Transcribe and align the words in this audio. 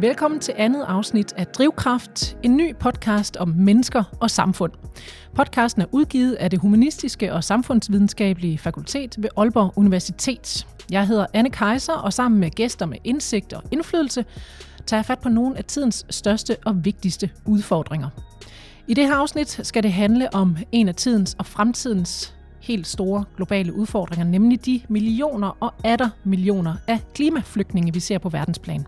Velkommen 0.00 0.40
til 0.40 0.54
andet 0.56 0.84
afsnit 0.88 1.32
af 1.36 1.46
Drivkraft, 1.46 2.36
en 2.42 2.56
ny 2.56 2.76
podcast 2.76 3.36
om 3.36 3.48
mennesker 3.48 4.04
og 4.20 4.30
samfund. 4.30 4.72
Podcasten 5.34 5.82
er 5.82 5.86
udgivet 5.92 6.34
af 6.34 6.50
det 6.50 6.58
Humanistiske 6.58 7.32
og 7.32 7.44
Samfundsvidenskabelige 7.44 8.58
Fakultet 8.58 9.14
ved 9.18 9.28
Aalborg 9.36 9.72
Universitet. 9.76 10.66
Jeg 10.90 11.06
hedder 11.06 11.26
Anne 11.32 11.50
Kaiser, 11.50 11.92
og 11.92 12.12
sammen 12.12 12.40
med 12.40 12.50
gæster 12.50 12.86
med 12.86 12.98
indsigt 13.04 13.52
og 13.52 13.62
indflydelse, 13.70 14.24
tager 14.86 14.98
jeg 14.98 15.06
fat 15.06 15.18
på 15.18 15.28
nogle 15.28 15.58
af 15.58 15.64
tidens 15.64 16.06
største 16.10 16.56
og 16.64 16.84
vigtigste 16.84 17.30
udfordringer. 17.46 18.08
I 18.86 18.94
det 18.94 19.06
her 19.06 19.14
afsnit 19.14 19.60
skal 19.62 19.82
det 19.82 19.92
handle 19.92 20.34
om 20.34 20.56
en 20.72 20.88
af 20.88 20.94
tidens 20.94 21.36
og 21.38 21.46
fremtidens 21.46 22.34
helt 22.60 22.86
store 22.86 23.24
globale 23.36 23.72
udfordringer, 23.72 24.26
nemlig 24.26 24.66
de 24.66 24.80
millioner 24.88 25.56
og 25.60 25.74
atter 25.84 26.08
millioner 26.24 26.74
af 26.88 27.00
klimaflygtninge, 27.14 27.92
vi 27.92 28.00
ser 28.00 28.18
på 28.18 28.28
verdensplan. 28.28 28.86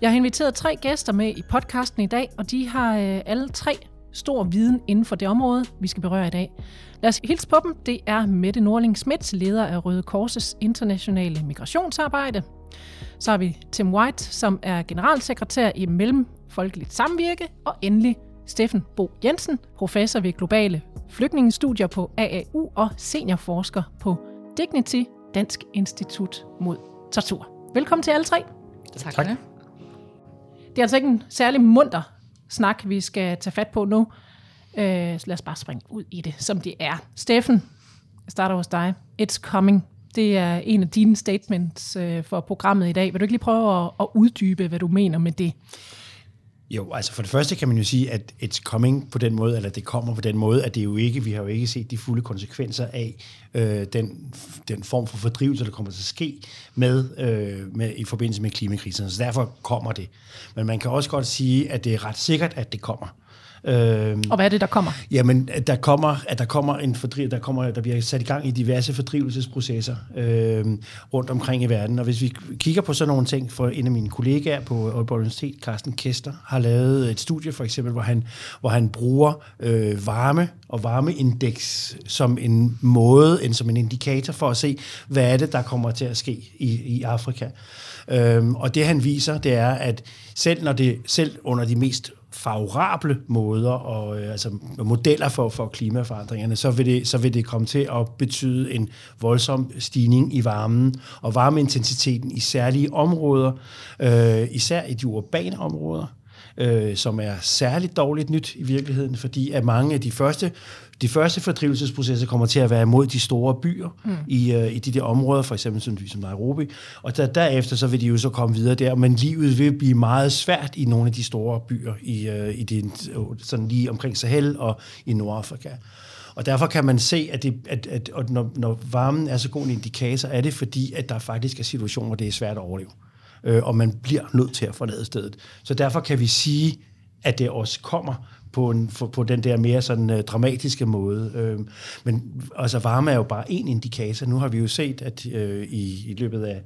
Jeg 0.00 0.10
har 0.10 0.16
inviteret 0.16 0.54
tre 0.54 0.76
gæster 0.76 1.12
med 1.12 1.28
i 1.36 1.42
podcasten 1.50 2.02
i 2.02 2.06
dag, 2.06 2.30
og 2.38 2.50
de 2.50 2.68
har 2.68 2.98
øh, 2.98 3.20
alle 3.26 3.48
tre 3.48 3.78
stor 4.12 4.44
viden 4.44 4.80
inden 4.86 5.04
for 5.04 5.16
det 5.16 5.28
område, 5.28 5.64
vi 5.80 5.88
skal 5.88 6.00
berøre 6.02 6.26
i 6.26 6.30
dag. 6.30 6.52
Lad 7.02 7.08
os 7.08 7.20
hilse 7.24 7.48
på 7.48 7.56
dem. 7.64 7.76
Det 7.86 8.00
er 8.06 8.26
Mette 8.26 8.60
Norling 8.60 8.98
Schmidt, 8.98 9.32
leder 9.32 9.66
af 9.66 9.84
Røde 9.84 10.02
Korses 10.02 10.56
internationale 10.60 11.42
migrationsarbejde. 11.46 12.42
Så 13.18 13.30
har 13.30 13.38
vi 13.38 13.58
Tim 13.72 13.94
White, 13.94 14.24
som 14.24 14.58
er 14.62 14.82
generalsekretær 14.82 15.70
i 15.74 15.86
Mellemfolkeligt 15.86 16.92
Samvirke. 16.92 17.48
Og 17.64 17.74
endelig 17.82 18.16
Steffen 18.46 18.84
Bo 18.96 19.10
Jensen, 19.24 19.58
professor 19.76 20.20
ved 20.20 20.32
globale 20.32 20.82
flygtningestudier 21.10 21.86
på 21.86 22.10
AAU 22.18 22.70
og 22.74 22.88
seniorforsker 22.96 23.82
på 24.00 24.16
Dignity, 24.56 25.02
Dansk 25.34 25.64
Institut 25.74 26.46
mod 26.60 26.76
Tortur. 27.12 27.48
Velkommen 27.74 28.02
til 28.02 28.10
alle 28.10 28.24
tre. 28.24 28.44
Tak. 28.96 29.14
tak. 29.14 29.53
Det 30.74 30.78
er 30.78 30.82
altså 30.84 30.96
ikke 30.96 31.08
en 31.08 31.22
særlig 31.28 31.60
munter 31.60 32.02
snak, 32.48 32.82
vi 32.86 33.00
skal 33.00 33.36
tage 33.36 33.52
fat 33.52 33.68
på 33.68 33.84
nu. 33.84 34.06
Øh, 34.78 35.20
så 35.20 35.24
lad 35.26 35.34
os 35.34 35.42
bare 35.42 35.56
springe 35.56 35.82
ud 35.88 36.04
i 36.10 36.20
det, 36.20 36.34
som 36.38 36.60
det 36.60 36.74
er. 36.80 36.96
Steffen, 37.16 37.54
jeg 38.26 38.30
starter 38.30 38.56
hos 38.56 38.66
dig. 38.66 38.94
It's 39.22 39.40
coming. 39.40 39.84
Det 40.14 40.38
er 40.38 40.56
en 40.56 40.82
af 40.82 40.88
dine 40.88 41.16
statements 41.16 41.96
øh, 41.96 42.24
for 42.24 42.40
programmet 42.40 42.88
i 42.88 42.92
dag. 42.92 43.12
Vil 43.12 43.20
du 43.20 43.24
ikke 43.24 43.32
lige 43.32 43.38
prøve 43.38 43.84
at, 43.84 43.90
at 44.00 44.06
uddybe, 44.14 44.68
hvad 44.68 44.78
du 44.78 44.88
mener 44.88 45.18
med 45.18 45.32
det? 45.32 45.52
Jo, 46.70 46.92
altså 46.92 47.12
for 47.12 47.22
det 47.22 47.30
første 47.30 47.56
kan 47.56 47.68
man 47.68 47.76
jo 47.76 47.84
sige, 47.84 48.10
at 48.10 48.34
it's 48.42 48.62
coming 48.62 49.10
på 49.10 49.18
den 49.18 49.34
måde, 49.34 49.56
eller 49.56 49.70
det 49.70 49.84
kommer 49.84 50.14
på 50.14 50.20
den 50.20 50.36
måde, 50.36 50.64
at 50.64 50.74
det 50.74 50.84
jo 50.84 50.96
ikke, 50.96 51.24
vi 51.24 51.32
har 51.32 51.42
jo 51.42 51.48
ikke 51.48 51.66
set 51.66 51.90
de 51.90 51.98
fulde 51.98 52.22
konsekvenser 52.22 52.86
af 52.92 53.16
øh, 53.54 53.86
den, 53.92 54.34
den 54.68 54.82
form 54.82 55.06
for 55.06 55.16
fordrivelse, 55.16 55.64
der 55.64 55.70
kommer 55.70 55.92
til 55.92 56.00
at 56.00 56.04
ske 56.04 56.40
med, 56.74 57.18
øh, 57.18 57.76
med, 57.76 57.92
i 57.96 58.04
forbindelse 58.04 58.42
med 58.42 58.50
klimakrisen. 58.50 59.10
Så 59.10 59.24
derfor 59.24 59.56
kommer 59.62 59.92
det. 59.92 60.08
Men 60.54 60.66
man 60.66 60.78
kan 60.78 60.90
også 60.90 61.10
godt 61.10 61.26
sige, 61.26 61.72
at 61.72 61.84
det 61.84 61.94
er 61.94 62.04
ret 62.04 62.18
sikkert, 62.18 62.52
at 62.56 62.72
det 62.72 62.80
kommer. 62.80 63.06
Øh, 63.66 64.16
og 64.30 64.36
hvad 64.36 64.44
er 64.44 64.48
det, 64.48 64.60
der 64.60 64.66
kommer? 64.66 64.90
Jamen, 65.10 65.48
der 65.66 65.76
kommer, 65.76 66.16
at 66.28 66.38
der 66.38 66.44
kommer 66.44 66.76
en 66.76 66.94
fordriv, 66.94 67.28
der 67.28 67.38
kommer, 67.38 67.70
der 67.70 67.80
bliver 67.80 68.00
sat 68.00 68.20
i 68.20 68.24
gang 68.24 68.46
i 68.46 68.50
diverse 68.50 68.94
fordrivelsesprocesser 68.94 69.96
øh, 70.16 70.64
rundt 71.14 71.30
omkring 71.30 71.62
i 71.62 71.66
verden. 71.66 71.98
Og 71.98 72.04
hvis 72.04 72.20
vi 72.20 72.32
kigger 72.58 72.82
på 72.82 72.92
sådan 72.92 73.08
nogle 73.08 73.26
ting, 73.26 73.52
for 73.52 73.68
en 73.68 73.86
af 73.86 73.92
mine 73.92 74.08
kollegaer 74.08 74.60
på 74.60 74.90
Aalborg 74.90 75.18
Universitet, 75.18 75.54
Carsten 75.62 75.92
Kester, 75.92 76.32
har 76.44 76.58
lavet 76.58 77.10
et 77.10 77.20
studie 77.20 77.52
for 77.52 77.64
eksempel, 77.64 77.92
hvor 77.92 78.02
han, 78.02 78.24
hvor 78.60 78.70
han 78.70 78.88
bruger 78.88 79.32
øh, 79.60 80.06
varme 80.06 80.48
og 80.68 80.82
varmeindeks 80.82 81.96
som 82.06 82.38
en 82.40 82.78
måde, 82.80 83.44
en, 83.44 83.54
som 83.54 83.70
en 83.70 83.76
indikator 83.76 84.32
for 84.32 84.50
at 84.50 84.56
se, 84.56 84.78
hvad 85.08 85.32
er 85.32 85.36
det, 85.36 85.52
der 85.52 85.62
kommer 85.62 85.90
til 85.90 86.04
at 86.04 86.16
ske 86.16 86.52
i, 86.58 86.82
i 86.82 87.02
Afrika. 87.02 87.48
Øhm, 88.08 88.54
og 88.54 88.74
det 88.74 88.86
han 88.86 89.04
viser, 89.04 89.38
det 89.38 89.54
er, 89.54 89.70
at 89.70 90.02
selv, 90.34 90.64
når 90.64 90.72
det, 90.72 90.98
selv 91.06 91.38
under 91.44 91.64
de 91.64 91.76
mest 91.76 92.12
favorable 92.34 93.16
måder 93.28 93.70
og 93.70 94.20
øh, 94.20 94.30
altså 94.30 94.50
modeller 94.78 95.28
for, 95.28 95.48
for 95.48 95.66
klimaforandringerne, 95.68 96.56
så 96.56 96.70
vil, 96.70 96.86
det, 96.86 97.08
så 97.08 97.18
vil 97.18 97.34
det 97.34 97.44
komme 97.44 97.66
til 97.66 97.88
at 97.92 98.08
betyde 98.18 98.74
en 98.74 98.88
voldsom 99.20 99.72
stigning 99.78 100.34
i 100.34 100.44
varmen 100.44 100.94
og 101.22 101.34
varmeintensiteten 101.34 102.30
i 102.30 102.40
særlige 102.40 102.92
områder, 102.92 103.52
øh, 104.00 104.48
især 104.50 104.82
i 104.82 104.94
de 104.94 105.06
urbane 105.06 105.58
områder, 105.58 106.06
øh, 106.56 106.96
som 106.96 107.20
er 107.20 107.34
særligt 107.40 107.96
dårligt 107.96 108.30
nyt 108.30 108.54
i 108.54 108.62
virkeligheden, 108.62 109.16
fordi 109.16 109.50
at 109.50 109.64
mange 109.64 109.94
af 109.94 110.00
de 110.00 110.10
første 110.10 110.52
de 111.02 111.08
første 111.08 111.40
fordrivelsesprocesser 111.40 112.26
kommer 112.26 112.46
til 112.46 112.60
at 112.60 112.70
være 112.70 112.82
imod 112.82 113.06
de 113.06 113.20
store 113.20 113.54
byer 113.54 113.88
mm. 114.04 114.16
i, 114.28 114.56
uh, 114.56 114.72
i 114.72 114.78
de 114.78 114.90
der 114.90 115.02
områder, 115.02 115.42
for 115.42 115.54
eksempel 115.54 115.82
som, 115.82 115.98
som 116.06 116.20
Nairobi, 116.20 116.70
og 117.02 117.16
der, 117.16 117.26
derefter 117.26 117.76
så 117.76 117.86
vil 117.86 118.00
de 118.00 118.06
jo 118.06 118.18
så 118.18 118.28
komme 118.28 118.56
videre 118.56 118.74
der, 118.74 118.94
men 118.94 119.14
livet 119.14 119.58
vil 119.58 119.78
blive 119.78 119.94
meget 119.94 120.32
svært 120.32 120.76
i 120.76 120.84
nogle 120.84 121.06
af 121.06 121.12
de 121.12 121.24
store 121.24 121.60
byer 121.60 121.94
i, 122.02 122.28
uh, 122.28 122.58
i 122.58 122.62
det, 122.62 123.10
sådan 123.38 123.68
lige 123.68 123.90
omkring 123.90 124.16
Sahel 124.16 124.58
og 124.58 124.80
i 125.06 125.12
Nordafrika. 125.14 125.68
Og 126.34 126.46
derfor 126.46 126.66
kan 126.66 126.84
man 126.84 126.98
se, 126.98 127.28
at, 127.32 127.42
det, 127.42 127.54
at, 127.68 127.86
at, 127.86 128.10
at 128.18 128.30
når, 128.30 128.50
når 128.56 128.80
varmen 128.90 129.28
er 129.28 129.36
så 129.36 129.48
god 129.48 129.64
en 129.64 129.70
indikator, 129.70 130.28
er 130.28 130.40
det 130.40 130.54
fordi, 130.54 130.92
at 130.92 131.08
der 131.08 131.18
faktisk 131.18 131.60
er 131.60 131.64
situationer, 131.64 132.06
hvor 132.06 132.16
det 132.16 132.28
er 132.28 132.32
svært 132.32 132.56
at 132.56 132.62
overleve. 132.62 132.90
Øh, 133.44 133.62
og 133.62 133.76
man 133.76 133.92
bliver 134.02 134.22
nødt 134.32 134.54
til 134.54 134.66
at 134.66 134.74
forlade 134.74 135.04
stedet. 135.04 135.36
Så 135.62 135.74
derfor 135.74 136.00
kan 136.00 136.20
vi 136.20 136.26
sige, 136.26 136.78
at 137.22 137.38
det 137.38 137.50
også 137.50 137.80
kommer 137.80 138.14
på, 138.52 138.70
en, 138.70 138.90
for, 138.90 139.06
på 139.06 139.22
den 139.22 139.42
der 139.42 139.56
mere 139.56 139.82
sådan 139.82 140.10
uh, 140.10 140.20
dramatiske 140.20 140.86
måde. 140.86 141.54
Uh, 141.58 141.66
men 142.04 142.42
altså 142.56 142.78
varme 142.78 143.10
er 143.10 143.16
jo 143.16 143.22
bare 143.22 143.52
en 143.52 143.68
indikator. 143.68 144.26
Nu 144.26 144.38
har 144.38 144.48
vi 144.48 144.58
jo 144.58 144.68
set, 144.68 145.02
at 145.02 145.26
uh, 145.26 145.62
i, 145.62 146.10
i 146.10 146.14
løbet 146.18 146.44
af 146.44 146.62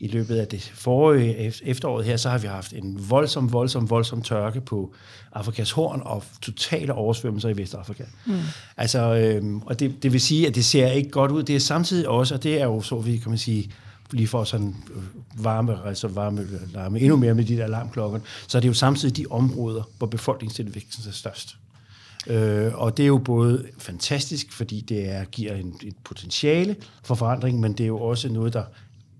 i 0.00 0.06
løbet 0.06 0.36
af 0.36 0.46
det 0.46 0.72
forrige 0.74 1.52
efteråret 1.62 2.04
her, 2.06 2.16
så 2.16 2.30
har 2.30 2.38
vi 2.38 2.46
haft 2.46 2.72
en 2.72 3.10
voldsom, 3.10 3.52
voldsom, 3.52 3.90
voldsom 3.90 4.22
tørke 4.22 4.60
på 4.60 4.94
Afrikas 5.32 5.70
horn 5.70 6.02
og 6.04 6.24
totale 6.42 6.94
oversvømmelser 6.94 7.48
i 7.48 7.56
Vestafrika. 7.56 8.04
Mm. 8.26 8.32
Altså, 8.76 9.14
øhm, 9.14 9.60
og 9.60 9.80
det, 9.80 10.02
det 10.02 10.12
vil 10.12 10.20
sige, 10.20 10.46
at 10.46 10.54
det 10.54 10.64
ser 10.64 10.90
ikke 10.90 11.10
godt 11.10 11.30
ud. 11.30 11.42
Det 11.42 11.56
er 11.56 11.60
samtidig 11.60 12.08
også, 12.08 12.34
og 12.34 12.42
det 12.42 12.60
er 12.60 12.64
jo 12.64 12.80
så, 12.80 12.96
vi 12.96 13.16
kan 13.16 13.30
man 13.30 13.38
sige, 13.38 13.70
lige 14.12 14.26
for 14.26 14.44
sådan 14.44 14.76
øh, 14.94 15.02
varme, 15.44 15.78
altså 15.86 16.08
varme, 16.08 16.40
øh, 16.40 16.74
larme 16.74 17.00
endnu 17.00 17.16
mere 17.16 17.34
med 17.34 17.44
de 17.44 17.56
der 17.56 17.64
alarmklokker, 17.64 18.20
så 18.48 18.58
er 18.58 18.60
det 18.60 18.68
jo 18.68 18.74
samtidig 18.74 19.16
de 19.16 19.26
områder, 19.30 19.82
hvor 19.98 20.06
befolkningstilvæksten 20.06 21.08
er 21.08 21.12
størst. 21.12 21.56
Øh, 22.26 22.74
og 22.74 22.96
det 22.96 23.02
er 23.02 23.06
jo 23.06 23.18
både 23.18 23.66
fantastisk, 23.78 24.52
fordi 24.52 24.80
det 24.80 25.10
er, 25.10 25.24
giver 25.24 25.54
en, 25.54 25.74
et 25.82 25.96
potentiale 26.04 26.76
for 27.02 27.14
forandring, 27.14 27.60
men 27.60 27.72
det 27.72 27.84
er 27.84 27.88
jo 27.88 28.00
også 28.00 28.28
noget, 28.28 28.52
der 28.52 28.64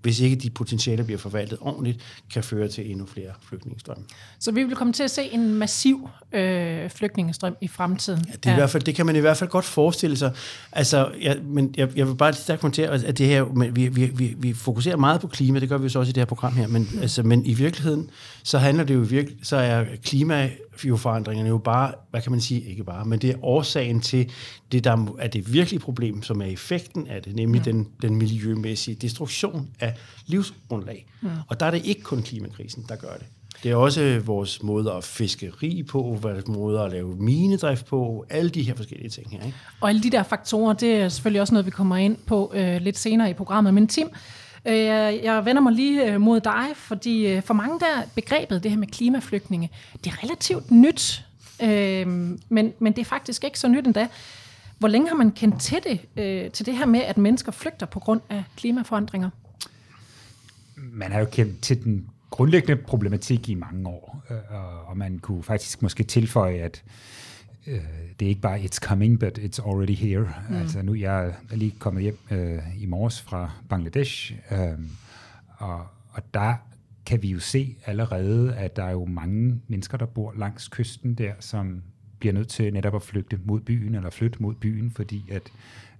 hvis 0.01 0.19
ikke 0.19 0.35
de 0.35 0.49
potentiale 0.49 1.03
bliver 1.03 1.17
forvaltet 1.19 1.57
ordentligt, 1.61 1.99
kan 2.33 2.43
føre 2.43 2.67
til 2.67 2.91
endnu 2.91 3.05
flere 3.05 3.31
flygtningestrømme. 3.49 4.03
Så 4.39 4.51
vi 4.51 4.63
vil 4.63 4.75
komme 4.75 4.93
til 4.93 5.03
at 5.03 5.11
se 5.11 5.23
en 5.23 5.53
massiv 5.53 6.09
øh, 6.31 6.89
flygtningestrøm 6.89 7.55
i 7.61 7.67
fremtiden? 7.67 8.25
Ja, 8.27 8.33
det, 8.33 8.45
er 8.45 8.49
ja. 8.49 8.55
i 8.55 8.59
hvert 8.59 8.69
fald, 8.69 8.83
det 8.83 8.95
kan 8.95 9.05
man 9.05 9.15
i 9.15 9.19
hvert 9.19 9.37
fald 9.37 9.49
godt 9.49 9.65
forestille 9.65 10.17
sig. 10.17 10.31
Altså, 10.71 11.11
ja, 11.21 11.33
men 11.43 11.73
jeg, 11.77 11.97
jeg 11.97 12.07
vil 12.07 12.15
bare 12.15 12.33
stærkt 12.33 12.61
kommentere, 12.61 12.93
at 12.93 13.17
det 13.17 13.27
her, 13.27 13.45
men 13.45 13.75
vi, 13.75 13.87
vi, 13.87 14.05
vi, 14.05 14.35
vi 14.37 14.53
fokuserer 14.53 14.97
meget 14.97 15.21
på 15.21 15.27
klima, 15.27 15.59
det 15.59 15.69
gør 15.69 15.77
vi 15.77 15.89
så 15.89 15.99
også 15.99 16.09
i 16.09 16.13
det 16.13 16.21
her 16.21 16.25
program 16.25 16.55
her, 16.55 16.67
men, 16.67 16.89
mm. 16.93 17.01
altså, 17.01 17.23
men 17.23 17.45
i 17.45 17.53
virkeligheden, 17.53 18.09
så 18.43 18.57
handler 18.57 18.83
det 18.83 18.93
jo 18.93 18.99
virkelig, 18.99 19.37
så 19.43 19.55
er 19.55 19.85
klimaforandringerne 20.03 21.49
jo 21.49 21.57
bare, 21.57 21.93
hvad 22.11 22.21
kan 22.21 22.31
man 22.31 22.41
sige, 22.41 22.61
ikke 22.69 22.83
bare, 22.83 23.05
men 23.05 23.19
det 23.19 23.29
er 23.29 23.45
årsagen 23.45 24.01
til 24.01 24.31
det, 24.71 24.83
der 24.83 25.15
er 25.19 25.27
det 25.27 25.53
virkelige 25.53 25.79
problem, 25.79 26.23
som 26.23 26.41
er 26.41 26.45
effekten 26.45 27.07
af 27.07 27.21
det, 27.21 27.35
nemlig 27.35 27.59
mm. 27.59 27.63
den, 27.63 27.87
den 28.01 28.15
miljømæssige 28.15 28.95
destruktion 28.95 29.69
af 29.79 29.90
livsgrundlag. 30.25 31.05
Mm. 31.21 31.29
Og 31.47 31.59
der 31.59 31.65
er 31.65 31.71
det 31.71 31.85
ikke 31.85 32.01
kun 32.01 32.23
klimakrisen, 32.23 32.85
der 32.89 32.95
gør 32.95 33.13
det. 33.13 33.25
Det 33.63 33.71
er 33.71 33.75
også 33.75 34.21
vores 34.25 34.63
måde 34.63 34.91
at 34.91 35.03
fiskeri 35.03 35.83
på, 35.83 36.17
vores 36.21 36.47
måde 36.47 36.81
at 36.81 36.91
lave 36.91 37.15
minedrift 37.15 37.85
på, 37.85 38.25
alle 38.29 38.49
de 38.49 38.63
her 38.63 38.75
forskellige 38.75 39.09
ting 39.09 39.31
her. 39.31 39.45
Ikke? 39.45 39.57
Og 39.81 39.89
alle 39.89 40.03
de 40.03 40.09
der 40.09 40.23
faktorer, 40.23 40.73
det 40.73 40.93
er 40.93 41.09
selvfølgelig 41.09 41.41
også 41.41 41.53
noget, 41.53 41.65
vi 41.65 41.71
kommer 41.71 41.97
ind 41.97 42.17
på 42.25 42.51
øh, 42.55 42.81
lidt 42.81 42.97
senere 42.97 43.29
i 43.29 43.33
programmet. 43.33 43.73
Men 43.73 43.87
Tim, 43.87 44.09
øh, 44.65 44.73
jeg 45.23 45.45
vender 45.45 45.61
mig 45.61 45.73
lige 45.73 46.13
øh, 46.13 46.21
mod 46.21 46.39
dig, 46.39 46.65
fordi 46.75 47.27
øh, 47.27 47.43
for 47.43 47.53
mange 47.53 47.79
der 47.79 48.01
begrebet, 48.15 48.63
det 48.63 48.71
her 48.71 48.77
med 48.77 48.87
klimaflygtninge, 48.87 49.69
det 50.03 50.11
er 50.11 50.23
relativt 50.23 50.71
nyt, 50.71 51.25
øh, 51.63 52.07
men, 52.49 52.73
men 52.79 52.93
det 52.93 53.01
er 53.01 53.05
faktisk 53.05 53.43
ikke 53.43 53.59
så 53.59 53.67
nyt 53.67 53.85
endda. 53.85 54.07
Hvor 54.79 54.87
længe 54.87 55.09
har 55.09 55.15
man 55.15 55.31
kendt 55.31 55.61
til 55.61 55.77
det, 55.83 55.99
øh, 56.23 56.51
til 56.51 56.65
det 56.65 56.77
her 56.77 56.85
med, 56.85 57.01
at 57.01 57.17
mennesker 57.17 57.51
flygter 57.51 57.85
på 57.85 57.99
grund 57.99 58.21
af 58.29 58.43
klimaforandringer? 58.57 59.29
Man 60.93 61.11
har 61.11 61.19
jo 61.19 61.25
kendt 61.31 61.61
til 61.61 61.83
den 61.83 62.09
grundlæggende 62.29 62.83
problematik 62.83 63.49
i 63.49 63.55
mange 63.55 63.89
år, 63.89 64.23
øh, 64.29 64.89
og 64.89 64.97
man 64.97 65.19
kunne 65.19 65.43
faktisk 65.43 65.81
måske 65.81 66.03
tilføje, 66.03 66.57
at 66.57 66.83
øh, 67.67 67.79
det 68.19 68.25
er 68.25 68.29
ikke 68.29 68.41
bare 68.41 68.59
it's 68.59 68.79
coming, 68.79 69.19
but 69.19 69.39
it's 69.39 69.67
already 69.67 69.95
here. 69.95 70.33
Mm. 70.49 70.55
Altså 70.55 70.81
nu 70.81 70.95
jeg 70.95 71.35
er 71.51 71.55
lige 71.55 71.75
kommet 71.79 72.03
hjem 72.03 72.17
øh, 72.31 72.83
i 72.83 72.85
morges 72.85 73.21
fra 73.21 73.51
Bangladesh, 73.69 74.33
øh, 74.51 74.79
og, 75.57 75.79
og 76.09 76.33
der 76.33 76.53
kan 77.05 77.21
vi 77.21 77.29
jo 77.29 77.39
se 77.39 77.75
allerede, 77.85 78.55
at 78.55 78.75
der 78.75 78.83
er 78.83 78.91
jo 78.91 79.05
mange 79.05 79.61
mennesker, 79.67 79.97
der 79.97 80.05
bor 80.05 80.33
langs 80.37 80.67
kysten 80.67 81.13
der, 81.13 81.33
som 81.39 81.81
bliver 82.19 82.33
nødt 82.33 82.47
til 82.47 82.73
netop 82.73 82.95
at 82.95 83.03
flygte 83.03 83.39
mod 83.45 83.59
byen, 83.59 83.95
eller 83.95 84.09
flytte 84.09 84.41
mod 84.41 84.55
byen, 84.55 84.91
fordi 84.91 85.25
at 85.31 85.51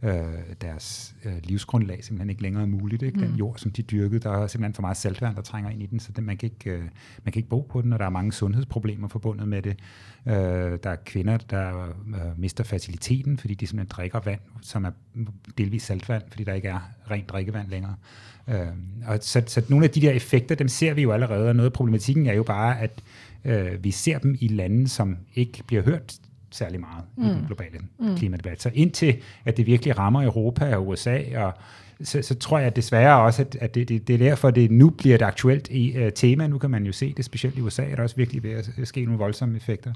øh, 0.04 0.24
deres 0.62 1.16
øh, 1.26 1.34
livsgrundlag 1.44 2.04
simpelthen 2.04 2.30
ikke 2.30 2.42
længere 2.42 2.64
er 2.64 2.68
muligt. 2.68 3.04
Ikke? 3.04 3.20
Den 3.20 3.30
mm. 3.32 3.36
jord, 3.36 3.58
som 3.58 3.72
de 3.72 3.82
dyrkede, 3.82 4.20
der 4.20 4.32
er 4.32 4.48
simpelthen 4.48 4.74
for 4.74 4.82
meget 4.82 4.98
saltvand, 4.98 5.36
der 5.36 5.42
trænger 5.42 5.70
ind 5.70 5.84
i 5.84 5.86
den, 5.86 6.00
så 6.00 6.12
det, 6.12 6.24
man, 6.24 6.38
kan 6.38 6.50
ikke, 6.50 6.72
øh, 6.72 6.84
man 7.24 7.34
kan 7.34 7.36
ikke 7.36 7.50
bo 7.50 7.62
på 7.62 7.82
den, 7.82 7.94
og 7.94 8.00
der 8.00 8.06
er 8.06 8.10
mange 8.10 8.32
sundhedsproblemer 8.32 9.08
forbundet 9.08 9.48
med 9.48 9.62
det. 9.62 9.80
Øh, 10.28 10.34
der 10.84 10.90
er 10.90 10.96
kvinder, 11.06 11.38
der 11.38 11.86
øh, 11.88 12.40
mister 12.40 12.64
faciliteten, 12.64 13.38
fordi 13.38 13.54
de 13.54 13.68
simpelthen 13.68 13.96
drikker 13.96 14.20
vand, 14.26 14.40
som 14.62 14.86
er 14.86 14.92
delvis 15.58 15.84
saltvand, 15.84 16.24
fordi 16.30 16.44
der 16.44 16.54
ikke 16.54 16.68
er 16.68 16.92
rent 17.12 17.30
drikkevand 17.30 17.70
længere. 17.70 17.96
Øh, 18.48 18.68
og 19.08 19.18
så, 19.22 19.44
så 19.48 19.64
nogle 19.70 19.86
af 19.86 19.92
de 19.92 20.02
der 20.02 20.12
effekter, 20.12 20.56
dem 20.56 20.68
ser 20.68 20.94
vi 20.94 21.02
jo 21.02 21.12
allerede, 21.12 21.50
og 21.50 21.56
noget 21.56 21.70
af 21.70 21.74
problematikken 21.74 22.26
er 22.26 22.34
jo 22.34 22.44
bare, 22.44 22.80
at 22.80 23.04
øh, 23.46 23.84
vi 23.84 23.92
ser 23.92 24.20
dem 24.20 24.36
i 24.40 24.48
lande, 24.48 24.88
som 24.88 25.18
ikke 25.36 25.64
bliver 25.68 25.84
hørt 25.84 26.20
særlig 26.52 26.80
meget 26.80 27.04
mm. 27.18 27.24
i 27.24 27.30
den 27.30 27.44
globale 27.48 27.80
mm. 28.00 28.16
klimadebat. 28.16 28.62
Så 28.62 28.72
indtil 28.74 29.18
at 29.46 29.58
det 29.58 29.66
virkelig 29.66 29.98
rammer 29.98 30.24
Europa 30.24 30.76
og 30.76 30.88
USA, 30.88 31.20
og 31.36 31.54
så, 32.04 32.22
så 32.22 32.36
tror 32.36 32.60
jeg 32.60 32.76
desværre 32.76 33.22
også, 33.22 33.42
at, 33.42 33.56
at 33.56 33.76
det, 33.76 33.90
det, 33.90 34.08
det 34.08 34.14
er 34.14 34.18
derfor, 34.18 34.52
det 34.52 34.72
nu 34.72 34.90
bliver 34.90 35.16
et 35.16 35.22
aktuelt 35.22 35.70
uh, 35.72 36.10
tema. 36.16 36.48
Nu 36.48 36.58
kan 36.58 36.70
man 36.70 36.86
jo 36.86 36.92
se 36.92 37.14
det, 37.18 37.26
specielt 37.26 37.58
i 37.58 37.62
USA, 37.62 37.84
er 37.84 37.96
der 37.96 38.04
også 38.04 38.16
virkelig 38.16 38.44
ved 38.44 38.52
at 38.52 38.88
ske 38.88 39.06
nogle 39.06 39.20
voldsomme 39.20 39.58
effekter. 39.58 39.94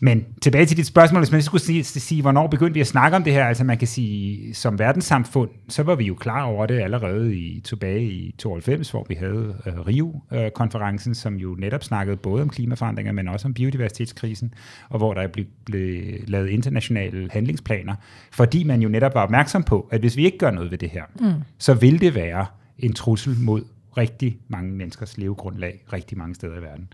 Men 0.00 0.26
tilbage 0.42 0.66
til 0.66 0.76
dit 0.76 0.86
spørgsmål, 0.86 1.20
hvis 1.20 1.32
man 1.32 1.42
skulle 1.42 1.62
sige, 1.62 1.84
sige, 1.84 2.22
hvornår 2.22 2.46
begyndte 2.46 2.74
vi 2.74 2.80
at 2.80 2.86
snakke 2.86 3.16
om 3.16 3.24
det 3.24 3.32
her, 3.32 3.44
altså 3.44 3.64
man 3.64 3.78
kan 3.78 3.88
sige, 3.88 4.54
som 4.54 4.78
verdenssamfund, 4.78 5.50
så 5.68 5.82
var 5.82 5.94
vi 5.94 6.04
jo 6.04 6.14
klar 6.14 6.42
over 6.42 6.66
det 6.66 6.80
allerede 6.80 7.36
i, 7.36 7.60
tilbage 7.60 8.02
i 8.02 8.34
92, 8.38 8.90
hvor 8.90 9.06
vi 9.08 9.14
havde 9.14 9.54
uh, 9.66 9.86
Rio-konferencen, 9.86 11.14
som 11.14 11.34
jo 11.34 11.56
netop 11.58 11.84
snakkede 11.84 12.16
både 12.16 12.42
om 12.42 12.48
klimaforandringer, 12.48 13.12
men 13.12 13.28
også 13.28 13.48
om 13.48 13.54
biodiversitetskrisen, 13.54 14.54
og 14.88 14.98
hvor 14.98 15.14
der 15.14 15.26
blev, 15.26 15.44
blev 15.64 16.02
lavet 16.26 16.48
internationale 16.48 17.28
handlingsplaner, 17.32 17.94
fordi 18.32 18.64
man 18.64 18.82
jo 18.82 18.88
netop 18.88 19.14
var 19.14 19.22
opmærksom 19.22 19.62
på, 19.62 19.88
at 19.92 20.00
hvis 20.00 20.16
vi 20.16 20.24
ikke 20.24 20.38
gør 20.38 20.50
noget 20.50 20.70
ved 20.70 20.78
det 20.78 20.90
her, 20.90 21.02
mm. 21.20 21.32
så 21.58 21.74
vil 21.74 22.00
det 22.00 22.14
være 22.14 22.46
en 22.78 22.92
trussel 22.92 23.36
mod 23.40 23.62
rigtig 23.96 24.38
mange 24.48 24.72
menneskers 24.72 25.18
levegrundlag 25.18 25.84
rigtig 25.92 26.18
mange 26.18 26.34
steder 26.34 26.58
i 26.58 26.62
verden. 26.62 26.92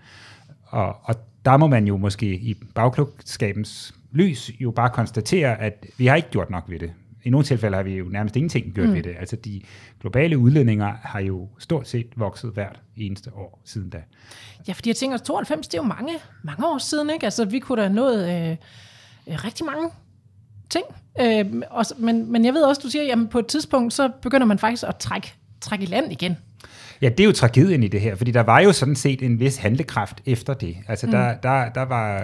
Og, 0.65 0.97
og 1.03 1.15
der 1.45 1.57
må 1.57 1.67
man 1.67 1.87
jo 1.87 1.97
måske 1.97 2.27
i 2.27 2.55
bagklogskabens 2.75 3.95
lys 4.13 4.51
jo 4.61 4.71
bare 4.71 4.91
konstatere, 4.91 5.61
at 5.61 5.87
vi 5.99 6.07
har 6.07 6.17
ikke 6.17 6.31
gjort 6.31 6.51
nok 6.51 6.65
ved 6.69 6.79
det. 6.79 6.93
I 7.25 7.31
nogle 7.31 7.47
tilfælde 7.47 7.77
har 7.77 7.83
vi 7.83 7.97
jo 7.97 8.05
nærmest 8.05 8.37
ingenting 8.37 8.75
gjort 8.75 8.89
mm. 8.89 8.95
ved 8.95 9.03
det. 9.03 9.17
Altså 9.21 9.37
de 9.37 9.63
globale 10.01 10.39
udledninger 10.39 10.93
har 11.03 11.21
jo 11.21 11.49
stort 11.59 11.89
set 11.89 12.07
vokset 12.17 12.51
hvert 12.51 12.81
eneste 12.97 13.31
år 13.35 13.61
siden 13.65 13.91
da. 13.91 14.03
Ja, 14.69 14.73
fordi 14.73 14.91
jeg 14.91 14.97
tænker, 14.97 15.17
92, 15.17 15.69
det 15.69 15.79
er 15.79 15.83
jo 15.83 15.89
mange, 15.89 16.13
mange 16.43 16.67
år 16.67 16.79
siden, 16.79 17.11
ikke? 17.11 17.25
Altså 17.25 17.45
vi 17.45 17.59
kunne 17.59 17.83
da 17.83 17.87
have 17.87 17.95
nået 17.95 18.29
øh, 18.29 18.51
øh, 19.27 19.45
rigtig 19.45 19.67
mange 19.67 19.91
ting. 20.71 20.85
Øh, 21.21 21.63
også, 21.71 21.95
men, 21.99 22.33
men 22.33 22.45
jeg 22.45 22.55
ved 22.55 22.63
også, 22.63 22.81
du 22.85 22.91
siger, 22.91 23.13
at 23.13 23.31
på 23.31 23.39
et 23.39 23.47
tidspunkt, 23.47 23.93
så 23.93 24.11
begynder 24.23 24.47
man 24.47 24.59
faktisk 24.59 24.85
at 24.89 24.97
trække, 24.97 25.35
trække 25.61 25.83
i 25.83 25.87
land 25.87 26.13
igen. 26.13 26.37
Ja, 27.05 27.09
det 27.09 27.21
er 27.21 27.25
jo 27.25 27.33
tragedien 27.33 27.83
i 27.83 27.89
det 27.89 28.01
her, 28.01 28.15
fordi 28.15 28.31
der 28.31 28.41
var 28.41 28.61
jo 28.61 28.73
sådan 28.73 28.97
set 28.97 29.23
en 29.23 29.41
vis 29.41 29.57
handlekraft 29.57 30.23
efter 30.27 30.55
det. 30.55 30.77
Altså, 30.89 31.07
mm. 31.07 31.13
der, 31.13 31.37
der, 31.37 31.69
der, 31.69 31.83
var, 31.83 32.19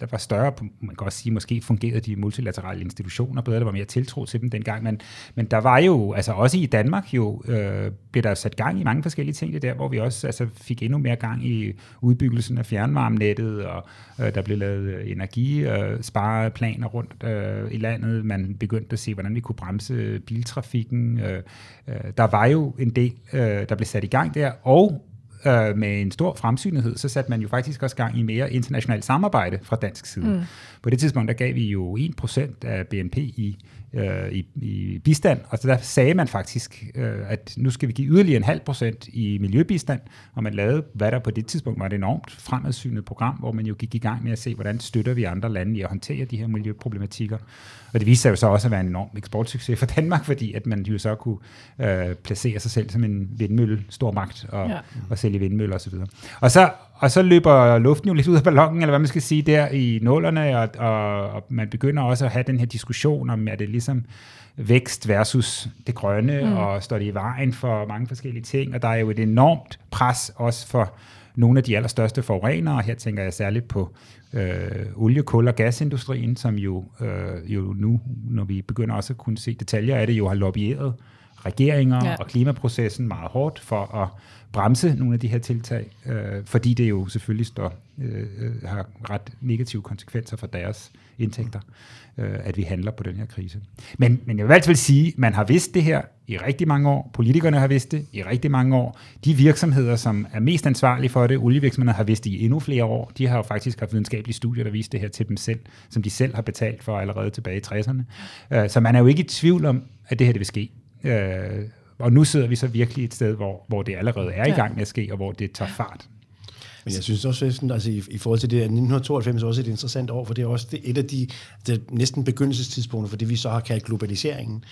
der 0.00 0.06
var 0.10 0.18
større, 0.18 0.52
man 0.80 0.96
kan 0.96 1.04
også 1.04 1.18
sige, 1.18 1.32
måske 1.32 1.60
fungerede 1.62 2.00
de 2.00 2.16
multilaterale 2.16 2.80
institutioner 2.80 3.42
bedre, 3.42 3.58
der 3.58 3.64
var 3.64 3.72
mere 3.72 3.84
tiltro 3.84 4.24
til 4.24 4.40
dem 4.40 4.50
dengang, 4.50 4.82
men, 4.82 5.00
men 5.34 5.46
der 5.46 5.58
var 5.58 5.78
jo, 5.78 6.12
altså 6.12 6.32
også 6.32 6.58
i 6.58 6.66
Danmark 6.66 7.14
jo, 7.14 7.42
øh, 7.48 7.90
blev 8.12 8.22
der 8.22 8.34
sat 8.34 8.56
gang 8.56 8.80
i 8.80 8.84
mange 8.84 9.02
forskellige 9.02 9.34
ting, 9.34 9.62
der, 9.62 9.74
hvor 9.74 9.88
vi 9.88 9.98
også 9.98 10.26
altså, 10.26 10.46
fik 10.56 10.82
endnu 10.82 10.98
mere 10.98 11.16
gang 11.16 11.46
i 11.46 11.72
udbyggelsen 12.00 12.58
af 12.58 12.66
fjernvarmenettet, 12.66 13.64
og 13.64 13.86
øh, 14.20 14.34
der 14.34 14.42
blev 14.42 14.58
lavet 14.58 15.10
energispareplaner 15.10 16.88
øh, 16.88 16.94
rundt 16.94 17.24
øh, 17.24 17.74
i 17.74 17.78
landet. 17.78 18.24
Man 18.24 18.56
begyndte 18.60 18.92
at 18.92 18.98
se, 18.98 19.14
hvordan 19.14 19.34
vi 19.34 19.40
kunne 19.40 19.56
bremse 19.56 20.20
biltrafikken. 20.26 21.20
Øh, 21.20 21.42
øh, 21.88 21.94
der 22.16 22.24
var 22.24 22.46
jo 22.46 22.74
en 22.78 22.90
del, 22.90 23.12
øh, 23.32 23.40
der 23.68 23.74
blev 23.74 23.86
sat 23.86 24.04
i 24.04 24.06
gang 24.06 24.21
der, 24.30 24.52
og 24.62 25.06
øh, 25.46 25.76
med 25.76 26.00
en 26.00 26.10
stor 26.10 26.34
fremsynighed, 26.34 26.96
så 26.96 27.08
satte 27.08 27.30
man 27.30 27.40
jo 27.40 27.48
faktisk 27.48 27.82
også 27.82 27.96
gang 27.96 28.18
i 28.18 28.22
mere 28.22 28.52
internationalt 28.52 29.04
samarbejde 29.04 29.58
fra 29.62 29.76
dansk 29.76 30.06
side. 30.06 30.26
Mm. 30.26 30.40
På 30.82 30.90
det 30.90 30.98
tidspunkt, 30.98 31.28
der 31.28 31.34
gav 31.34 31.54
vi 31.54 31.66
jo 31.66 31.96
1% 31.96 32.40
af 32.66 32.86
BNP 32.86 33.16
i, 33.16 33.58
øh, 33.94 34.32
i, 34.32 34.46
i 34.54 34.98
bistand, 34.98 35.40
og 35.48 35.58
så 35.58 35.68
der 35.68 35.76
sagde 35.76 36.14
man 36.14 36.28
faktisk, 36.28 36.84
øh, 36.94 37.18
at 37.26 37.54
nu 37.56 37.70
skal 37.70 37.88
vi 37.88 37.92
give 37.92 38.08
yderligere 38.08 38.36
en 38.36 38.44
halv 38.44 38.60
procent 38.60 39.08
i 39.08 39.38
miljøbistand, 39.40 40.00
og 40.34 40.42
man 40.42 40.54
lavede, 40.54 40.84
hvad 40.94 41.12
der 41.12 41.18
på 41.18 41.30
det 41.30 41.46
tidspunkt 41.46 41.80
var 41.80 41.86
et 41.86 41.92
enormt 41.92 42.30
fremadsynet 42.30 43.04
program, 43.04 43.34
hvor 43.34 43.52
man 43.52 43.66
jo 43.66 43.74
gik 43.74 43.94
i 43.94 43.98
gang 43.98 44.24
med 44.24 44.32
at 44.32 44.38
se, 44.38 44.54
hvordan 44.54 44.80
støtter 44.80 45.14
vi 45.14 45.24
andre 45.24 45.52
lande 45.52 45.78
i 45.78 45.82
at 45.82 45.88
håndtere 45.88 46.24
de 46.24 46.36
her 46.36 46.46
miljøproblematikker. 46.46 47.38
Og 47.92 48.00
det 48.00 48.06
viste 48.06 48.22
sig 48.22 48.30
jo 48.30 48.36
så 48.36 48.46
også 48.46 48.66
at 48.66 48.70
være 48.70 48.80
en 48.80 48.86
enorm 48.86 49.08
eksportsucces 49.16 49.78
for 49.78 49.86
Danmark, 49.96 50.24
fordi 50.24 50.52
at 50.52 50.66
man 50.66 50.82
jo 50.82 50.98
så 50.98 51.14
kunne 51.14 51.38
øh, 51.78 52.14
placere 52.14 52.60
sig 52.60 52.70
selv 52.70 52.90
som 52.90 53.04
en 53.04 53.28
vindmølle, 53.36 53.84
stor 53.88 54.12
magt, 54.12 54.46
og, 54.48 54.68
ja. 54.68 54.78
og 55.10 55.18
sælge 55.18 55.38
vindmøller 55.38 55.76
osv. 55.76 55.94
Og, 55.94 56.08
og 56.40 56.50
så 56.50 56.70
og 57.02 57.10
så 57.10 57.22
løber 57.22 57.78
luften 57.78 58.08
jo 58.08 58.14
lidt 58.14 58.28
ud 58.28 58.36
af 58.36 58.42
ballonen, 58.42 58.76
eller 58.76 58.90
hvad 58.90 58.98
man 58.98 59.08
skal 59.08 59.22
sige, 59.22 59.42
der 59.42 59.68
i 59.68 59.98
nålerne, 60.02 60.58
og, 60.58 60.68
og, 60.78 61.30
og 61.30 61.44
man 61.48 61.68
begynder 61.68 62.02
også 62.02 62.24
at 62.24 62.30
have 62.30 62.44
den 62.46 62.58
her 62.58 62.66
diskussion 62.66 63.30
om, 63.30 63.48
er 63.48 63.54
det 63.56 63.68
ligesom 63.68 64.04
vækst 64.56 65.08
versus 65.08 65.68
det 65.86 65.94
grønne, 65.94 66.40
mm. 66.44 66.52
og 66.52 66.82
står 66.82 66.98
det 66.98 67.04
i 67.04 67.14
vejen 67.14 67.52
for 67.52 67.86
mange 67.86 68.06
forskellige 68.06 68.42
ting, 68.42 68.74
og 68.74 68.82
der 68.82 68.88
er 68.88 68.96
jo 68.96 69.10
et 69.10 69.18
enormt 69.18 69.78
pres 69.90 70.32
også 70.36 70.68
for 70.68 70.94
nogle 71.34 71.58
af 71.58 71.64
de 71.64 71.76
allerstørste 71.76 72.22
forurenere, 72.22 72.82
her 72.82 72.94
tænker 72.94 73.22
jeg 73.22 73.32
særligt 73.32 73.68
på 73.68 73.94
øh, 74.32 74.86
olie, 74.96 75.22
kul 75.22 75.48
og 75.48 75.54
gasindustrien, 75.54 76.36
som 76.36 76.54
jo, 76.54 76.84
øh, 77.00 77.54
jo 77.54 77.60
nu, 77.60 78.00
når 78.30 78.44
vi 78.44 78.62
begynder 78.62 78.94
også 78.94 79.12
at 79.12 79.18
kunne 79.18 79.38
se 79.38 79.54
detaljer 79.54 79.96
af 79.96 80.06
det, 80.06 80.14
jo 80.14 80.28
har 80.28 80.34
lobbyeret 80.34 80.94
regeringer 81.46 82.04
ja. 82.04 82.16
og 82.18 82.26
klimaprocessen 82.26 83.08
meget 83.08 83.30
hårdt 83.30 83.58
for 83.58 83.94
at 83.94 84.08
bremse 84.52 84.94
nogle 84.94 85.14
af 85.14 85.20
de 85.20 85.28
her 85.28 85.38
tiltag, 85.38 85.90
øh, 86.06 86.44
fordi 86.44 86.74
det 86.74 86.88
jo 86.88 87.08
selvfølgelig 87.08 87.46
står, 87.46 87.74
øh, 87.98 88.26
har 88.64 88.86
ret 89.10 89.32
negative 89.40 89.82
konsekvenser 89.82 90.36
for 90.36 90.46
deres 90.46 90.92
indtægter, 91.18 91.60
øh, 92.18 92.38
at 92.44 92.56
vi 92.56 92.62
handler 92.62 92.90
på 92.90 93.02
den 93.02 93.16
her 93.16 93.26
krise. 93.26 93.60
Men, 93.98 94.20
men 94.24 94.38
jeg 94.38 94.48
vil 94.48 94.54
altid 94.54 94.74
sige, 94.74 95.08
at 95.08 95.18
man 95.18 95.34
har 95.34 95.44
vidst 95.44 95.74
det 95.74 95.82
her 95.82 96.02
i 96.26 96.38
rigtig 96.38 96.68
mange 96.68 96.90
år. 96.90 97.10
Politikerne 97.14 97.58
har 97.58 97.66
vidst 97.66 97.92
det 97.92 98.06
i 98.12 98.22
rigtig 98.22 98.50
mange 98.50 98.76
år. 98.76 98.98
De 99.24 99.34
virksomheder, 99.34 99.96
som 99.96 100.26
er 100.32 100.40
mest 100.40 100.66
ansvarlige 100.66 101.10
for 101.10 101.26
det, 101.26 101.38
olievirksomheder, 101.38 101.96
har 101.96 102.04
vidst 102.04 102.24
det 102.24 102.30
i 102.30 102.44
endnu 102.44 102.60
flere 102.60 102.84
år. 102.84 103.12
De 103.18 103.26
har 103.26 103.36
jo 103.36 103.42
faktisk 103.42 103.80
haft 103.80 103.92
videnskabelige 103.92 104.34
studier, 104.34 104.64
der 104.64 104.70
viste 104.70 104.92
det 104.92 105.00
her 105.00 105.08
til 105.08 105.28
dem 105.28 105.36
selv, 105.36 105.60
som 105.90 106.02
de 106.02 106.10
selv 106.10 106.34
har 106.34 106.42
betalt 106.42 106.82
for 106.82 106.98
allerede 106.98 107.30
tilbage 107.30 107.56
i 107.56 107.62
60'erne. 107.66 108.02
Øh, 108.56 108.70
så 108.70 108.80
man 108.80 108.94
er 108.94 109.00
jo 109.00 109.06
ikke 109.06 109.22
i 109.22 109.26
tvivl 109.26 109.64
om, 109.64 109.82
at 110.08 110.18
det 110.18 110.26
her 110.26 110.32
det 110.32 110.40
vil 110.40 110.46
ske. 110.46 110.70
Øh, 111.04 111.68
og 111.98 112.12
nu 112.12 112.24
sidder 112.24 112.46
vi 112.46 112.56
så 112.56 112.66
virkelig 112.66 113.04
et 113.04 113.14
sted, 113.14 113.34
hvor, 113.36 113.64
hvor 113.68 113.82
det 113.82 113.96
allerede 113.96 114.32
er 114.32 114.46
i 114.46 114.50
gang 114.50 114.74
med 114.74 114.82
at 114.82 114.88
ske, 114.88 115.08
og 115.10 115.16
hvor 115.16 115.32
det 115.32 115.52
tager 115.52 115.70
fart. 115.70 116.08
Men 116.84 116.94
jeg 116.94 117.02
synes 117.02 117.24
også, 117.24 117.44
at 117.44 117.70
altså, 117.72 117.90
i, 117.90 118.02
i 118.10 118.18
forhold 118.18 118.40
til 118.40 118.50
det, 118.50 118.56
at 118.56 118.62
1992 118.62 119.42
er 119.42 119.46
også 119.46 119.60
et 119.60 119.66
interessant 119.66 120.10
år, 120.10 120.24
for 120.24 120.34
det 120.34 120.42
er 120.42 120.46
også 120.46 120.66
det, 120.70 120.80
et 120.84 120.98
af 120.98 121.04
de 121.04 121.26
det 121.66 121.82
næsten 121.90 122.24
begyndelsestidspunkter 122.24 123.08
for 123.08 123.16
det, 123.16 123.28
vi 123.28 123.36
så 123.36 123.50
har 123.50 123.60
kaldt 123.60 123.84
globaliseringen, 123.84 124.64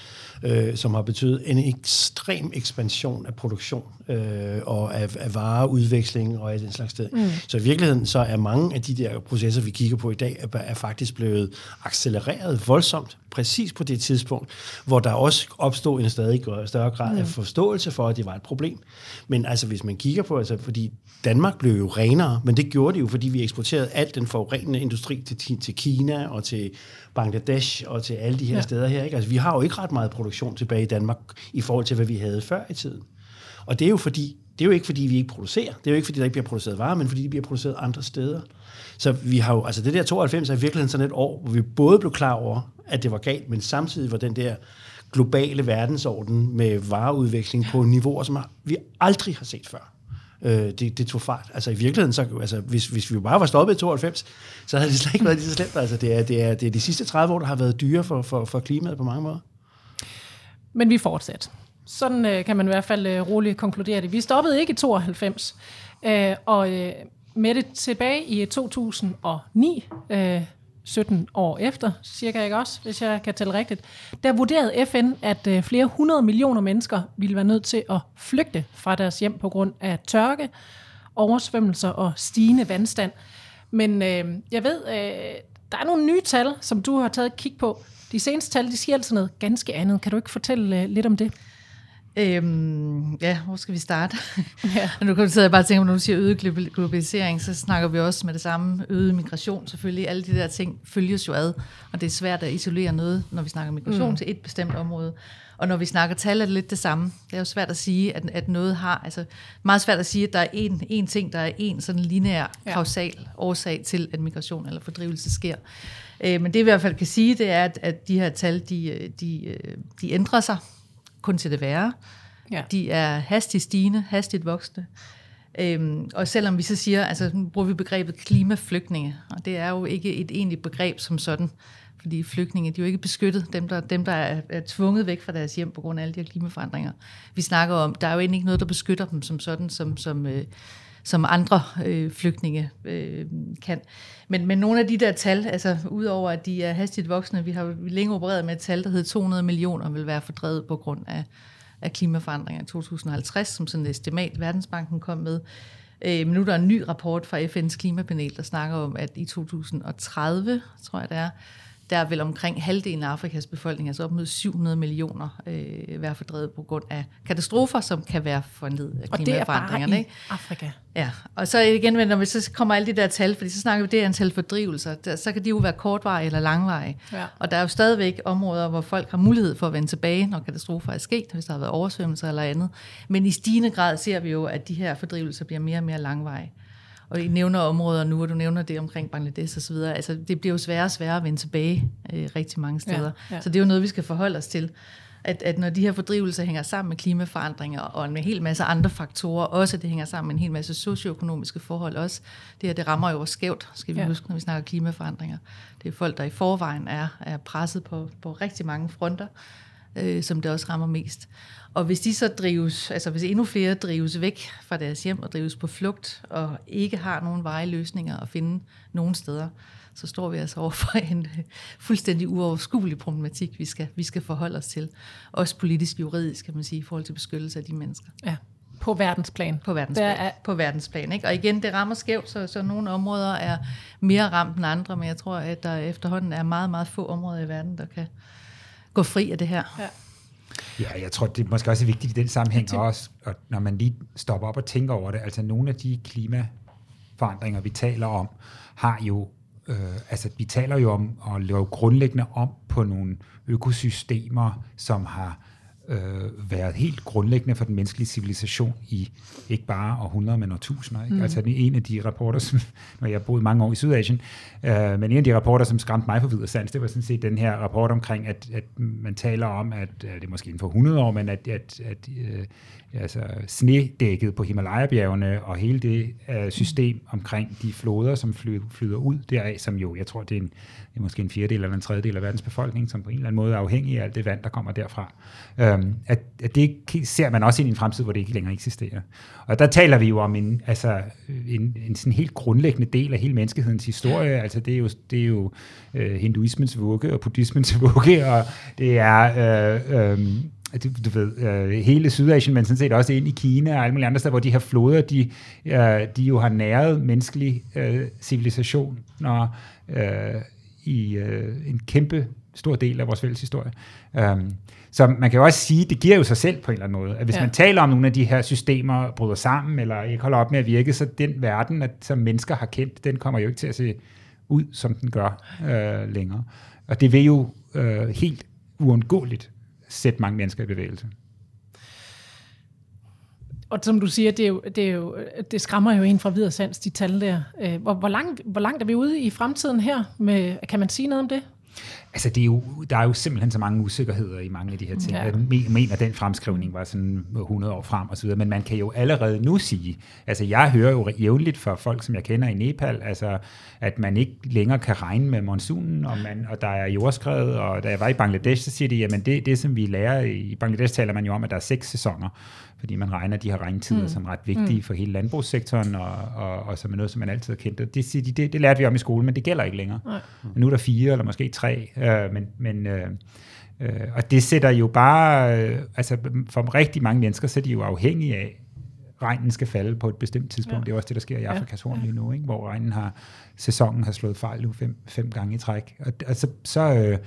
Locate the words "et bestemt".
104.30-104.74, 380.08-380.50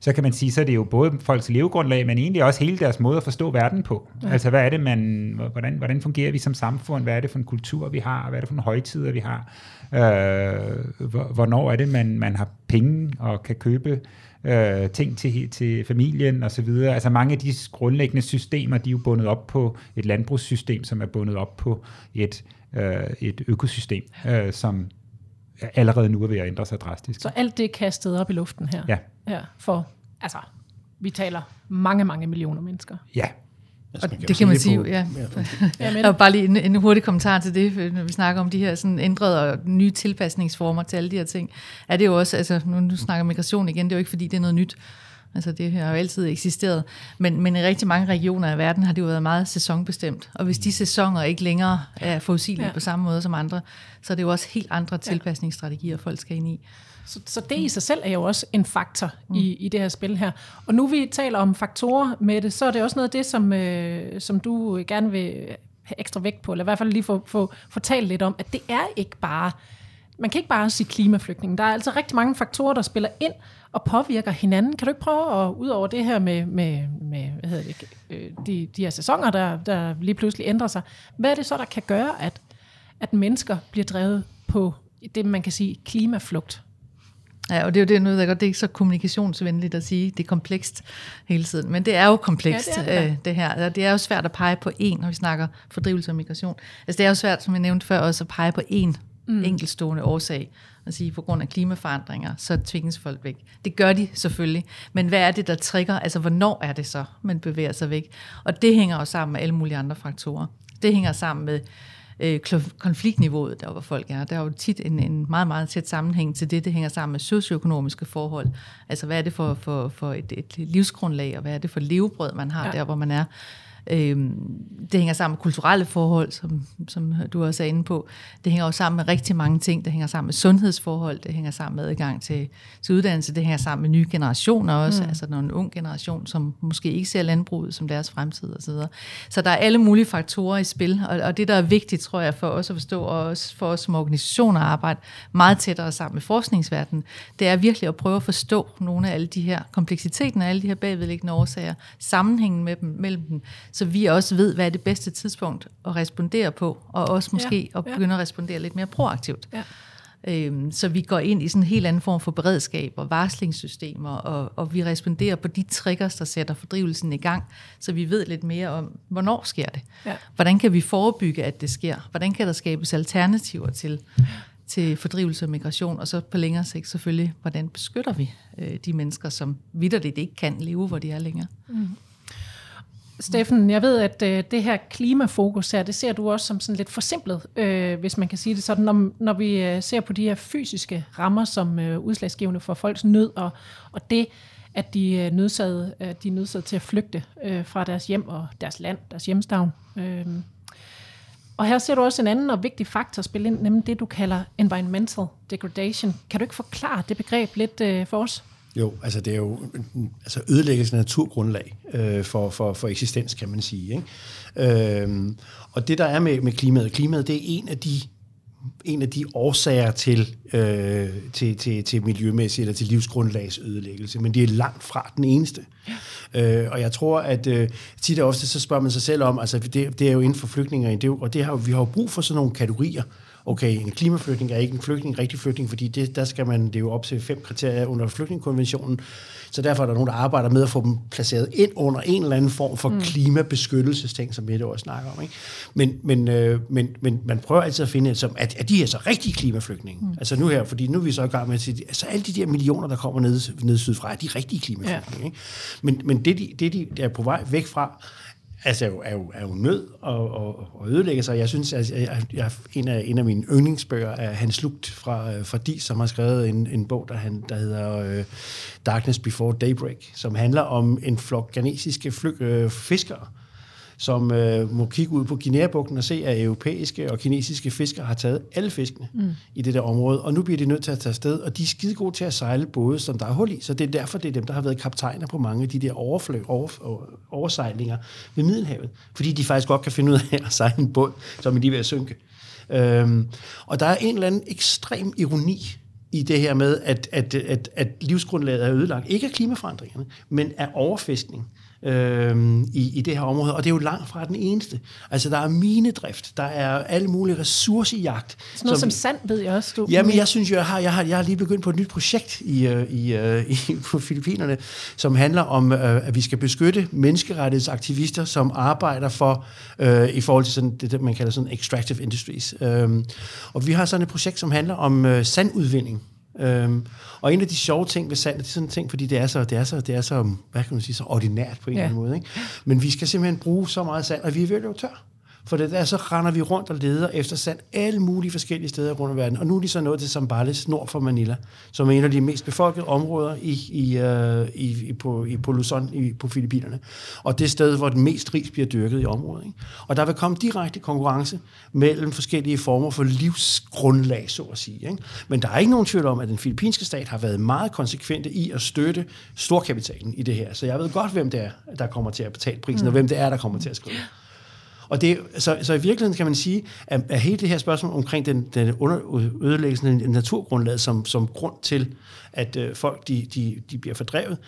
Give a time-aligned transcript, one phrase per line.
[0.00, 2.78] så kan man sige, så er det jo både folks levegrundlag, men egentlig også hele
[2.78, 4.08] deres måde at forstå verden på.
[4.22, 4.28] Ja.
[4.28, 7.02] Altså, hvad er det, man, hvordan, hvordan fungerer vi som samfund?
[7.02, 8.28] Hvad er det for en kultur, vi har?
[8.28, 9.52] Hvad er det for en højtider, vi har?
[9.94, 14.00] Øh, hvornår er det, man, man har penge og kan købe
[14.44, 16.68] øh, ting til, til familien osv.
[16.68, 21.02] Altså mange af de grundlæggende systemer, de er jo bundet op på et landbrugssystem, som
[21.02, 21.84] er bundet op på
[22.14, 24.90] et, øh, et økosystem, øh, som
[25.74, 27.20] allerede nu er ved at ændre sig drastisk.
[27.20, 28.82] Så alt det er kastet op i luften her?
[28.88, 28.98] Ja.
[29.28, 29.88] ja for,
[30.20, 30.38] altså,
[31.00, 32.96] vi taler mange, mange millioner mennesker.
[33.16, 33.28] Ja,
[33.94, 35.06] Altså, og det kan man sige, ja.
[36.02, 38.58] ja og bare lige en, en hurtig kommentar til det, når vi snakker om de
[38.58, 41.50] her sådan ændrede og nye tilpasningsformer til alle de her ting,
[41.88, 44.26] er det jo også, altså nu, nu snakker migration igen, det er jo ikke fordi,
[44.26, 44.76] det er noget nyt.
[45.34, 46.84] Altså det har jo altid eksisteret.
[47.18, 50.30] Men, men i rigtig mange regioner af verden har det jo været meget sæsonbestemt.
[50.34, 52.72] Og hvis de sæsoner ikke længere er forudsigelige ja.
[52.72, 53.60] på samme måde som andre,
[54.02, 56.60] så er det jo også helt andre tilpasningsstrategier, folk skal ind i.
[57.06, 59.34] Så, så det i sig selv er jo også en faktor mm.
[59.34, 60.30] i, i det her spil her.
[60.66, 63.26] Og nu vi taler om faktorer med det, så er det også noget af det,
[63.26, 67.02] som, øh, som du gerne vil have ekstra vægt på, eller i hvert fald lige
[67.02, 69.50] få, få, få talt lidt om, at det er ikke bare,
[70.18, 71.58] man kan ikke bare sige klimaflygtning.
[71.58, 73.32] Der er altså rigtig mange faktorer, der spiller ind
[73.72, 74.76] og påvirker hinanden.
[74.76, 77.88] Kan du ikke prøve at, ud over det her med, med, med hvad hedder det,
[78.10, 80.82] øh, de, de her sæsoner, der, der lige pludselig ændrer sig,
[81.16, 82.40] hvad er det så, der kan gøre, at,
[83.00, 84.74] at mennesker bliver drevet på
[85.14, 86.62] det, man kan sige klimaflugt?
[87.52, 89.84] Ja, og det er jo det, noget, der godt, det er ikke så kommunikationsvenligt at
[89.84, 90.82] sige, det er komplekst
[91.26, 93.10] hele tiden, men det er jo komplekst, ja, det, er det.
[93.10, 93.68] Øh, det her.
[93.68, 96.54] Det er jo svært at pege på én, når vi snakker fordrivelse og migration.
[96.86, 98.92] Altså det er jo svært, som jeg nævnte før, også at pege på én
[99.26, 99.44] mm.
[99.44, 100.50] enkeltstående årsag
[100.86, 103.36] at sige, på grund af klimaforandringer, så tvinges folk væk.
[103.64, 105.98] Det gør de selvfølgelig, men hvad er det, der trigger?
[105.98, 108.10] Altså, hvornår er det så, man bevæger sig væk?
[108.44, 110.46] Og det hænger jo sammen med alle mulige andre faktorer.
[110.82, 111.60] Det hænger sammen med
[112.22, 112.40] øh,
[112.78, 114.24] konfliktniveauet, der hvor folk er.
[114.24, 116.64] Der er jo tit en, en meget, meget tæt sammenhæng til det.
[116.64, 118.46] Det hænger sammen med socioøkonomiske forhold.
[118.88, 121.80] Altså, hvad er det for, for, for et, et livsgrundlag, og hvad er det for
[121.80, 122.72] levebrød, man har ja.
[122.72, 123.24] der, hvor man er.
[123.90, 124.34] Øhm,
[124.92, 128.08] det hænger sammen med kulturelle forhold, som, som du også er inde på.
[128.44, 129.84] Det hænger også sammen med rigtig mange ting.
[129.84, 132.48] Det hænger sammen med sundhedsforhold, det hænger sammen med adgang til,
[132.82, 135.08] til uddannelse, det hænger sammen med nye generationer også, mm.
[135.08, 138.60] altså når en ung generation, som måske ikke ser landbruget som deres fremtid osv.
[138.60, 138.86] Så,
[139.28, 142.20] så der er alle mulige faktorer i spil, og, og det der er vigtigt, tror
[142.20, 145.00] jeg, for os at forstå, og også for os som organisationer at arbejde
[145.32, 147.04] meget tættere sammen med forskningsverdenen,
[147.38, 150.62] det er virkelig at prøve at forstå nogle af alle de her kompleksiteten af alle
[150.62, 154.70] de her bagvedliggende årsager, sammenhængen med dem, mellem dem, så vi også ved, hvad er
[154.70, 158.14] det bedste tidspunkt at respondere på, og også måske ja, at begynde ja.
[158.14, 159.48] at respondere lidt mere proaktivt.
[159.52, 159.62] Ja.
[160.28, 164.10] Øhm, så vi går ind i sådan en helt anden form for beredskab og varslingssystemer,
[164.10, 167.42] og, og vi responderer på de triggers, der sætter fordrivelsen i gang,
[167.80, 169.82] så vi ved lidt mere om, hvornår sker det.
[170.06, 170.16] Ja.
[170.34, 172.08] Hvordan kan vi forebygge, at det sker?
[172.10, 174.00] Hvordan kan der skabes alternativer til,
[174.66, 176.00] til fordrivelse og migration?
[176.00, 180.34] Og så på længere sigt selvfølgelig, hvordan beskytter vi øh, de mennesker, som vidderligt ikke
[180.34, 181.46] kan leve, hvor de er længere?
[181.68, 181.88] Mm.
[183.22, 186.76] Steffen, jeg ved, at øh, det her klimafokus her, det ser du også som sådan
[186.76, 190.12] lidt forsimplet, øh, hvis man kan sige det sådan, når, når vi øh, ser på
[190.12, 193.50] de her fysiske rammer som øh, udslagsgivende for folks nød, og,
[193.92, 194.26] og det,
[194.74, 198.28] at de er nødsaget, øh, de er nødsaget til at flygte øh, fra deres hjem
[198.28, 199.72] og deres land, deres hjemstavn.
[199.96, 200.26] Øh.
[201.56, 204.06] Og her ser du også en anden og vigtig faktor spille ind, nemlig det, du
[204.06, 206.14] kalder environmental degradation.
[206.30, 208.44] Kan du ikke forklare det begreb lidt øh, for os?
[208.76, 209.58] Jo, altså det er jo
[210.22, 214.02] altså ødelæggelse af naturgrundlag øh, for, for, for eksistens, kan man sige.
[214.56, 215.02] Ikke?
[215.02, 215.34] Øh,
[215.72, 218.00] og det der er med, med klimaet, klimaet det er en af de
[218.84, 224.34] en af de årsager til, øh, til, til, til miljømæssig eller til livsgrundlags ødelæggelse, men
[224.34, 225.64] det er langt fra den eneste.
[226.34, 226.62] Ja.
[226.64, 227.68] Øh, og jeg tror, at øh,
[228.00, 230.38] tit og ofte så spørger man sig selv om, altså det, det er jo inden
[230.38, 233.02] for flygtninge, det og det har, vi har jo brug for sådan nogle kategorier,
[233.46, 236.70] okay, en klimaflygtning er ikke en flygtning, en rigtig flygtning, fordi det, der skal man
[236.70, 239.00] leve op til fem kriterier under flygtningekonventionen.
[239.50, 242.22] Så derfor er der nogen, der arbejder med at få dem placeret ind under en
[242.22, 243.00] eller anden form for mm.
[243.00, 245.22] klimabeskyttelsesting, som Mette også snakker om.
[245.22, 245.34] Ikke?
[245.74, 248.86] Men, men, øh, men, men man prøver altid at finde, som, at, at de er
[248.86, 250.06] så rigtige klimaflygtninge.
[250.06, 250.12] Mm.
[250.18, 252.22] Altså nu her, fordi nu er vi så i gang med at sige, altså alle
[252.22, 255.20] de der millioner, der kommer ned, ned sydfra, er de rigtige klimaflygtninge.
[255.20, 255.24] Ja.
[255.24, 255.36] Ikke?
[255.82, 258.04] Men, men det, de, det, de er på vej væk fra,
[258.64, 261.38] altså, er, jo, er, jo, er jo nød og, og, og ødelægge sig.
[261.38, 265.32] Jeg synes, at jeg, jeg, en, af, en af mine yndlingsbøger er Hans Lugt fra,
[265.34, 268.24] øh, fra Di, som har skrevet en, en bog, der, han, der hedder øh,
[268.86, 273.26] Darkness Before Daybreak, som handler om en flok ghanesiske fly, øh, fiskere,
[274.02, 278.14] som øh, må kigge ud på Guinea-bugten og se, at europæiske og kinesiske fiskere har
[278.14, 279.30] taget alle fiskene mm.
[279.54, 281.62] i det der område, og nu bliver de nødt til at tage afsted, og de
[281.62, 283.90] er skide gode til at sejle både, som der er hul i, så det er
[283.90, 286.68] derfor, det er dem, der har været kaptajner på mange af de der overflø, over,
[287.30, 287.96] oversejlinger
[288.34, 291.56] ved Middelhavet, fordi de faktisk godt kan finde ud af at sejle en båd, som
[291.56, 292.14] er lige ved at synke.
[292.70, 293.28] Øhm,
[293.66, 295.76] og der er en eller anden ekstrem ironi
[296.12, 299.08] i det her med, at, at, at, at livsgrundlaget er ødelagt.
[299.08, 301.46] Ikke af klimaforandringerne, men af overfiskning
[301.82, 304.80] øh, i, i det her område, og det er jo langt fra den eneste.
[305.10, 308.36] Altså, der er minedrift, der er alle mulige ressourcejagt.
[308.54, 309.72] Sådan noget som, som sand, ved jeg også.
[309.76, 311.88] Du jamen, jeg synes, jeg har, jeg, har, jeg har lige begyndt på et nyt
[311.88, 314.56] projekt i, øh, i, øh, i, på Filippinerne,
[314.96, 319.44] som handler om, øh, at vi skal beskytte menneskerettighedsaktivister, som arbejder for,
[319.78, 322.54] øh, i forhold til sådan, det, man kalder sådan extractive industries.
[322.60, 322.88] Øh,
[323.52, 326.02] og vi har sådan et projekt, som handler om øh, sandudvinding.
[326.38, 326.86] Øhm,
[327.20, 329.18] og en af de sjove ting ved sand, det er sådan en ting, fordi det
[329.18, 331.70] er så, det er så, det er så, hvad kan man sige, så ordinært på
[331.70, 331.82] en ja.
[331.82, 332.14] eller anden måde.
[332.14, 332.26] Ikke?
[332.64, 335.04] Men vi skal simpelthen bruge så meget sand, og vi er ved at løbe tør.
[335.44, 338.92] For det der, så render vi rundt og leder efter sand alle mulige forskellige steder
[338.92, 339.38] rundt i verden.
[339.38, 341.36] Og nu er de så nået til Zambales nord for Manila,
[341.72, 345.36] som er en af de mest befolkede områder i, i, uh, i, i, på, i,
[345.36, 346.78] på Luzon i, på Filippinerne.
[347.22, 349.44] Og det sted, hvor den mest ris bliver dyrket i området.
[349.46, 349.58] Ikke?
[349.88, 351.40] Og der vil komme direkte konkurrence
[351.72, 354.78] mellem forskellige former for livsgrundlag, så at sige.
[354.90, 355.02] Ikke?
[355.28, 358.30] Men der er ikke nogen tvivl om, at den filippinske stat har været meget konsekvente
[358.30, 360.54] i at støtte storkapitalen i det her.
[360.54, 362.86] Så jeg ved godt, hvem det er, der kommer til at betale prisen, mm.
[362.86, 363.96] og hvem det er, der kommer til at skrive.
[364.92, 367.92] Og det, så, så i virkeligheden kan man sige, at, at hele det her spørgsmål
[367.92, 368.98] omkring den, den under,
[369.42, 371.94] ødelæggelsen af naturgrundlaget som, som grund til,
[372.32, 374.38] at øh, folk de, de, de bliver fordrevet,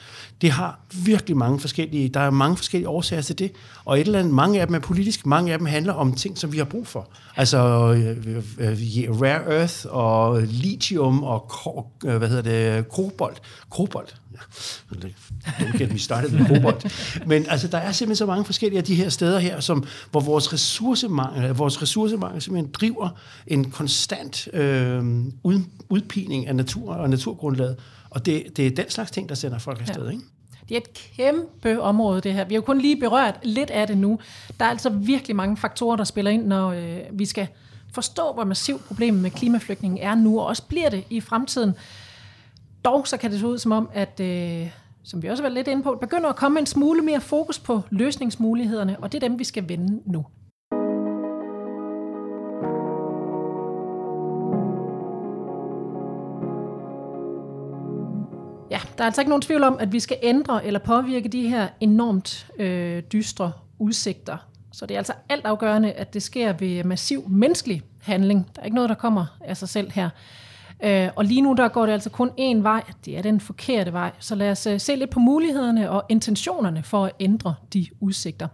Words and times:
det 0.43 0.51
har 0.51 0.81
virkelig 1.05 1.37
mange 1.37 1.61
forskellige, 1.61 2.09
der 2.09 2.21
er 2.21 2.31
mange 2.31 2.57
forskellige 2.57 2.89
årsager 2.89 3.23
til 3.23 3.39
det, 3.39 3.53
og 3.85 4.01
et 4.01 4.07
eller 4.07 4.19
andet, 4.19 4.35
mange 4.35 4.61
af 4.61 4.67
dem 4.67 4.75
er 4.75 4.79
politiske, 4.79 5.29
mange 5.29 5.53
af 5.53 5.59
dem 5.59 5.67
handler 5.67 5.93
om 5.93 6.15
ting, 6.15 6.39
som 6.39 6.53
vi 6.53 6.59
har 6.59 6.65
brug 6.65 6.87
for. 6.87 7.09
Altså 7.37 7.59
øh, 7.93 8.37
øh, 8.59 8.71
øh 8.99 9.21
rare 9.21 9.59
earth 9.59 9.87
og 9.89 10.43
lithium 10.43 11.23
og 11.23 11.51
øh, 12.05 12.17
hvad 12.17 12.29
hedder 12.29 12.43
det, 12.77 12.89
kobolt, 12.89 13.43
kobolt, 13.71 14.17
Don't 15.61 15.79
get 15.79 15.93
me 15.93 15.99
started 15.99 16.31
med 16.31 16.47
kobolt. 16.47 16.87
Men 17.27 17.47
altså, 17.49 17.69
der 17.69 17.79
er 17.79 17.93
simpelthen 17.93 18.17
så 18.17 18.27
mange 18.27 18.45
forskellige 18.45 18.79
af 18.79 18.85
de 18.85 18.95
her 18.95 19.09
steder 19.09 19.39
her, 19.39 19.61
som, 19.61 19.85
hvor 20.11 20.21
vores 20.21 20.53
ressourcemangel, 20.53 21.51
vores 21.51 21.83
ressourcemangel 21.83 22.43
simpelthen 22.43 22.73
driver 22.73 23.09
en 23.47 23.71
konstant 23.71 24.49
øh, 24.53 25.05
ud, 25.43 25.61
udpining 25.89 26.47
af 26.47 26.57
natur 26.57 26.95
og 26.95 27.11
naturgrundlaget. 27.11 27.77
Og 28.11 28.27
det, 28.27 28.57
det 28.57 28.67
er 28.67 28.71
den 28.71 28.91
slags 28.91 29.11
ting, 29.11 29.29
der 29.29 29.35
sender 29.35 29.59
folk 29.59 29.81
afsted, 29.81 30.05
ja. 30.05 30.11
ikke? 30.11 30.25
Det 30.69 30.75
er 30.75 30.81
et 30.81 30.95
kæmpe 31.17 31.83
område, 31.83 32.21
det 32.21 32.35
her. 32.35 32.45
Vi 32.45 32.55
har 32.55 32.61
jo 32.61 32.65
kun 32.65 32.81
lige 32.81 33.01
berørt 33.01 33.39
lidt 33.43 33.71
af 33.71 33.87
det 33.87 33.99
nu. 33.99 34.19
Der 34.59 34.65
er 34.65 34.71
altså 34.71 34.91
virkelig 34.91 35.37
mange 35.37 35.57
faktorer, 35.57 35.97
der 35.97 36.05
spiller 36.05 36.31
ind, 36.31 36.47
når 36.47 36.71
øh, 36.71 36.99
vi 37.13 37.27
skal 37.27 37.47
forstå, 37.95 38.33
hvor 38.35 38.45
massivt 38.45 38.85
problemet 38.85 39.23
med 39.23 39.31
klimaflygtningen 39.31 39.99
er 39.99 40.15
nu, 40.15 40.41
og 40.41 40.47
også 40.47 40.63
bliver 40.63 40.91
det 40.91 41.05
i 41.11 41.21
fremtiden. 41.21 41.75
Dog 42.85 43.07
så 43.09 43.17
kan 43.17 43.31
det 43.31 43.41
se 43.41 43.47
ud 43.47 43.59
som 43.59 43.73
om, 43.73 43.91
at 43.93 44.21
øh, 44.21 44.71
som 45.05 45.23
vi 45.23 45.29
også 45.29 45.43
har 45.43 45.49
været 45.49 45.55
lidt 45.55 45.69
inde 45.69 45.83
på, 45.83 45.99
begynder 46.01 46.29
at 46.29 46.37
komme 46.37 46.61
en 46.61 46.67
smule 46.67 47.03
mere 47.03 47.21
fokus 47.21 47.59
på 47.59 47.81
løsningsmulighederne, 47.91 48.97
og 49.01 49.13
det 49.13 49.23
er 49.23 49.29
dem, 49.29 49.39
vi 49.39 49.45
skal 49.45 49.69
vende 49.69 50.03
nu. 50.07 50.27
Ja, 58.71 58.81
der 58.99 59.05
er 59.05 59.07
altså 59.07 59.21
ikke 59.21 59.29
nogen 59.29 59.43
tvivl 59.43 59.63
om, 59.63 59.77
at 59.81 59.93
vi 59.93 60.01
skal 60.01 60.17
ændre 60.23 60.67
eller 60.67 60.81
påvirke 60.81 61.29
de 61.29 61.49
her 61.49 61.69
enormt 61.81 62.47
øh, 62.59 63.03
dystre 63.13 63.53
udsigter. 63.79 64.37
Så 64.73 64.87
det 64.87 64.95
er 64.95 64.99
altså 64.99 65.13
alt 65.29 65.47
afgørende, 65.47 65.93
at 65.93 66.15
det 66.15 66.23
sker 66.23 66.53
ved 66.53 66.85
massiv 66.85 67.29
menneskelig 67.29 67.83
handling. 68.03 68.51
Der 68.55 68.61
er 68.61 68.65
ikke 68.65 68.75
noget, 68.75 68.89
der 68.89 68.95
kommer 68.95 69.27
af 69.41 69.57
sig 69.57 69.69
selv 69.69 69.91
her. 69.91 70.11
Øh, 70.85 71.09
og 71.17 71.25
lige 71.25 71.41
nu 71.41 71.53
der 71.53 71.69
går 71.69 71.87
det 71.87 71.93
altså 71.93 72.11
kun 72.11 72.31
én 72.41 72.63
vej. 72.63 72.83
Det 73.05 73.19
er 73.19 73.23
den 73.23 73.41
forkerte 73.41 73.93
vej. 73.93 74.13
Så 74.19 74.35
lad 74.35 74.51
os 74.51 74.67
øh, 74.67 74.81
se 74.81 74.97
lidt 74.97 75.11
på 75.11 75.21
mulighederne 75.21 75.91
og 75.91 76.05
intentionerne 76.09 76.83
for 76.83 77.05
at 77.05 77.13
ændre 77.21 77.55
de 77.73 77.87
udsigter. 78.01 78.49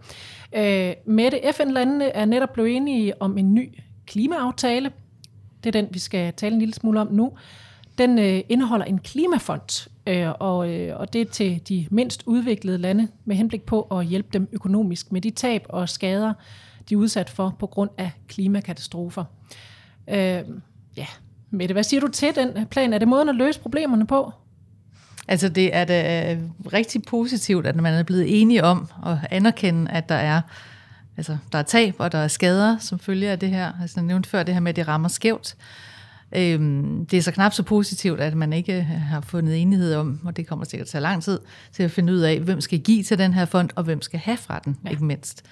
Øh, 0.55 0.93
Mette, 1.05 1.39
FN-landene 1.53 2.05
er 2.05 2.25
netop 2.25 2.53
blevet 2.53 2.75
enige 2.75 3.21
om 3.21 3.37
en 3.37 3.53
ny 3.53 3.73
klimaaftale. 4.05 4.91
Det 5.63 5.75
er 5.75 5.81
den, 5.81 5.87
vi 5.91 5.99
skal 5.99 6.33
tale 6.33 6.53
en 6.53 6.59
lille 6.59 6.73
smule 6.73 7.01
om 7.01 7.07
nu. 7.11 7.31
Den 7.97 8.19
øh, 8.19 8.41
indeholder 8.49 8.85
en 8.85 8.99
klimafond, 8.99 9.89
øh, 10.07 10.29
og, 10.39 10.69
øh, 10.69 10.99
og 10.99 11.13
det 11.13 11.21
er 11.21 11.25
til 11.25 11.61
de 11.69 11.87
mindst 11.91 12.23
udviklede 12.25 12.77
lande 12.77 13.07
med 13.25 13.35
henblik 13.35 13.61
på 13.61 13.81
at 13.81 14.05
hjælpe 14.05 14.29
dem 14.33 14.49
økonomisk 14.51 15.11
med 15.11 15.21
de 15.21 15.29
tab 15.29 15.65
og 15.69 15.89
skader, 15.89 16.33
de 16.89 16.93
er 16.93 16.97
udsat 16.97 17.29
for 17.29 17.55
på 17.59 17.67
grund 17.67 17.89
af 17.97 18.11
klimakatastrofer. 18.27 19.23
Øh, 20.07 20.43
ja, 20.97 21.05
Mette, 21.51 21.73
hvad 21.73 21.83
siger 21.83 22.01
du 22.01 22.07
til 22.07 22.35
den 22.35 22.65
plan? 22.65 22.93
Er 22.93 22.97
det 22.97 23.07
måden 23.07 23.29
at 23.29 23.35
løse 23.35 23.59
problemerne 23.59 24.07
på? 24.07 24.33
Altså 25.27 25.49
det 25.49 25.75
er 25.75 25.85
da 25.85 26.37
rigtig 26.73 27.03
positivt, 27.03 27.67
at 27.67 27.75
man 27.75 27.93
er 27.93 28.03
blevet 28.03 28.41
enige 28.41 28.63
om 28.63 28.87
at 29.05 29.17
anerkende, 29.31 29.91
at 29.91 30.09
der 30.09 30.15
er, 30.15 30.41
altså, 31.17 31.37
der 31.51 31.57
er 31.57 31.63
tab 31.63 31.95
og 31.97 32.11
der 32.11 32.17
er 32.17 32.27
skader 32.27 32.77
som 32.77 32.99
følge 32.99 33.29
af 33.29 33.39
det 33.39 33.49
her. 33.49 33.71
Altså 33.81 33.99
jeg 33.99 34.05
nævnte 34.05 34.29
før 34.29 34.43
det 34.43 34.53
her 34.53 34.61
med, 34.61 34.69
at 34.69 34.75
det 34.75 34.87
rammer 34.87 35.09
skævt. 35.09 35.55
Øhm, 36.35 37.05
det 37.05 37.17
er 37.17 37.21
så 37.21 37.31
knap 37.31 37.53
så 37.53 37.63
positivt, 37.63 38.21
at 38.21 38.35
man 38.35 38.53
ikke 38.53 38.81
har 38.83 39.21
fundet 39.21 39.61
enighed 39.61 39.95
om, 39.95 40.19
og 40.25 40.37
det 40.37 40.47
kommer 40.47 40.65
sikkert 40.65 40.87
til 40.87 40.97
at 40.97 41.01
tage 41.01 41.01
lang 41.01 41.23
tid, 41.23 41.39
til 41.71 41.83
at 41.83 41.91
finde 41.91 42.13
ud 42.13 42.19
af, 42.19 42.39
hvem 42.39 42.61
skal 42.61 42.79
give 42.79 43.03
til 43.03 43.17
den 43.17 43.33
her 43.33 43.45
fond, 43.45 43.69
og 43.75 43.83
hvem 43.83 44.01
skal 44.01 44.19
have 44.19 44.37
fra 44.37 44.59
den, 44.65 44.77
ja. 44.85 44.89
ikke 44.89 45.05
mindst. 45.05 45.43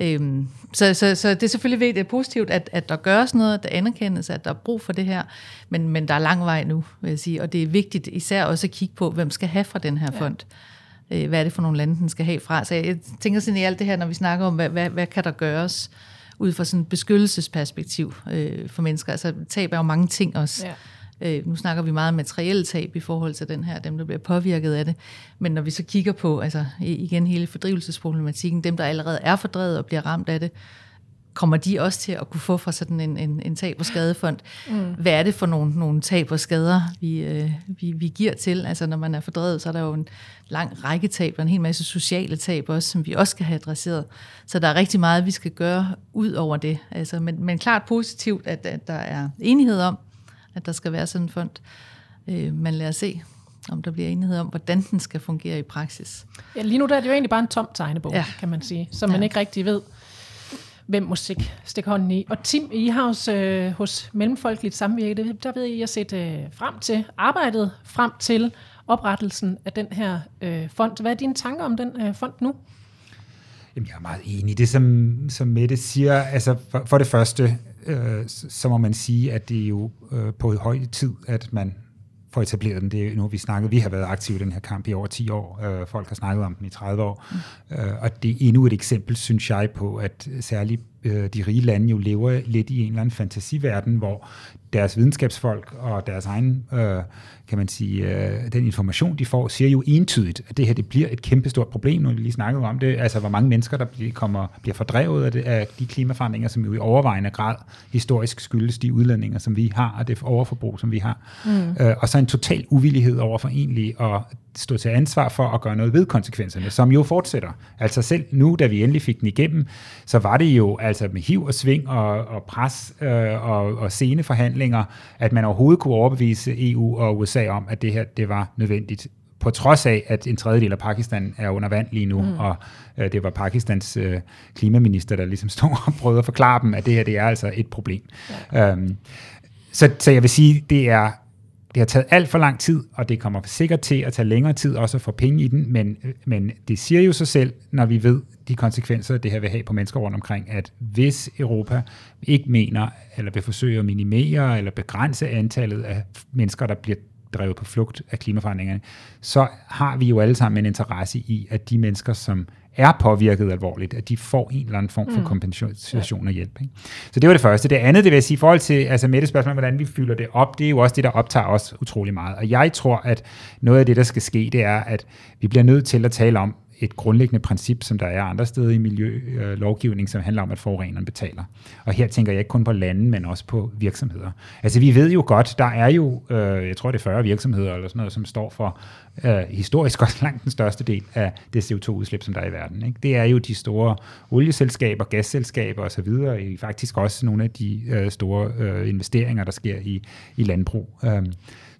Øhm, 0.00 0.48
så, 0.72 0.94
så, 0.94 1.14
så 1.14 1.28
det 1.34 1.42
er 1.42 1.46
selvfølgelig 1.46 1.94
det 1.94 2.00
er 2.00 2.04
positivt, 2.04 2.50
at, 2.50 2.70
at 2.72 2.88
der 2.88 2.96
gøres 2.96 3.34
noget, 3.34 3.62
der 3.62 3.68
anerkendes, 3.72 4.30
at 4.30 4.44
der 4.44 4.50
er 4.50 4.54
brug 4.54 4.80
for 4.80 4.92
det 4.92 5.04
her, 5.04 5.22
men, 5.68 5.88
men 5.88 6.08
der 6.08 6.14
er 6.14 6.18
lang 6.18 6.40
vej 6.40 6.64
nu, 6.64 6.84
vil 7.00 7.08
jeg 7.08 7.18
sige, 7.18 7.42
og 7.42 7.52
det 7.52 7.62
er 7.62 7.66
vigtigt 7.66 8.06
især 8.06 8.44
også 8.44 8.66
at 8.66 8.70
kigge 8.70 8.94
på, 8.94 9.10
hvem 9.10 9.30
skal 9.30 9.48
have 9.48 9.64
fra 9.64 9.78
den 9.78 9.98
her 9.98 10.10
fond. 10.10 10.36
Ja. 11.10 11.22
Øh, 11.22 11.28
hvad 11.28 11.40
er 11.40 11.44
det 11.44 11.52
for 11.52 11.62
nogle 11.62 11.78
lande, 11.78 11.96
den 11.96 12.08
skal 12.08 12.24
have 12.24 12.40
fra? 12.40 12.64
Så 12.64 12.74
jeg 12.74 12.98
tænker 13.20 13.40
sådan 13.40 13.56
i 13.56 13.62
alt 13.62 13.78
det 13.78 13.86
her, 13.86 13.96
når 13.96 14.06
vi 14.06 14.14
snakker 14.14 14.46
om, 14.46 14.54
hvad, 14.54 14.68
hvad, 14.68 14.90
hvad 14.90 15.06
kan 15.06 15.24
der 15.24 15.30
gøres 15.30 15.90
ud 16.38 16.52
fra 16.52 16.64
sådan 16.64 16.80
et 16.80 16.88
beskyttelsesperspektiv 16.88 18.14
øh, 18.32 18.68
for 18.68 18.82
mennesker. 18.82 19.12
Altså 19.12 19.34
tab 19.48 19.72
er 19.72 19.76
jo 19.76 19.82
mange 19.82 20.06
ting 20.06 20.36
også. 20.36 20.66
Ja. 20.66 20.72
Øh, 21.20 21.46
nu 21.46 21.56
snakker 21.56 21.82
vi 21.82 21.90
meget 21.90 22.08
om 22.08 22.14
materielle 22.14 22.64
tab 22.64 22.96
i 22.96 23.00
forhold 23.00 23.34
til 23.34 23.48
den 23.48 23.64
her, 23.64 23.78
dem 23.78 23.98
der 23.98 24.04
bliver 24.04 24.18
påvirket 24.18 24.72
af 24.72 24.84
det. 24.84 24.94
Men 25.38 25.52
når 25.52 25.62
vi 25.62 25.70
så 25.70 25.82
kigger 25.82 26.12
på, 26.12 26.40
altså 26.40 26.64
igen 26.80 27.26
hele 27.26 27.46
fordrivelsesproblematikken, 27.46 28.64
dem 28.64 28.76
der 28.76 28.84
allerede 28.84 29.18
er 29.22 29.36
fordrevet 29.36 29.78
og 29.78 29.86
bliver 29.86 30.06
ramt 30.06 30.28
af 30.28 30.40
det, 30.40 30.50
kommer 31.34 31.56
de 31.56 31.80
også 31.80 31.98
til 31.98 32.12
at 32.12 32.30
kunne 32.30 32.40
få 32.40 32.56
fra 32.56 32.72
sådan 32.72 33.00
en, 33.00 33.16
en, 33.16 33.42
en 33.44 33.56
tab- 33.56 33.76
og 33.78 33.86
skadefond? 33.86 34.36
Mm. 34.70 34.94
Hvad 34.98 35.12
er 35.12 35.22
det 35.22 35.34
for 35.34 35.46
nogle, 35.46 35.78
nogle 35.78 36.00
tab 36.00 36.32
og 36.32 36.40
skader, 36.40 36.82
vi, 37.00 37.20
øh, 37.20 37.50
vi, 37.66 37.92
vi 37.92 38.08
giver 38.08 38.34
til? 38.34 38.66
Altså 38.66 38.86
når 38.86 38.96
man 38.96 39.14
er 39.14 39.20
fordrevet, 39.20 39.62
så 39.62 39.68
er 39.68 39.72
der 39.72 39.80
jo 39.80 39.92
en 39.92 40.08
lang 40.48 40.84
række 40.84 41.08
tab 41.08 41.34
og 41.38 41.42
en 41.42 41.48
hel 41.48 41.60
masse 41.60 41.84
sociale 41.84 42.36
tab 42.36 42.68
også, 42.68 42.88
som 42.88 43.06
vi 43.06 43.12
også 43.12 43.30
skal 43.30 43.46
have 43.46 43.54
adresseret. 43.54 44.04
Så 44.46 44.58
der 44.58 44.68
er 44.68 44.74
rigtig 44.74 45.00
meget, 45.00 45.26
vi 45.26 45.30
skal 45.30 45.50
gøre 45.50 45.88
ud 46.12 46.32
over 46.32 46.56
det. 46.56 46.78
Altså, 46.90 47.20
men, 47.20 47.44
men 47.44 47.58
klart 47.58 47.82
positivt, 47.88 48.46
at, 48.46 48.66
at 48.66 48.86
der 48.86 48.94
er 48.94 49.28
enighed 49.38 49.80
om, 49.80 49.98
at 50.54 50.66
der 50.66 50.72
skal 50.72 50.92
være 50.92 51.06
sådan 51.06 51.24
en 51.24 51.28
fond. 51.28 51.50
Øh, 52.28 52.54
men 52.54 52.74
lad 52.74 52.88
os 52.88 52.96
se, 52.96 53.22
om 53.68 53.82
der 53.82 53.90
bliver 53.90 54.08
enighed 54.08 54.38
om, 54.38 54.46
hvordan 54.46 54.82
den 54.90 55.00
skal 55.00 55.20
fungere 55.20 55.58
i 55.58 55.62
praksis. 55.62 56.26
Ja, 56.56 56.62
lige 56.62 56.78
nu 56.78 56.86
der 56.86 56.96
er 56.96 57.00
det 57.00 57.06
jo 57.06 57.12
egentlig 57.12 57.30
bare 57.30 57.40
en 57.40 57.48
tom 57.48 57.68
tegnebog, 57.74 58.12
ja. 58.12 58.24
kan 58.40 58.48
man 58.48 58.62
sige, 58.62 58.88
som 58.92 59.10
ja. 59.10 59.16
man 59.16 59.22
ikke 59.22 59.36
rigtig 59.36 59.64
ved, 59.64 59.80
hvem 60.86 61.02
musik 61.02 61.54
stikker 61.64 61.90
hånden 61.90 62.10
i. 62.10 62.26
Og 62.28 62.42
Tim, 62.42 62.70
I 62.72 62.88
har 62.88 63.06
hos, 63.06 63.28
øh, 63.28 63.72
hos 63.72 64.10
Mellemfolkeligt 64.12 64.74
Samvirke, 64.74 65.36
der 65.42 65.52
ved 65.52 65.64
I, 65.64 65.82
at 65.82 65.90
I 65.90 65.92
set 65.92 66.12
øh, 66.12 66.38
frem 66.52 66.78
til 66.80 67.04
arbejdet, 67.18 67.70
frem 67.84 68.10
til 68.20 68.52
oprettelsen 68.86 69.58
af 69.64 69.72
den 69.72 69.86
her 69.90 70.20
øh, 70.40 70.68
fond. 70.68 71.00
Hvad 71.00 71.10
er 71.10 71.16
dine 71.16 71.34
tanker 71.34 71.64
om 71.64 71.76
den 71.76 72.00
øh, 72.00 72.14
fond 72.14 72.32
nu? 72.40 72.54
Jamen, 73.76 73.88
jeg 73.88 73.96
er 73.96 74.00
meget 74.00 74.20
enig 74.24 74.50
i 74.50 74.54
det, 74.54 74.68
som, 74.68 75.16
som 75.28 75.48
Mette 75.48 75.76
siger. 75.76 76.22
Altså, 76.22 76.56
for, 76.70 76.82
for 76.86 76.98
det 76.98 77.06
første, 77.06 77.58
øh, 77.86 78.24
så 78.26 78.68
må 78.68 78.78
man 78.78 78.94
sige, 78.94 79.32
at 79.32 79.48
det 79.48 79.62
er 79.62 79.66
jo 79.66 79.90
øh, 80.12 80.34
på 80.34 80.54
høj 80.54 80.78
tid, 80.92 81.12
at 81.26 81.52
man 81.52 81.74
får 82.32 82.42
etableret 82.42 82.82
den. 82.82 82.90
Det 82.90 83.06
er 83.06 83.16
nu, 83.16 83.26
vi 83.26 83.38
snakket, 83.38 83.70
vi 83.70 83.78
har 83.78 83.88
været 83.88 84.04
aktive 84.04 84.36
i 84.36 84.38
den 84.38 84.52
her 84.52 84.60
kamp 84.60 84.88
i 84.88 84.94
over 84.94 85.06
10 85.06 85.30
år. 85.30 85.60
Øh, 85.64 85.86
folk 85.86 86.08
har 86.08 86.14
snakket 86.14 86.44
om 86.44 86.54
den 86.54 86.66
i 86.66 86.70
30 86.70 87.02
år. 87.02 87.24
Mm. 87.70 87.76
Øh, 87.76 88.02
og 88.02 88.22
det 88.22 88.30
er 88.30 88.34
endnu 88.40 88.66
et 88.66 88.72
eksempel, 88.72 89.16
synes 89.16 89.50
jeg, 89.50 89.70
på, 89.70 89.96
at 89.96 90.28
særligt 90.40 90.82
øh, 91.04 91.28
de 91.28 91.42
rige 91.46 91.60
lande 91.60 91.88
jo 91.88 91.98
lever 91.98 92.40
lidt 92.44 92.70
i 92.70 92.80
en 92.80 92.86
eller 92.86 93.00
anden 93.00 93.10
fantasiverden, 93.10 93.96
hvor 93.96 94.28
deres 94.72 94.96
videnskabsfolk 94.96 95.74
og 95.78 96.06
deres 96.06 96.26
egen, 96.26 96.64
øh, 96.72 97.02
kan 97.48 97.58
man 97.58 97.68
sige, 97.68 98.04
øh, 98.04 98.52
den 98.52 98.64
information, 98.66 99.16
de 99.16 99.26
får, 99.26 99.48
siger 99.48 99.70
jo 99.70 99.82
entydigt, 99.86 100.42
at 100.48 100.56
det 100.56 100.66
her 100.66 100.74
det 100.74 100.88
bliver 100.88 101.08
et 101.10 101.22
kæmpestort 101.22 101.68
problem, 101.68 102.02
når 102.02 102.10
vi 102.10 102.16
lige 102.16 102.32
snakkede 102.32 102.64
om 102.64 102.78
det, 102.78 102.96
altså 102.98 103.20
hvor 103.20 103.28
mange 103.28 103.48
mennesker, 103.48 103.76
der 103.76 103.84
bliver, 103.84 104.12
kommer, 104.12 104.46
bliver 104.62 104.74
fordrevet 104.74 105.24
af, 105.24 105.32
det, 105.32 105.42
af 105.42 105.66
de 105.78 105.86
klimaforandringer, 105.86 106.48
som 106.48 106.64
jo 106.64 106.72
i 106.72 106.78
overvejende 106.78 107.30
grad 107.30 107.56
historisk 107.92 108.40
skyldes 108.40 108.78
de 108.78 108.92
udledninger, 108.92 109.38
som 109.38 109.56
vi 109.56 109.72
har, 109.74 109.96
og 109.98 110.08
det 110.08 110.22
overforbrug, 110.22 110.80
som 110.80 110.90
vi 110.90 110.98
har. 110.98 111.18
Mm. 111.44 111.84
Øh, 111.84 111.96
og 111.98 112.08
så 112.08 112.18
en 112.18 112.26
total 112.26 112.66
uvillighed 112.68 113.18
over 113.18 113.38
for 113.38 113.48
egentlig 113.48 114.00
at 114.00 114.20
stå 114.56 114.76
til 114.76 114.88
ansvar 114.88 115.28
for 115.28 115.48
at 115.48 115.60
gøre 115.60 115.76
noget 115.76 115.92
ved 115.92 116.06
konsekvenserne, 116.06 116.70
som 116.70 116.92
jo 116.92 117.02
fortsætter. 117.02 117.50
Altså 117.78 118.02
selv 118.02 118.24
nu, 118.30 118.56
da 118.58 118.66
vi 118.66 118.82
endelig 118.82 119.02
fik 119.02 119.20
den 119.20 119.28
igennem, 119.28 119.66
så 120.06 120.18
var 120.18 120.36
det 120.36 120.44
jo 120.44 120.78
altså 120.80 121.08
med 121.12 121.22
hiv 121.22 121.44
og 121.44 121.54
sving 121.54 121.88
og, 121.88 122.24
og 122.28 122.42
pres 122.42 122.94
øh, 123.00 123.48
og, 123.50 123.78
og 123.78 123.92
sene 123.92 124.22
forhandlinger, 124.22 124.84
at 125.18 125.32
man 125.32 125.44
overhovedet 125.44 125.80
kunne 125.80 125.94
overbevise 125.94 126.70
EU 126.70 126.98
og 126.98 127.18
USA 127.18 127.48
om, 127.48 127.64
at 127.68 127.82
det 127.82 127.92
her 127.92 128.04
det 128.04 128.28
var 128.28 128.52
nødvendigt 128.56 129.06
på 129.40 129.50
trods 129.50 129.86
af, 129.86 130.02
at 130.06 130.26
en 130.26 130.36
tredjedel 130.36 130.72
af 130.72 130.78
Pakistan 130.78 131.34
er 131.38 131.50
under 131.50 131.68
vand 131.68 131.86
lige 131.92 132.06
nu, 132.06 132.22
mm. 132.22 132.38
og 132.38 132.56
øh, 132.98 133.12
det 133.12 133.22
var 133.22 133.30
Pakistans 133.30 133.96
øh, 133.96 134.20
klimaminister, 134.54 135.16
der 135.16 135.24
ligesom 135.24 135.48
stod 135.48 135.70
og 135.86 135.94
prøvede 135.94 136.18
at 136.18 136.24
forklare 136.24 136.60
dem, 136.62 136.74
at 136.74 136.86
det 136.86 136.94
her 136.94 137.04
det 137.04 137.18
er 137.18 137.26
altså 137.26 137.50
et 137.54 137.66
problem. 137.66 138.02
Ja. 138.52 138.70
Øhm, 138.70 138.96
så, 139.72 139.90
så 139.98 140.10
jeg 140.10 140.22
vil 140.22 140.30
sige, 140.30 140.64
det 140.70 140.90
er 140.90 141.10
det 141.74 141.80
har 141.80 141.84
taget 141.84 142.06
alt 142.10 142.28
for 142.28 142.38
lang 142.38 142.58
tid, 142.58 142.84
og 142.92 143.08
det 143.08 143.20
kommer 143.20 143.40
sikkert 143.44 143.80
til 143.80 144.00
at 144.00 144.12
tage 144.12 144.28
længere 144.28 144.52
tid 144.52 144.76
også 144.76 144.96
at 144.96 145.00
få 145.00 145.12
penge 145.12 145.44
i 145.44 145.48
den, 145.48 145.72
men, 145.72 145.96
men 146.24 146.50
det 146.68 146.78
siger 146.78 147.00
jo 147.00 147.12
sig 147.12 147.28
selv, 147.28 147.52
når 147.70 147.86
vi 147.86 148.02
ved 148.02 148.22
de 148.48 148.56
konsekvenser, 148.56 149.18
det 149.18 149.30
her 149.30 149.40
vil 149.40 149.50
have 149.50 149.62
på 149.62 149.72
mennesker 149.72 150.00
rundt 150.00 150.14
omkring, 150.14 150.50
at 150.50 150.72
hvis 150.78 151.30
Europa 151.38 151.82
ikke 152.22 152.50
mener, 152.50 152.88
eller 153.16 153.32
vil 153.32 153.42
forsøge 153.42 153.78
at 153.78 153.84
minimere 153.84 154.58
eller 154.58 154.70
begrænse 154.70 155.28
antallet 155.28 155.82
af 155.82 156.02
mennesker, 156.32 156.66
der 156.66 156.74
bliver 156.74 156.96
drevet 157.32 157.56
på 157.56 157.64
flugt 157.64 158.02
af 158.10 158.18
klimaforandringerne, 158.18 158.80
så 159.20 159.48
har 159.66 159.96
vi 159.96 160.06
jo 160.06 160.20
alle 160.20 160.34
sammen 160.34 160.58
en 160.58 160.66
interesse 160.66 161.18
i, 161.18 161.46
at 161.50 161.70
de 161.70 161.78
mennesker, 161.78 162.12
som 162.12 162.48
er 162.80 162.92
påvirket 163.00 163.52
alvorligt, 163.52 163.94
at 163.94 164.08
de 164.08 164.16
får 164.16 164.50
en 164.52 164.64
eller 164.64 164.78
anden 164.78 164.90
form 164.90 165.06
for 165.10 165.20
mm. 165.20 165.26
kompensation 165.26 166.26
og 166.26 166.32
hjælp. 166.32 166.60
Ikke? 166.60 166.72
Så 167.12 167.20
det 167.20 167.28
var 167.28 167.34
det 167.34 167.40
første. 167.40 167.68
Det 167.68 167.76
andet, 167.76 168.04
det 168.04 168.10
vil 168.10 168.16
jeg 168.16 168.24
sige, 168.24 168.34
i 168.34 168.38
forhold 168.38 168.58
til 168.58 168.84
altså 168.84 169.08
med 169.08 169.20
det 169.20 169.28
spørgsmål, 169.28 169.54
hvordan 169.54 169.78
vi 169.78 169.84
fylder 169.84 170.14
det 170.14 170.26
op, 170.32 170.58
det 170.58 170.64
er 170.64 170.70
jo 170.70 170.78
også 170.78 170.94
det, 170.94 171.04
der 171.04 171.10
optager 171.10 171.46
os 171.46 171.74
utrolig 171.80 172.14
meget. 172.14 172.36
Og 172.36 172.50
jeg 172.50 172.72
tror, 172.72 172.96
at 173.04 173.22
noget 173.60 173.78
af 173.78 173.86
det, 173.86 173.96
der 173.96 174.02
skal 174.02 174.22
ske, 174.22 174.50
det 174.52 174.64
er, 174.64 174.80
at 174.80 175.06
vi 175.40 175.48
bliver 175.48 175.62
nødt 175.62 175.84
til 175.84 176.04
at 176.04 176.12
tale 176.12 176.38
om, 176.38 176.54
et 176.80 176.96
grundlæggende 176.96 177.40
princip, 177.40 177.82
som 177.82 177.98
der 177.98 178.06
er 178.06 178.22
andre 178.22 178.46
steder 178.46 178.70
i 178.70 178.78
miljølovgivning, 178.78 180.08
som 180.08 180.22
handler 180.22 180.42
om, 180.42 180.50
at 180.50 180.58
forureneren 180.58 181.04
betaler. 181.04 181.44
Og 181.84 181.92
her 181.92 182.08
tænker 182.08 182.32
jeg 182.32 182.38
ikke 182.38 182.48
kun 182.48 182.64
på 182.64 182.72
lande, 182.72 183.10
men 183.10 183.24
også 183.24 183.46
på 183.46 183.70
virksomheder. 183.78 184.30
Altså 184.62 184.80
vi 184.80 184.94
ved 184.94 185.10
jo 185.10 185.24
godt, 185.26 185.54
der 185.58 185.64
er 185.64 185.88
jo, 185.88 186.22
øh, 186.30 186.68
jeg 186.68 186.76
tror 186.76 186.90
det 186.90 186.98
er 186.98 187.02
40 187.02 187.22
virksomheder 187.22 187.74
eller 187.74 187.88
sådan 187.88 187.98
noget, 187.98 188.12
som 188.12 188.24
står 188.24 188.50
for 188.50 188.78
øh, 189.24 189.42
historisk 189.50 190.02
også 190.02 190.18
langt 190.24 190.44
den 190.44 190.50
største 190.50 190.84
del 190.84 191.02
af 191.14 191.32
det 191.52 191.72
CO2-udslip, 191.72 192.22
som 192.22 192.34
der 192.34 192.40
er 192.40 192.48
i 192.48 192.52
verden. 192.52 192.86
Ikke? 192.86 192.98
Det 193.02 193.16
er 193.16 193.24
jo 193.24 193.38
de 193.38 193.54
store 193.54 193.96
olieselskaber, 194.30 195.04
gasselskaber 195.04 195.82
osv., 195.82 196.08
og 196.08 196.38
faktisk 196.58 196.96
også 196.96 197.26
nogle 197.26 197.44
af 197.44 197.50
de 197.50 197.82
øh, 197.88 198.10
store 198.10 198.52
øh, 198.58 198.88
investeringer, 198.88 199.44
der 199.44 199.52
sker 199.52 199.76
i, 199.82 200.02
i 200.36 200.44
landbrug. 200.44 200.98
Øh, 201.04 201.22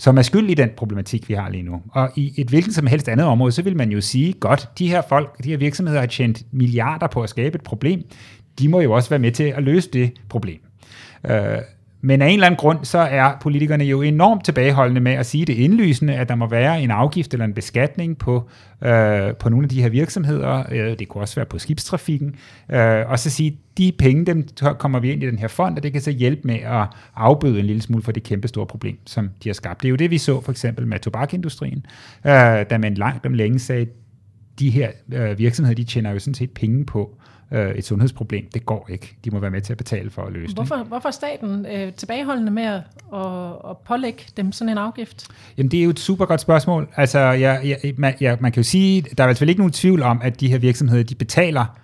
som 0.00 0.18
er 0.18 0.22
skyld 0.22 0.50
i 0.50 0.54
den 0.54 0.70
problematik, 0.76 1.28
vi 1.28 1.34
har 1.34 1.48
lige 1.48 1.62
nu. 1.62 1.82
Og 1.92 2.10
i 2.16 2.32
et 2.36 2.48
hvilket 2.48 2.74
som 2.74 2.86
helst 2.86 3.08
andet 3.08 3.26
område, 3.26 3.52
så 3.52 3.62
vil 3.62 3.76
man 3.76 3.90
jo 3.90 4.00
sige, 4.00 4.32
godt, 4.32 4.68
de 4.78 4.88
her 4.88 5.02
folk, 5.08 5.44
de 5.44 5.48
her 5.48 5.56
virksomheder 5.56 6.00
har 6.00 6.06
tjent 6.06 6.42
milliarder 6.52 7.06
på 7.06 7.22
at 7.22 7.28
skabe 7.30 7.54
et 7.54 7.62
problem, 7.62 8.02
de 8.58 8.68
må 8.68 8.80
jo 8.80 8.92
også 8.92 9.10
være 9.10 9.18
med 9.18 9.32
til 9.32 9.44
at 9.44 9.62
løse 9.62 9.90
det 9.90 10.12
problem. 10.28 10.60
Øh, 11.30 11.58
men 12.02 12.22
af 12.22 12.26
en 12.26 12.32
eller 12.32 12.46
anden 12.46 12.58
grund, 12.58 12.84
så 12.84 12.98
er 12.98 13.36
politikerne 13.40 13.84
jo 13.84 14.02
enormt 14.02 14.44
tilbageholdende 14.44 15.00
med 15.00 15.12
at 15.12 15.26
sige 15.26 15.44
det 15.44 15.54
indlysende, 15.54 16.14
at 16.14 16.28
der 16.28 16.34
må 16.34 16.46
være 16.46 16.82
en 16.82 16.90
afgift 16.90 17.32
eller 17.32 17.44
en 17.44 17.54
beskatning 17.54 18.18
på, 18.18 18.48
øh, 18.84 19.34
på 19.34 19.48
nogle 19.48 19.64
af 19.64 19.68
de 19.68 19.82
her 19.82 19.88
virksomheder. 19.88 20.64
Øh, 20.72 20.98
det 20.98 21.08
kunne 21.08 21.22
også 21.22 21.34
være 21.34 21.46
på 21.46 21.58
skibstrafikken. 21.58 22.34
Øh, 22.72 23.10
og 23.10 23.18
så 23.18 23.30
sige, 23.30 23.58
de 23.78 23.92
penge, 23.98 24.26
dem 24.26 24.48
kommer 24.78 25.00
vi 25.00 25.12
ind 25.12 25.22
i 25.22 25.26
den 25.26 25.38
her 25.38 25.48
fond, 25.48 25.76
og 25.76 25.82
det 25.82 25.92
kan 25.92 26.00
så 26.00 26.10
hjælpe 26.10 26.40
med 26.44 26.54
at 26.54 26.86
afbøde 27.16 27.60
en 27.60 27.66
lille 27.66 27.82
smule 27.82 28.02
for 28.02 28.12
det 28.12 28.22
kæmpe 28.22 28.48
store 28.48 28.66
problem, 28.66 28.98
som 29.06 29.30
de 29.44 29.48
har 29.48 29.54
skabt. 29.54 29.82
Det 29.82 29.88
er 29.88 29.90
jo 29.90 29.96
det, 29.96 30.10
vi 30.10 30.18
så 30.18 30.40
for 30.40 30.50
eksempel 30.50 30.86
med 30.86 30.98
tobakindustrien, 30.98 31.86
øh, 32.26 32.32
da 32.70 32.78
man 32.78 32.94
langt 32.94 33.26
om 33.26 33.34
længe 33.34 33.58
sagde, 33.58 33.86
de 34.58 34.70
her 34.70 34.90
øh, 35.12 35.38
virksomheder, 35.38 35.76
de 35.76 35.84
tjener 35.84 36.10
jo 36.10 36.18
sådan 36.18 36.34
set 36.34 36.50
penge 36.50 36.84
på 36.86 37.19
øh, 37.52 37.70
et 37.70 37.84
sundhedsproblem. 37.84 38.48
Det 38.54 38.66
går 38.66 38.86
ikke. 38.90 39.16
De 39.24 39.30
må 39.30 39.38
være 39.38 39.50
med 39.50 39.60
til 39.60 39.72
at 39.72 39.78
betale 39.78 40.10
for 40.10 40.22
at 40.22 40.32
løse 40.32 40.54
hvorfor, 40.54 40.76
det. 40.76 40.86
Hvorfor 40.86 41.08
er 41.08 41.12
staten 41.12 41.66
øh, 41.66 41.92
tilbageholdende 41.92 42.52
med 42.52 42.62
at, 42.62 42.80
at, 43.14 43.70
at 43.70 43.76
pålægge 43.86 44.24
dem 44.36 44.52
sådan 44.52 44.68
en 44.68 44.78
afgift? 44.78 45.28
Jamen, 45.58 45.70
det 45.70 45.80
er 45.80 45.84
jo 45.84 45.90
et 45.90 46.00
super 46.00 46.24
godt 46.24 46.40
spørgsmål. 46.40 46.88
Altså, 46.96 47.18
jeg, 47.18 47.60
jeg, 47.64 47.94
man, 47.96 48.14
jeg, 48.20 48.38
man 48.40 48.52
kan 48.52 48.62
jo 48.62 48.68
sige, 48.68 49.02
der 49.02 49.24
er 49.24 49.26
i 49.26 49.28
hvert 49.28 49.38
fald 49.38 49.50
ikke 49.50 49.60
nogen 49.60 49.72
tvivl 49.72 50.02
om, 50.02 50.20
at 50.22 50.40
de 50.40 50.48
her 50.50 50.58
virksomheder, 50.58 51.02
de 51.02 51.14
betaler 51.14 51.76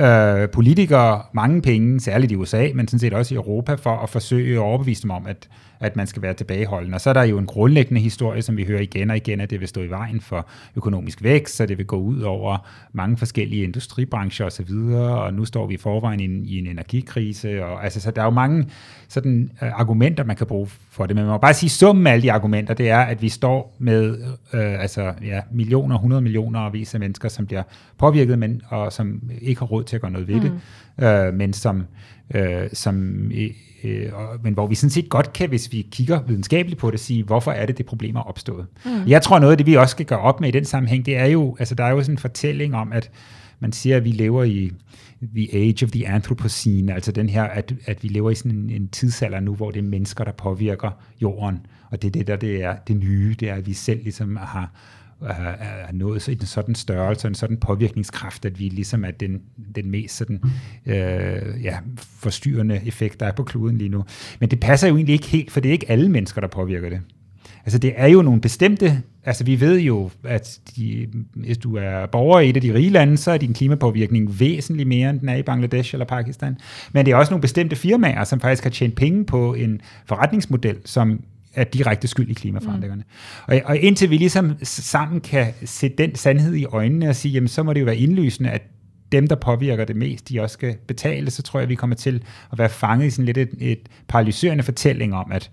øh, 0.00 0.48
politikere 0.48 1.22
mange 1.32 1.62
penge, 1.62 2.00
særligt 2.00 2.32
i 2.32 2.36
USA, 2.36 2.68
men 2.74 2.88
sådan 2.88 3.00
set 3.00 3.12
også 3.12 3.34
i 3.34 3.36
Europa, 3.36 3.74
for 3.74 3.96
at 3.96 4.08
forsøge 4.08 4.54
at 4.54 4.62
overbevise 4.62 5.02
dem 5.02 5.10
om, 5.10 5.26
at 5.26 5.48
at 5.80 5.96
man 5.96 6.06
skal 6.06 6.22
være 6.22 6.34
tilbageholdende. 6.34 6.94
Og 6.94 7.00
så 7.00 7.10
er 7.10 7.14
der 7.14 7.22
jo 7.22 7.38
en 7.38 7.46
grundlæggende 7.46 8.00
historie, 8.00 8.42
som 8.42 8.56
vi 8.56 8.64
hører 8.64 8.80
igen 8.80 9.10
og 9.10 9.16
igen, 9.16 9.40
at 9.40 9.50
det 9.50 9.60
vil 9.60 9.68
stå 9.68 9.80
i 9.80 9.90
vejen 9.90 10.20
for 10.20 10.46
økonomisk 10.76 11.22
vækst, 11.22 11.56
så 11.56 11.66
det 11.66 11.78
vil 11.78 11.86
gå 11.86 11.96
ud 11.96 12.20
over 12.20 12.68
mange 12.92 13.16
forskellige 13.16 13.62
industribrancher 13.62 14.46
osv., 14.46 14.70
og, 14.92 15.22
og 15.22 15.34
nu 15.34 15.44
står 15.44 15.66
vi 15.66 15.74
i 15.74 15.76
forvejen 15.76 16.20
i 16.20 16.24
en, 16.24 16.46
i 16.46 16.58
en 16.58 16.66
energikrise, 16.66 17.64
og 17.64 17.84
altså, 17.84 18.00
så 18.00 18.10
der 18.10 18.20
er 18.20 18.24
jo 18.24 18.30
mange 18.30 18.66
sådan, 19.08 19.50
øh, 19.62 19.80
argumenter, 19.80 20.24
man 20.24 20.36
kan 20.36 20.46
bruge 20.46 20.68
for 20.90 21.06
det, 21.06 21.16
men 21.16 21.24
man 21.24 21.32
må 21.32 21.38
bare 21.38 21.54
sige, 21.54 21.70
summen 21.70 22.06
af 22.06 22.12
alle 22.12 22.22
de 22.22 22.32
argumenter, 22.32 22.74
det 22.74 22.90
er, 22.90 23.00
at 23.00 23.22
vi 23.22 23.28
står 23.28 23.76
med 23.78 24.18
øh, 24.52 24.82
altså, 24.82 25.12
ja, 25.24 25.40
millioner, 25.52 25.94
100 25.94 26.22
millioner 26.22 26.60
og 26.60 26.72
vis 26.72 26.94
af 26.94 27.00
mennesker, 27.00 27.28
som 27.28 27.46
bliver 27.46 27.62
påvirket, 27.98 28.38
men, 28.38 28.62
og 28.68 28.92
som 28.92 29.22
ikke 29.40 29.58
har 29.58 29.66
råd 29.66 29.84
til 29.90 29.96
at 29.96 30.02
gøre 30.02 30.10
noget 30.10 30.28
ved 30.28 30.34
mm. 30.34 30.50
det, 30.98 31.28
uh, 31.28 31.34
men 31.34 31.52
som, 31.52 31.86
uh, 32.34 32.40
som 32.72 33.30
Øh, 33.84 34.08
og, 34.12 34.38
men 34.42 34.54
hvor 34.54 34.66
vi 34.66 34.74
sådan 34.74 34.90
set 34.90 35.08
godt 35.08 35.32
kan, 35.32 35.48
hvis 35.48 35.72
vi 35.72 35.86
kigger 35.90 36.22
videnskabeligt 36.22 36.80
på 36.80 36.90
det, 36.90 37.00
sige, 37.00 37.22
hvorfor 37.22 37.52
er 37.52 37.66
det, 37.66 37.78
det 37.78 37.86
problem 37.86 38.16
er 38.16 38.20
opstået. 38.20 38.66
Mm. 38.84 38.90
Jeg 39.06 39.22
tror, 39.22 39.38
noget 39.38 39.52
af 39.52 39.58
det, 39.58 39.66
vi 39.66 39.74
også 39.74 39.90
skal 39.90 40.06
gøre 40.06 40.18
op 40.18 40.40
med 40.40 40.48
i 40.48 40.52
den 40.52 40.64
sammenhæng, 40.64 41.06
det 41.06 41.16
er 41.16 41.26
jo, 41.26 41.56
altså 41.58 41.74
der 41.74 41.84
er 41.84 41.90
jo 41.90 42.02
sådan 42.02 42.14
en 42.14 42.18
fortælling 42.18 42.74
om, 42.74 42.92
at 42.92 43.10
man 43.60 43.72
siger, 43.72 43.96
at 43.96 44.04
vi 44.04 44.10
lever 44.10 44.44
i 44.44 44.72
the 45.36 45.48
age 45.54 45.84
of 45.84 45.90
the 45.90 46.08
Anthropocene, 46.08 46.94
altså 46.94 47.12
den 47.12 47.28
her, 47.28 47.42
at, 47.42 47.74
at 47.86 48.02
vi 48.02 48.08
lever 48.08 48.30
i 48.30 48.34
sådan 48.34 48.52
en, 48.52 48.70
en 48.70 48.88
tidsalder 48.88 49.40
nu, 49.40 49.54
hvor 49.54 49.70
det 49.70 49.78
er 49.78 49.88
mennesker, 49.88 50.24
der 50.24 50.32
påvirker 50.32 50.90
jorden, 51.22 51.58
og 51.90 52.02
det 52.02 52.08
er 52.08 52.12
det, 52.12 52.26
der 52.26 52.36
det 52.36 52.62
er 52.62 52.76
det 52.88 52.96
nye, 52.96 53.36
det 53.40 53.50
er, 53.50 53.54
at 53.54 53.66
vi 53.66 53.72
selv 53.72 54.02
ligesom 54.02 54.36
har 54.36 54.70
er 55.26 55.92
nået 55.92 56.28
en 56.28 56.46
sådan 56.46 56.74
størrelse, 56.74 57.28
en 57.28 57.34
sådan 57.34 57.56
påvirkningskraft, 57.56 58.44
at 58.44 58.58
vi 58.58 58.68
ligesom 58.68 59.04
er 59.04 59.10
den, 59.10 59.40
den 59.74 59.90
mest 59.90 60.16
sådan, 60.16 60.42
øh, 60.86 61.64
ja, 61.64 61.78
forstyrrende 61.98 62.80
effekt, 62.86 63.20
der 63.20 63.26
er 63.26 63.32
på 63.32 63.44
kloden 63.44 63.78
lige 63.78 63.90
nu. 63.90 64.04
Men 64.40 64.50
det 64.50 64.60
passer 64.60 64.88
jo 64.88 64.96
egentlig 64.96 65.12
ikke 65.12 65.26
helt, 65.26 65.50
for 65.50 65.60
det 65.60 65.68
er 65.68 65.72
ikke 65.72 65.90
alle 65.90 66.08
mennesker, 66.08 66.40
der 66.40 66.48
påvirker 66.48 66.88
det. 66.88 67.00
altså 67.64 67.78
det 67.78 67.92
er 67.96 68.06
jo 68.06 68.22
nogle 68.22 68.40
bestemte, 68.40 69.02
altså 69.24 69.44
vi 69.44 69.60
ved 69.60 69.80
jo, 69.80 70.10
at 70.24 70.60
de, 70.76 71.06
hvis 71.34 71.58
du 71.58 71.76
er 71.76 72.06
borger 72.06 72.40
i 72.40 72.50
et 72.50 72.56
af 72.56 72.62
de 72.62 72.74
rige 72.74 72.90
lande, 72.90 73.16
så 73.16 73.30
er 73.30 73.38
din 73.38 73.54
klimapåvirkning 73.54 74.40
væsentligt 74.40 74.88
mere, 74.88 75.10
end 75.10 75.20
den 75.20 75.28
er 75.28 75.36
i 75.36 75.42
Bangladesh 75.42 75.94
eller 75.94 76.06
Pakistan. 76.06 76.56
Men 76.92 77.06
det 77.06 77.12
er 77.12 77.16
også 77.16 77.30
nogle 77.30 77.42
bestemte 77.42 77.76
firmaer, 77.76 78.24
som 78.24 78.40
faktisk 78.40 78.62
har 78.62 78.70
tjent 78.70 78.94
penge 78.94 79.24
på 79.24 79.54
en 79.54 79.80
forretningsmodel, 80.06 80.76
som 80.84 81.20
er 81.54 81.64
direkte 81.64 82.08
skyld 82.08 82.30
i 82.30 82.34
klimaforandringerne. 82.34 83.02
Mm. 83.48 83.54
Og, 83.54 83.60
og 83.64 83.78
indtil 83.78 84.10
vi 84.10 84.16
ligesom 84.16 84.56
sammen 84.62 85.20
kan 85.20 85.46
se 85.64 85.88
den 85.88 86.14
sandhed 86.14 86.54
i 86.54 86.64
øjnene 86.64 87.08
og 87.08 87.16
sige, 87.16 87.32
jamen 87.32 87.48
så 87.48 87.62
må 87.62 87.72
det 87.72 87.80
jo 87.80 87.84
være 87.84 87.96
indlysende, 87.96 88.50
at 88.50 88.62
dem, 89.12 89.28
der 89.28 89.36
påvirker 89.36 89.84
det 89.84 89.96
mest, 89.96 90.28
de 90.28 90.40
også 90.40 90.54
skal 90.54 90.76
betale, 90.86 91.30
så 91.30 91.42
tror 91.42 91.60
jeg, 91.60 91.68
vi 91.68 91.74
kommer 91.74 91.96
til 91.96 92.22
at 92.52 92.58
være 92.58 92.68
fanget 92.68 93.06
i 93.06 93.10
sådan 93.10 93.24
lidt 93.24 93.38
et, 93.38 93.50
et 93.58 93.88
paralyserende 94.08 94.62
fortælling 94.62 95.14
om, 95.14 95.32
at 95.32 95.50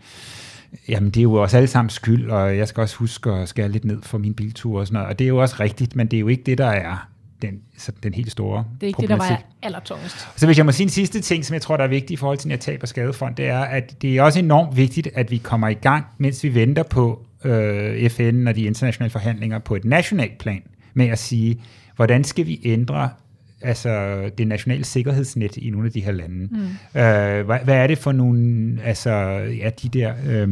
jamen 0.88 1.10
det 1.10 1.20
er 1.20 1.24
jo 1.24 1.34
også 1.34 1.58
alle 1.58 1.68
sammen 1.68 1.90
skyld, 1.90 2.30
og 2.30 2.58
jeg 2.58 2.68
skal 2.68 2.82
også 2.82 2.96
huske 2.96 3.32
at 3.32 3.50
skære 3.50 3.70
lidt 3.70 3.86
ned 3.86 4.02
for 4.02 4.18
min 4.18 4.34
biltur 4.34 4.80
og 4.80 4.88
sådan 4.88 4.94
noget, 4.94 5.10
og 5.10 5.20
det 5.20 5.26
er 5.26 5.30
jo 5.30 5.38
også 5.38 5.56
rigtigt, 5.60 5.96
men 5.96 6.08
det 6.08 6.18
er 6.18 6.22
jo 6.22 6.28
ikke 6.28 6.44
det, 6.44 6.58
der 6.58 6.68
er 6.68 7.08
den, 7.42 7.62
så 7.78 7.92
den 8.04 8.14
helt 8.14 8.32
store 8.32 8.66
Det 8.74 8.84
er 8.84 8.88
ikke 8.88 9.02
det, 9.02 9.10
der 9.10 9.16
var 9.16 9.44
allertungest. 9.62 10.28
Så 10.36 10.46
hvis 10.46 10.58
jeg 10.58 10.66
må 10.66 10.72
sige 10.72 10.86
en 10.86 10.90
sidste 10.90 11.22
ting, 11.22 11.46
som 11.46 11.54
jeg 11.54 11.62
tror, 11.62 11.78
der 11.78 11.84
er 11.84 11.88
vigtig 11.88 12.14
i 12.14 12.18
forhold 12.18 12.38
til 12.38 12.60
tab 12.60 12.80
og 12.82 12.88
skadefond, 12.88 13.36
det 13.36 13.48
er, 13.48 13.60
at 13.60 14.02
det 14.02 14.18
er 14.18 14.22
også 14.22 14.40
enormt 14.40 14.78
vigtigt, 14.78 15.10
at 15.14 15.32
vi 15.32 15.38
kommer 15.38 15.68
i 15.68 15.74
gang, 15.74 16.06
mens 16.18 16.44
vi 16.44 16.56
venter 16.56 16.84
på 16.84 17.26
øh, 17.44 18.10
FN 18.10 18.48
og 18.48 18.56
de 18.56 18.64
internationale 18.64 19.10
forhandlinger 19.10 19.60
på 19.60 19.76
et 19.76 19.86
nationalt 19.86 20.38
plan, 20.38 20.64
med 20.94 21.08
at 21.08 21.20
sige, 21.20 21.62
hvordan 21.96 22.24
skal 22.24 22.48
vi 22.48 22.62
ændre 22.64 23.10
altså 23.62 24.22
det 24.38 24.48
nationale 24.48 24.84
sikkerhedsnet 24.84 25.58
i 25.58 25.70
nogle 25.70 25.86
af 25.86 25.92
de 25.92 26.02
her 26.02 26.12
lande. 26.12 26.48
Mm. 26.52 26.58
Øh, 27.02 27.46
hvad, 27.46 27.60
hvad 27.64 27.76
er 27.76 27.88
det 27.88 27.98
for 27.98 28.12
nogle, 28.12 28.78
altså 28.84 29.12
ja, 29.60 29.70
de 29.84 29.90
der, 29.90 30.14
øh, 30.28 30.50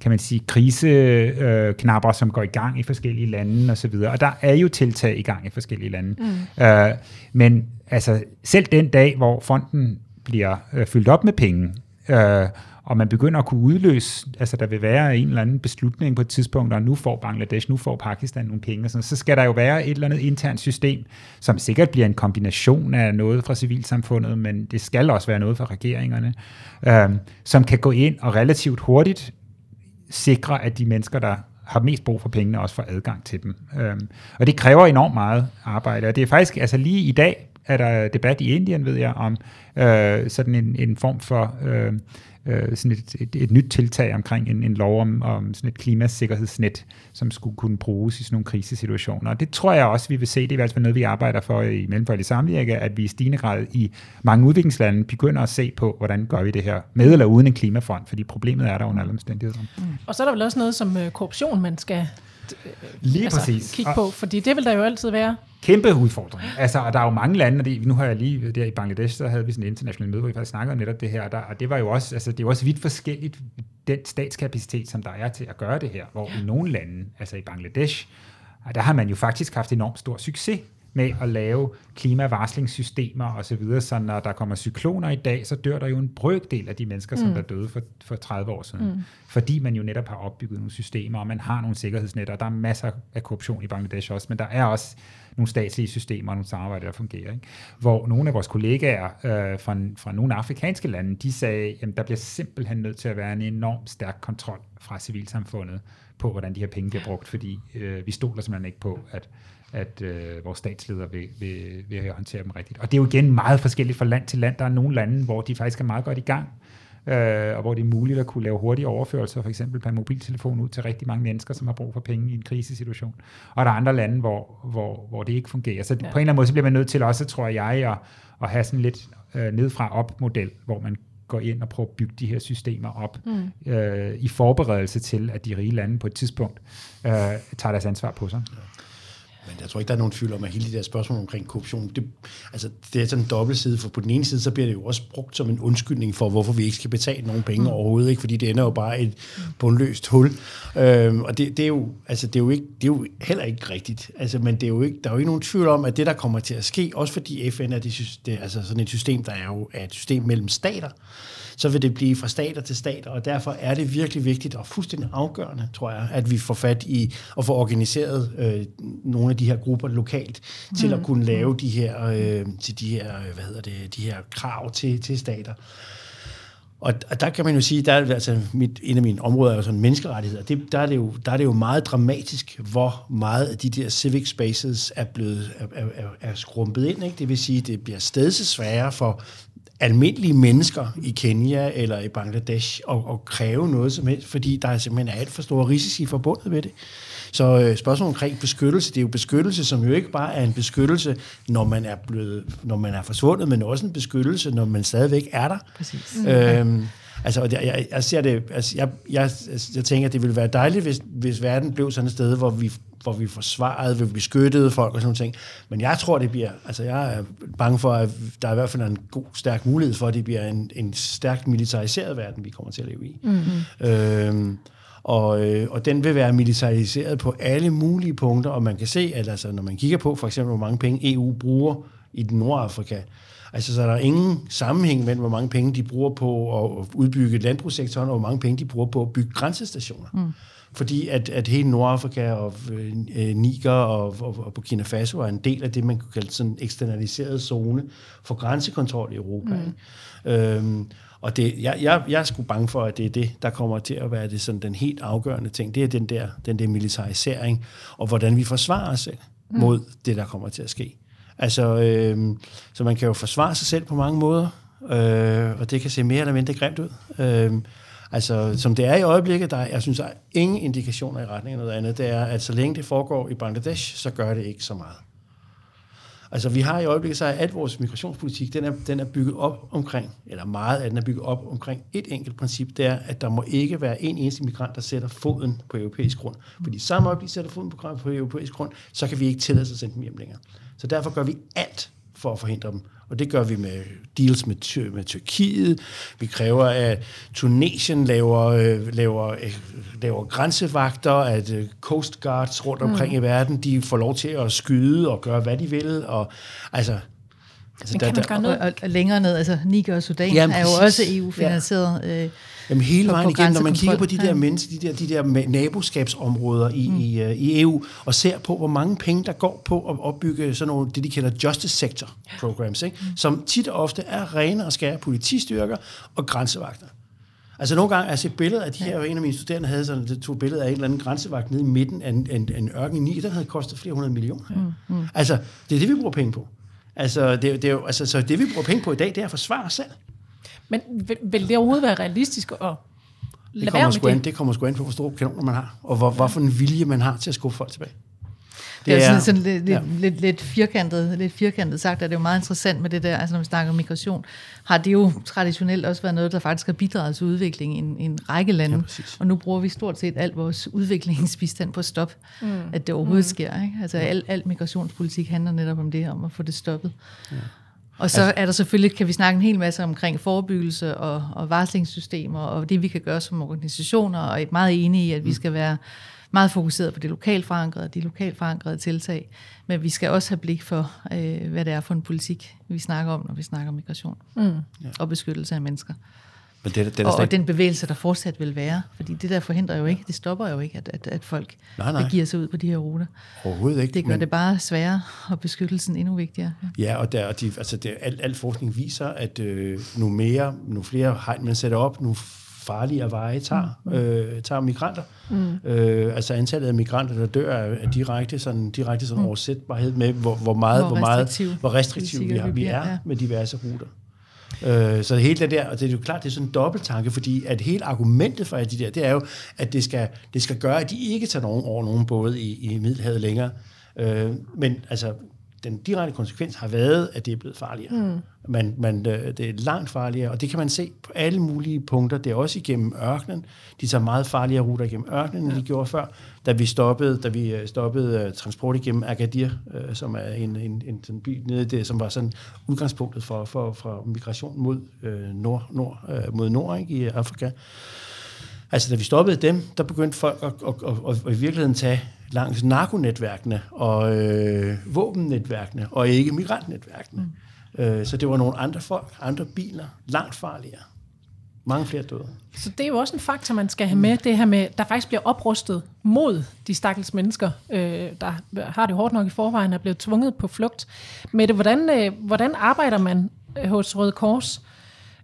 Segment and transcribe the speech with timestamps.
[0.00, 4.10] kan man sige, kriseknapper, øh, som går i gang i forskellige lande og så videre.
[4.10, 6.16] Og der er jo tiltag i gang i forskellige lande.
[6.58, 6.64] Mm.
[6.64, 6.90] Øh,
[7.32, 11.72] men altså selv den dag, hvor fonden bliver øh, fyldt op med penge,
[12.08, 12.48] øh,
[12.86, 16.22] og man begynder at kunne udløse, altså der vil være en eller anden beslutning på
[16.22, 19.36] et tidspunkt, og nu får Bangladesh, nu får Pakistan nogle penge, og sådan, så skal
[19.36, 21.04] der jo være et eller andet internt system,
[21.40, 25.56] som sikkert bliver en kombination af noget fra civilsamfundet, men det skal også være noget
[25.56, 26.34] fra regeringerne,
[26.86, 27.10] øh,
[27.44, 29.34] som kan gå ind og relativt hurtigt
[30.10, 33.56] sikre, at de mennesker, der har mest brug for pengene, også får adgang til dem.
[33.80, 33.96] Øh,
[34.38, 37.76] og det kræver enormt meget arbejde, og det er faktisk, altså lige i dag, er
[37.76, 39.36] der debat i Indien, ved jeg, om
[39.76, 41.92] øh, sådan en, en form for øh,
[42.46, 45.78] øh, sådan et, et, et nyt tiltag omkring en, en lov om, om sådan et
[45.78, 49.30] klimasikkerhedsnet, som skulle kunne bruges i sådan nogle krisesituationer.
[49.30, 50.40] Og det tror jeg også, vi vil se.
[50.40, 53.08] Det er i hvert fald noget, vi arbejder for i Mellemfolkelig Samvirke, at vi i
[53.08, 57.12] stigende grad i mange udviklingslande begynder at se på, hvordan gør vi det her, med
[57.12, 59.60] eller uden en klimafond, fordi problemet er der under alle omstændigheder.
[59.78, 59.84] Mm.
[60.06, 62.06] Og så er der vel også noget som øh, korruption, man skal
[63.00, 63.72] Lige altså, præcis.
[63.72, 65.36] kigge på, fordi det vil der jo altid være.
[65.62, 66.50] Kæmpe udfordring.
[66.58, 68.70] Altså, og der er jo mange lande, og det, nu har jeg lige der i
[68.70, 71.10] Bangladesh, så havde vi sådan en international møde, hvor vi faktisk snakkede om netop det
[71.10, 73.38] her, der, og det var jo også, altså, det er jo også vidt forskelligt,
[73.86, 77.36] den statskapacitet, som der er til at gøre det her, hvor i nogle lande, altså
[77.36, 78.08] i Bangladesh,
[78.74, 80.60] der har man jo faktisk haft enormt stor succes
[80.96, 85.56] med at lave klimavarslingssystemer og så videre, så når der kommer cykloner i dag, så
[85.56, 87.34] dør der jo en brøkdel af de mennesker, som mm.
[87.34, 88.86] der døde for, for 30 år siden.
[88.86, 89.00] Mm.
[89.28, 92.46] Fordi man jo netop har opbygget nogle systemer, og man har nogle sikkerhedsnetter, og der
[92.46, 94.96] er masser af korruption i Bangladesh også, men der er også
[95.36, 97.32] nogle statslige systemer og nogle samarbejder, der fungerer.
[97.32, 97.46] Ikke?
[97.78, 102.02] Hvor nogle af vores kollegaer øh, fra, fra nogle afrikanske lande, de sagde, at der
[102.02, 105.80] bliver simpelthen nødt til at være en enorm stærk kontrol fra civilsamfundet
[106.18, 109.28] på, hvordan de her penge bliver brugt, fordi øh, vi stoler simpelthen ikke på, at
[109.72, 112.78] at øh, vores statsledere vil, vil, vil håndtere dem rigtigt.
[112.78, 114.56] Og det er jo igen meget forskelligt fra land til land.
[114.58, 116.48] Der er nogle lande, hvor de faktisk er meget godt i gang,
[117.06, 120.60] øh, og hvor det er muligt at kunne lave hurtige overførelser, for eksempel per mobiltelefon
[120.60, 123.14] ud til rigtig mange mennesker, som har brug for penge i en krisesituation.
[123.54, 125.82] Og der er andre lande, hvor, hvor, hvor det ikke fungerer.
[125.82, 125.98] Så ja.
[125.98, 127.98] på en eller anden måde, så bliver man nødt til også, tror jeg, at,
[128.42, 130.96] at have sådan lidt øh, nedfra op model, hvor man
[131.28, 133.72] går ind og prøver at bygge de her systemer op mm.
[133.72, 136.60] øh, i forberedelse til, at de rige lande på et tidspunkt
[137.06, 137.12] øh,
[137.56, 138.42] tager deres ansvar på sig.
[138.52, 138.58] Ja.
[139.46, 141.46] Men jeg tror ikke, der er nogen tvivl om, at hele de der spørgsmål omkring
[141.46, 142.04] korruption, det,
[142.52, 144.74] altså, det er sådan en dobbelt side, for på den ene side, så bliver det
[144.74, 147.68] jo også brugt som en undskyldning for, hvorfor vi ikke skal betale nogen penge mm.
[147.68, 148.20] overhovedet, ikke?
[148.20, 149.14] fordi det ender jo bare et
[149.58, 150.30] bundløst hul.
[150.76, 153.44] Øhm, og det, det, er jo, altså, det, er jo ikke, det er jo heller
[153.44, 154.10] ikke rigtigt.
[154.18, 156.06] Altså, men det er jo ikke, der er jo ikke nogen tvivl om, at det,
[156.06, 159.24] der kommer til at ske, også fordi FN er, det, det altså sådan et system,
[159.24, 160.88] der er jo er et system mellem stater,
[161.56, 164.66] så vil det blive fra stater til stater, og derfor er det virkelig vigtigt og
[164.66, 168.66] fuldstændig afgørende, tror jeg, at vi får fat i og får organiseret øh,
[169.04, 170.40] nogle af de her grupper lokalt
[170.78, 171.04] til at mm.
[171.04, 175.00] kunne lave de her, øh, til de her, hvad hedder det, de her krav til,
[175.00, 175.54] til stater.
[176.80, 179.56] Og, der kan man jo sige, der er altså mit, en af mine områder er
[179.56, 180.42] jo sådan menneskerettigheder.
[180.42, 183.70] Det, der, er det jo, der er det jo meget dramatisk, hvor meget af de
[183.70, 187.04] der civic spaces er blevet er, er, er skrumpet ind.
[187.04, 187.16] Ikke?
[187.18, 189.22] Det vil sige, det bliver stadig sværere for
[189.80, 194.68] almindelige mennesker i Kenya eller i Bangladesh og, og kræve noget som helst, fordi der
[194.68, 196.70] er simpelthen alt for store risici forbundet med det.
[197.32, 200.52] Så øh, spørgsmålet omkring beskyttelse, det er jo beskyttelse, som jo ikke bare er en
[200.52, 201.16] beskyttelse,
[201.48, 205.28] når man er blevet, når man er forsvundet, men også en beskyttelse, når man stadigvæk
[205.32, 205.58] er der.
[205.76, 206.16] Præcis.
[206.26, 206.86] Øhm,
[207.24, 209.30] altså, jeg, jeg, ser det, altså, jeg, jeg,
[209.74, 212.50] jeg tænker, at det ville være dejligt, hvis, hvis verden blev sådan et sted, hvor
[212.50, 212.72] vi
[213.06, 215.36] hvor vi forsvarede, vi beskyttede folk og sådan noget.
[215.68, 217.22] Men jeg tror, det bliver, altså jeg er
[217.58, 218.10] bange for, at
[218.42, 220.92] der er i hvert fald en god, stærk mulighed for, at det bliver en, en
[220.92, 223.18] stærkt militariseret verden, vi kommer til at leve i.
[223.22, 223.88] Mm-hmm.
[223.88, 224.58] Øhm,
[225.02, 229.12] og, øh, og den vil være militariseret på alle mulige punkter, og man kan se,
[229.14, 231.74] at altså, når man kigger på for eksempel, hvor mange penge EU bruger
[232.12, 233.00] i Nordafrika.
[233.52, 237.38] Altså, så er der ingen sammenhæng mellem, hvor mange penge de bruger på at udbygge
[237.38, 240.08] landbrugssektoren, og hvor mange penge de bruger på at bygge grænsestationer.
[240.12, 240.32] Mm.
[240.72, 245.38] Fordi at, at hele Nordafrika og øh, Niger og, og, og Burkina Faso er en
[245.38, 247.82] del af det, man kunne kalde sådan en eksternaliseret zone
[248.24, 249.54] for grænsekontrol i Europa.
[249.54, 250.30] Mm.
[250.30, 250.90] Øhm,
[251.20, 253.78] og det, jeg, jeg, jeg er sgu bange for, at det er det, der kommer
[253.78, 255.74] til at være det, sådan, den helt afgørende ting.
[255.74, 257.66] Det er den der, den der militarisering,
[257.98, 259.16] og hvordan vi forsvarer os selv
[259.50, 259.58] mm.
[259.60, 260.98] mod det, der kommer til at ske.
[261.38, 262.36] Altså, øh,
[262.72, 264.48] så man kan jo forsvare sig selv på mange måder,
[264.82, 266.88] øh, og det kan se mere eller mindre grimt ud.
[267.18, 267.52] Øh,
[268.12, 271.26] altså, som det er i øjeblikket, der er, jeg synes, der er ingen indikationer i
[271.26, 271.98] retning af noget andet.
[271.98, 274.96] Det er, at så længe det foregår i Bangladesh, så gør det ikke så meget.
[276.30, 279.36] Altså vi har i øjeblikket så er at vores migrationspolitik, den er, den er bygget
[279.36, 282.98] op omkring, eller meget af den er bygget op omkring et enkelt princip, det er,
[283.06, 286.34] at der må ikke være en eneste migrant, der sætter foden på europæisk grund.
[286.64, 289.74] Fordi samme øjeblik sætter foden på, på europæisk grund, så kan vi ikke tillade sig
[289.74, 290.38] at sende dem hjem længere.
[290.76, 292.80] Så derfor gør vi alt for at forhindre dem.
[293.10, 293.82] Og det gør vi med
[294.18, 295.80] deals med, med Tyrkiet.
[296.20, 297.02] Vi kræver, at
[297.34, 299.56] Tunesien laver, øh, laver, øh,
[300.02, 303.18] laver grænsevagter, at øh, Coast Guards rundt omkring mm.
[303.18, 306.06] i verden, de får lov til at skyde og gøre, hvad de vil.
[306.06, 306.32] Og,
[306.72, 306.98] altså,
[307.80, 311.02] altså, der, der, og, og længere ned, altså Niger og Sudan jamen, er jo også
[311.06, 312.00] EU-finansieret.
[312.02, 312.24] Ja.
[312.24, 312.30] Øh,
[312.70, 315.48] Jamen hele vejen igennem, når man kigger på de der mennesker, de der, de der
[315.48, 317.00] naboskabsområder i, mm.
[317.00, 320.54] i, uh, i EU, og ser på, hvor mange penge, der går på at opbygge
[320.54, 322.10] sådan nogle, det de kalder justice sector
[322.40, 322.96] programs, ikke?
[323.00, 323.16] Mm.
[323.16, 325.76] som tit og ofte er rene og skære politistyrker
[326.14, 326.86] og grænsevagter.
[327.58, 330.06] Altså nogle gange, altså et billede af de her, en af mine studerende havde sådan,
[330.06, 332.70] det tog billede af en eller anden grænsevagt nede i midten af en, en, en
[332.76, 334.44] ørken i Niger, der havde kostet flere hundrede millioner.
[334.88, 334.96] Mm.
[334.96, 335.08] Mm.
[335.14, 335.38] Altså,
[335.70, 336.48] det er det, vi bruger penge på.
[336.96, 339.18] Altså, det, det er jo, altså, så det, vi bruger penge på i dag, det
[339.18, 339.90] er at forsvare os selv.
[340.68, 342.74] Men vil, vil det overhovedet være realistisk at
[343.60, 345.96] det kommer, sgu an, det kommer sgu an på, hvor store kanoner man har, og
[345.96, 347.92] hvor, hvorfor en vilje man har til at skubbe folk tilbage.
[348.86, 349.80] Det er, det er sådan, sådan lidt, ja.
[349.80, 353.02] lidt, lidt, lidt, firkantet, lidt firkantet sagt, at det er jo meget interessant med det
[353.02, 354.24] der, altså når vi snakker om migration,
[354.64, 357.96] har det jo traditionelt også været noget, der faktisk har bidraget til udvikling i en,
[357.98, 358.84] en række lande.
[358.98, 362.60] Ja, og nu bruger vi stort set alt vores udviklingsbistand på at stoppe, mm.
[362.72, 363.28] at det overhovedet mm.
[363.28, 363.62] sker.
[363.62, 363.74] Ikke?
[363.82, 366.92] Altså al, al migrationspolitik handler netop om det, om at få det stoppet.
[367.32, 367.36] Ja.
[367.98, 371.28] Og så altså, er der selvfølgelig, kan vi snakke en hel masse omkring forebyggelse og,
[371.32, 375.24] og varslingssystemer, og det vi kan gøre som organisationer, og er meget enige i, at
[375.24, 375.34] vi mm.
[375.34, 375.76] skal være
[376.30, 379.28] meget fokuseret på det lokalt forankrede, de lokalt forankrede tiltag,
[379.66, 382.78] men vi skal også have blik for, øh, hvad det er for en politik, vi
[382.78, 384.56] snakker om, når vi snakker om migration mm.
[384.98, 385.94] og beskyttelse af mennesker.
[386.66, 388.82] Men det, det og, og den bevægelse, der fortsat vil være.
[388.96, 391.92] Fordi det der forhindrer jo ikke, det stopper jo ikke, at, at, at folk nej,
[391.92, 392.08] nej.
[392.08, 393.06] giver sig ud på de her ruter.
[393.44, 393.94] Overhovedet ikke.
[393.94, 394.20] Det gør men...
[394.20, 396.52] det bare sværere, og beskyttelsen endnu vigtigere.
[396.78, 400.08] Ja, ja og, der, og de, altså det, al, al forskning viser, at øh, nu
[400.08, 402.14] mere, nu flere hegn man sætter op, nu
[402.66, 403.92] farligere veje tager, mm.
[403.92, 405.02] øh, tager migranter.
[405.30, 405.54] Mm.
[405.64, 409.26] Øh, altså antallet af migranter, der dør, er direkte sådan, direkte sådan mm.
[409.26, 412.98] oversætbarhed med, hvor, hvor meget, hvor, hvor meget, hvor restriktiv vi, vi er ja.
[413.04, 413.86] med diverse ruter.
[414.66, 417.10] Øh, så hele det der, og det er jo klart, det er sådan en dobbelttanke,
[417.10, 419.20] fordi at hele argumentet for de der, det er jo,
[419.58, 422.72] at det skal, det skal gøre, at de ikke tager nogen over nogen både i,
[422.72, 423.50] i Middelhavet længere.
[423.98, 425.12] Øh, men altså,
[425.64, 427.94] den direkte konsekvens har været, at det er blevet farligere.
[427.94, 428.18] Mm.
[428.48, 431.80] Man, man, øh, det er langt farligere, og det kan man se på alle mulige
[431.80, 432.18] punkter.
[432.18, 433.46] Det er også igennem ørkenen.
[433.80, 436.06] De tager meget farligere ruter igennem ørkenen, end de gjorde før.
[436.46, 439.50] Da vi stoppede, da vi øh, stoppede uh, transport igennem Agadir,
[439.92, 442.32] som er en, en, en, en by nede det, som var sådan
[442.66, 447.50] udgangspunktet for, for, for migration mod uh, nord, nord, uh, mod nord ikke, i Afrika.
[448.72, 451.74] Altså, da vi stoppede dem, der begyndte folk at, at, at, at, at i virkeligheden
[451.74, 457.22] tage langs narkonetværkene og øh, våbennetværkene, og ikke migrantnetværkene.
[457.22, 457.82] Mm.
[457.82, 460.82] Øh, så det var nogle andre folk, andre biler, langt farligere.
[461.64, 462.26] Mange flere døde.
[462.56, 464.84] Så det er jo også en faktor, man skal have med, det her med, der
[464.84, 469.72] faktisk bliver oprustet mod de stakkels mennesker, øh, der har det hårdt nok i forvejen,
[469.72, 470.86] er blevet tvunget på flugt.
[471.32, 474.62] Men det, hvordan, øh, hvordan arbejder man øh, hos Røde Kors